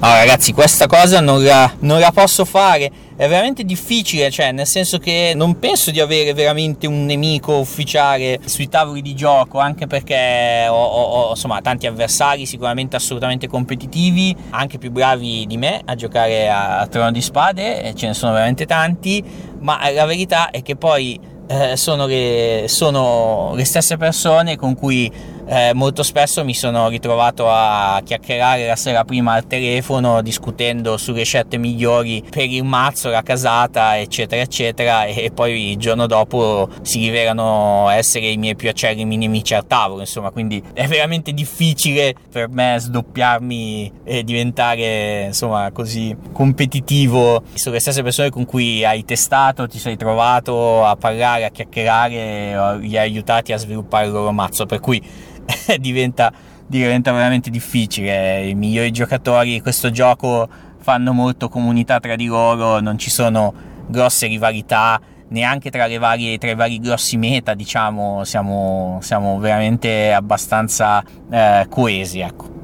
No, 0.00 0.08
ragazzi, 0.08 0.54
questa 0.54 0.86
cosa 0.86 1.20
non 1.20 1.44
la, 1.44 1.70
non 1.80 2.00
la, 2.00 2.12
posso 2.12 2.46
fare. 2.46 2.90
È 3.14 3.28
veramente 3.28 3.64
difficile, 3.64 4.30
cioè, 4.30 4.52
nel 4.52 4.66
senso 4.66 4.96
che 4.96 5.34
non 5.36 5.58
penso 5.58 5.90
di 5.90 6.00
avere 6.00 6.32
veramente 6.32 6.86
un 6.86 7.04
nemico 7.04 7.58
ufficiale 7.58 8.40
sui 8.46 8.70
tavoli 8.70 9.02
di 9.02 9.14
gioco, 9.14 9.58
anche 9.58 9.86
perché 9.86 10.66
ho, 10.66 10.82
ho, 10.82 11.26
ho 11.26 11.30
insomma, 11.32 11.60
tanti 11.60 11.86
avversari 11.86 12.46
sicuramente 12.46 12.96
assolutamente 12.96 13.48
competitivi, 13.48 14.34
anche 14.48 14.78
più 14.78 14.90
bravi 14.90 15.44
di 15.46 15.58
me 15.58 15.82
a 15.84 15.94
giocare 15.94 16.48
a, 16.48 16.78
a 16.78 16.86
Trono 16.86 17.12
di 17.12 17.20
Spade, 17.20 17.82
e 17.82 17.94
ce 17.94 18.06
ne 18.06 18.14
sono 18.14 18.32
veramente 18.32 18.64
tanti, 18.64 19.22
ma 19.58 19.78
la 19.90 20.06
verità 20.06 20.48
è 20.48 20.62
che 20.62 20.76
poi 20.76 21.36
eh, 21.50 21.76
sono, 21.76 22.06
le, 22.06 22.66
sono, 22.68 23.54
le, 23.56 23.64
stesse 23.64 23.96
persone 23.96 24.54
con 24.56 24.76
cui 24.76 25.10
eh, 25.50 25.74
molto 25.74 26.04
spesso 26.04 26.44
mi 26.44 26.54
sono 26.54 26.88
ritrovato 26.88 27.50
a 27.50 28.00
chiacchierare 28.04 28.68
la 28.68 28.76
sera 28.76 29.02
prima 29.02 29.32
al 29.32 29.48
telefono 29.48 30.22
discutendo 30.22 30.96
sulle 30.96 31.24
scelte 31.24 31.58
migliori 31.58 32.22
per 32.30 32.44
il 32.44 32.62
mazzo, 32.62 33.08
la 33.08 33.22
casata, 33.22 33.98
eccetera, 33.98 34.42
eccetera, 34.42 35.06
e 35.06 35.32
poi 35.34 35.72
il 35.72 35.76
giorno 35.76 36.06
dopo 36.06 36.68
si 36.82 37.00
rivelano 37.00 37.88
essere 37.90 38.28
i 38.28 38.36
miei 38.36 38.54
più 38.54 38.68
acerrimi 38.68 39.16
nemici 39.16 39.54
al 39.54 39.66
tavolo, 39.66 40.02
insomma, 40.02 40.30
quindi 40.30 40.62
è 40.72 40.86
veramente 40.86 41.32
difficile 41.32 42.14
per 42.30 42.48
me 42.48 42.76
sdoppiarmi 42.78 43.92
e 44.04 44.22
diventare, 44.22 45.24
insomma, 45.24 45.72
così 45.72 46.16
competitivo. 46.32 47.42
Sulle 47.54 47.80
stesse 47.80 48.04
persone 48.04 48.30
con 48.30 48.46
cui 48.46 48.84
hai 48.84 49.04
testato, 49.04 49.66
ti 49.66 49.80
sei 49.80 49.96
trovato 49.96 50.84
a 50.84 50.94
parlare, 50.94 51.44
a 51.44 51.50
chiacchierare, 51.50 52.78
li 52.78 52.96
hai 52.96 53.08
aiutati 53.08 53.52
a 53.52 53.56
sviluppare 53.56 54.06
il 54.06 54.12
loro 54.12 54.30
mazzo, 54.30 54.64
per 54.64 54.78
cui 54.78 55.02
diventa, 55.78 56.32
diventa 56.66 57.12
veramente 57.12 57.50
difficile. 57.50 58.46
I 58.46 58.54
migliori 58.54 58.90
giocatori 58.90 59.52
di 59.52 59.60
questo 59.60 59.90
gioco 59.90 60.48
fanno 60.80 61.12
molto 61.12 61.48
comunità 61.48 62.00
tra 62.00 62.16
di 62.16 62.26
loro, 62.26 62.80
non 62.80 62.98
ci 62.98 63.10
sono 63.10 63.52
grosse 63.86 64.26
rivalità 64.26 65.00
neanche 65.28 65.70
tra, 65.70 65.86
varie, 65.98 66.38
tra 66.38 66.50
i 66.50 66.54
vari 66.54 66.78
grossi 66.78 67.16
meta, 67.16 67.54
diciamo, 67.54 68.24
siamo, 68.24 68.98
siamo 69.00 69.38
veramente 69.38 70.12
abbastanza 70.12 71.02
eh, 71.30 71.66
coesi, 71.68 72.20
ecco. 72.20 72.59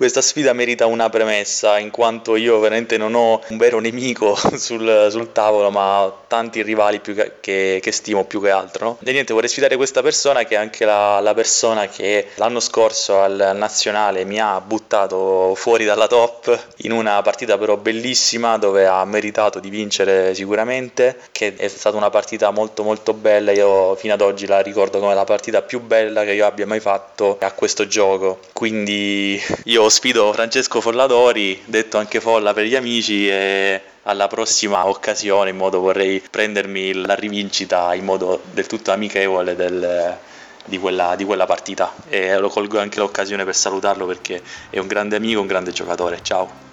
Questa 0.00 0.22
sfida 0.22 0.54
merita 0.54 0.86
una 0.86 1.10
premessa, 1.10 1.78
in 1.78 1.90
quanto 1.90 2.36
io 2.36 2.58
veramente 2.58 2.96
non 2.96 3.14
ho 3.14 3.42
un 3.48 3.58
vero 3.58 3.80
nemico 3.80 4.34
sul, 4.56 5.08
sul 5.10 5.32
tavolo, 5.32 5.70
ma 5.70 6.10
tanti 6.26 6.62
rivali 6.62 7.02
che, 7.02 7.32
che, 7.38 7.80
che, 7.82 7.92
stimo 7.92 8.24
più 8.24 8.40
che 8.40 8.48
altro. 8.48 8.84
No? 8.86 8.98
E 9.04 9.12
niente, 9.12 9.34
vorrei 9.34 9.50
sfidare 9.50 9.76
questa 9.76 10.00
persona 10.00 10.44
che 10.44 10.54
è 10.54 10.58
anche 10.58 10.86
la, 10.86 11.20
la 11.20 11.34
persona 11.34 11.86
che 11.88 12.28
l'anno 12.36 12.60
scorso 12.60 13.20
al 13.20 13.52
nazionale 13.54 14.24
mi 14.24 14.40
ha 14.40 14.58
buttato 14.62 15.54
fuori 15.54 15.84
dalla 15.84 16.06
top 16.06 16.68
in 16.76 16.92
una 16.92 17.20
partita 17.20 17.58
però 17.58 17.76
bellissima 17.76 18.56
dove 18.56 18.86
ha 18.86 19.04
meritato 19.04 19.60
di 19.60 19.68
vincere 19.68 20.34
sicuramente, 20.34 21.18
che 21.30 21.56
è 21.56 21.68
stata 21.68 21.98
una 21.98 22.08
partita 22.08 22.50
molto 22.52 22.84
molto 22.84 23.12
bella, 23.12 23.52
io 23.52 23.94
fino 23.96 24.14
ad 24.14 24.22
oggi 24.22 24.46
la 24.46 24.60
ricordo 24.60 24.98
come 24.98 25.14
la 25.14 25.24
partita 25.24 25.60
più 25.60 25.82
bella 25.82 26.24
che 26.24 26.32
io 26.32 26.46
abbia 26.46 26.66
mai 26.66 26.80
fatto 26.80 27.36
a 27.38 27.52
questo 27.52 27.86
gioco. 27.86 28.38
Quindi 28.54 29.38
io 29.64 29.88
sfido 29.90 30.32
Francesco 30.32 30.80
Folladori, 30.80 31.62
detto 31.66 31.98
anche 31.98 32.20
Folla 32.20 32.54
per 32.54 32.64
gli 32.64 32.76
amici, 32.76 33.28
e 33.28 33.80
alla 34.04 34.28
prossima 34.28 34.88
occasione 34.88 35.50
in 35.50 35.56
modo 35.56 35.80
vorrei 35.80 36.22
prendermi 36.30 36.94
la 36.94 37.14
rivincita 37.14 37.92
in 37.94 38.04
modo 38.04 38.40
del 38.52 38.66
tutto 38.66 38.92
amichevole 38.92 39.54
del, 39.54 40.16
di, 40.64 40.78
quella, 40.78 41.14
di 41.16 41.24
quella 41.24 41.44
partita 41.44 41.92
e 42.08 42.38
lo 42.38 42.48
colgo 42.48 42.78
anche 42.78 42.98
l'occasione 42.98 43.44
per 43.44 43.54
salutarlo 43.54 44.06
perché 44.06 44.40
è 44.70 44.78
un 44.78 44.86
grande 44.86 45.16
amico, 45.16 45.40
un 45.40 45.46
grande 45.46 45.72
giocatore. 45.72 46.20
Ciao! 46.22 46.68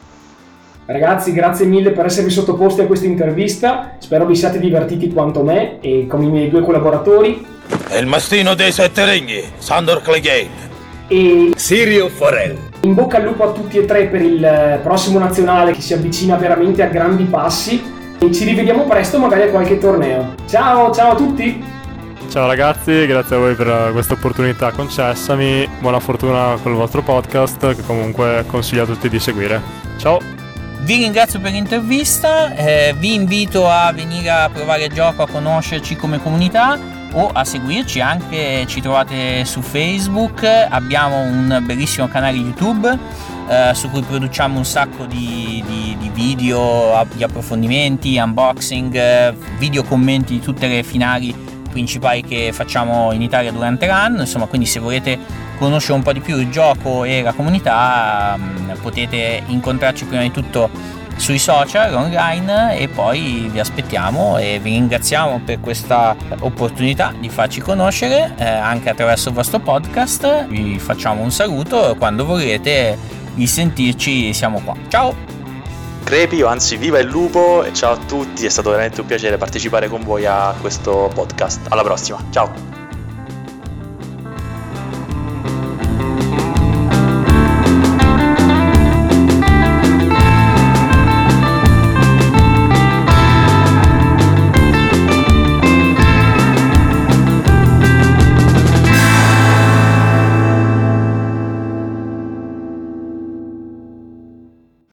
Ragazzi, 0.85 1.33
grazie 1.33 1.65
mille 1.65 1.91
per 1.91 2.05
esservi 2.05 2.29
sottoposti 2.29 2.79
a 2.79 2.85
questa 2.85 3.07
intervista. 3.07 3.97
Spero 3.99 4.25
vi 4.25 4.35
siate 4.35 4.57
divertiti 4.57 5.11
quanto 5.11 5.43
me 5.43 5.81
e 5.81 6.07
come 6.07 6.25
i 6.25 6.29
miei 6.29 6.49
due 6.49 6.61
collaboratori. 6.61 7.45
È 7.89 7.97
il 7.97 8.05
mastino 8.05 8.53
dei 8.53 8.71
sette 8.71 9.03
regni, 9.03 9.43
Sandor 9.57 10.01
Clegane. 10.01 10.65
E 11.09 11.51
Sirio 11.55 12.07
Forel. 12.07 12.66
In 12.81 12.93
bocca 12.93 13.17
al 13.17 13.23
lupo 13.23 13.43
a 13.43 13.51
tutti 13.51 13.77
e 13.77 13.85
tre 13.85 14.05
per 14.05 14.21
il 14.21 14.43
eh, 14.43 14.79
prossimo 14.83 15.19
nazionale 15.19 15.71
che 15.71 15.81
si 15.81 15.93
avvicina 15.93 16.35
veramente 16.35 16.83
a 16.83 16.87
grandi 16.87 17.23
passi 17.25 17.83
e 18.19 18.31
ci 18.31 18.45
rivediamo 18.45 18.83
presto 18.83 19.19
magari 19.19 19.43
a 19.43 19.49
qualche 19.49 19.77
torneo. 19.77 20.35
Ciao, 20.47 20.91
ciao 20.93 21.11
a 21.11 21.15
tutti! 21.15 21.75
Ciao 22.29 22.45
ragazzi, 22.45 23.05
grazie 23.07 23.35
a 23.35 23.39
voi 23.39 23.55
per 23.55 23.89
questa 23.93 24.13
opportunità 24.13 24.71
concessami, 24.71 25.67
buona 25.79 25.99
fortuna 25.99 26.57
con 26.61 26.73
il 26.73 26.77
vostro 26.77 27.01
podcast 27.01 27.75
che 27.75 27.83
comunque 27.83 28.43
consiglio 28.47 28.83
a 28.83 28.85
tutti 28.85 29.09
di 29.09 29.19
seguire. 29.19 29.61
Ciao! 29.97 30.19
Vi 30.81 30.95
ringrazio 30.97 31.39
per 31.39 31.51
l'intervista, 31.51 32.53
eh, 32.53 32.93
vi 32.97 33.13
invito 33.13 33.67
a 33.67 33.91
venire 33.93 34.29
a 34.29 34.49
provare 34.49 34.85
il 34.85 34.93
gioco, 34.93 35.23
a 35.23 35.27
conoscerci 35.27 35.95
come 35.95 36.21
comunità 36.21 36.77
o 37.13 37.29
a 37.31 37.43
seguirci 37.43 37.99
anche, 37.99 38.65
ci 38.67 38.81
trovate 38.81 39.45
su 39.45 39.61
Facebook, 39.61 40.43
abbiamo 40.43 41.21
un 41.21 41.61
bellissimo 41.65 42.07
canale 42.07 42.37
YouTube 42.37 42.97
eh, 43.49 43.73
su 43.73 43.89
cui 43.89 44.01
produciamo 44.01 44.57
un 44.57 44.65
sacco 44.65 45.05
di, 45.05 45.63
di, 45.65 45.95
di, 45.97 46.09
video, 46.09 47.05
di 47.13 47.23
approfondimenti, 47.23 48.17
unboxing, 48.17 49.33
video 49.57 49.83
commenti 49.83 50.33
di 50.33 50.41
tutte 50.41 50.67
le 50.67 50.83
finali 50.83 51.33
principali 51.69 52.23
che 52.23 52.51
facciamo 52.53 53.11
in 53.13 53.21
Italia 53.21 53.51
durante 53.51 53.85
l'anno, 53.85 54.21
insomma 54.21 54.45
quindi 54.45 54.67
se 54.67 54.79
volete 54.79 55.17
conoscere 55.57 55.93
un 55.93 56.03
po' 56.03 56.13
di 56.13 56.19
più 56.19 56.37
il 56.37 56.49
gioco 56.49 57.03
e 57.03 57.21
la 57.21 57.33
comunità 57.33 58.35
mm, 58.37 58.71
potete 58.81 59.43
incontrarci 59.47 60.05
prima 60.05 60.21
di 60.21 60.31
tutto 60.31 60.69
sui 61.17 61.39
social 61.39 61.93
online 61.93 62.77
e 62.77 62.87
poi 62.87 63.49
vi 63.51 63.59
aspettiamo 63.59 64.37
e 64.37 64.59
vi 64.61 64.71
ringraziamo 64.71 65.41
per 65.43 65.59
questa 65.59 66.15
opportunità 66.39 67.13
di 67.19 67.29
farci 67.29 67.59
conoscere 67.59 68.33
eh, 68.37 68.45
anche 68.45 68.89
attraverso 68.89 69.29
il 69.29 69.35
vostro 69.35 69.59
podcast. 69.59 70.45
Vi 70.47 70.79
facciamo 70.79 71.21
un 71.21 71.31
saluto 71.31 71.95
quando 71.97 72.25
volete 72.25 72.97
di 73.33 73.45
sentirci, 73.45 74.33
siamo 74.33 74.61
qua. 74.63 74.75
Ciao! 74.87 75.13
Crepi, 76.03 76.41
anzi 76.41 76.77
viva 76.77 76.99
il 76.99 77.07
lupo 77.07 77.63
e 77.63 77.73
ciao 77.73 77.91
a 77.91 77.97
tutti, 77.97 78.45
è 78.45 78.49
stato 78.49 78.69
veramente 78.69 79.01
un 79.01 79.07
piacere 79.07 79.37
partecipare 79.37 79.89
con 79.89 80.03
voi 80.03 80.25
a 80.25 80.55
questo 80.59 81.11
podcast. 81.13 81.65
Alla 81.67 81.83
prossima, 81.83 82.23
ciao! 82.29 82.76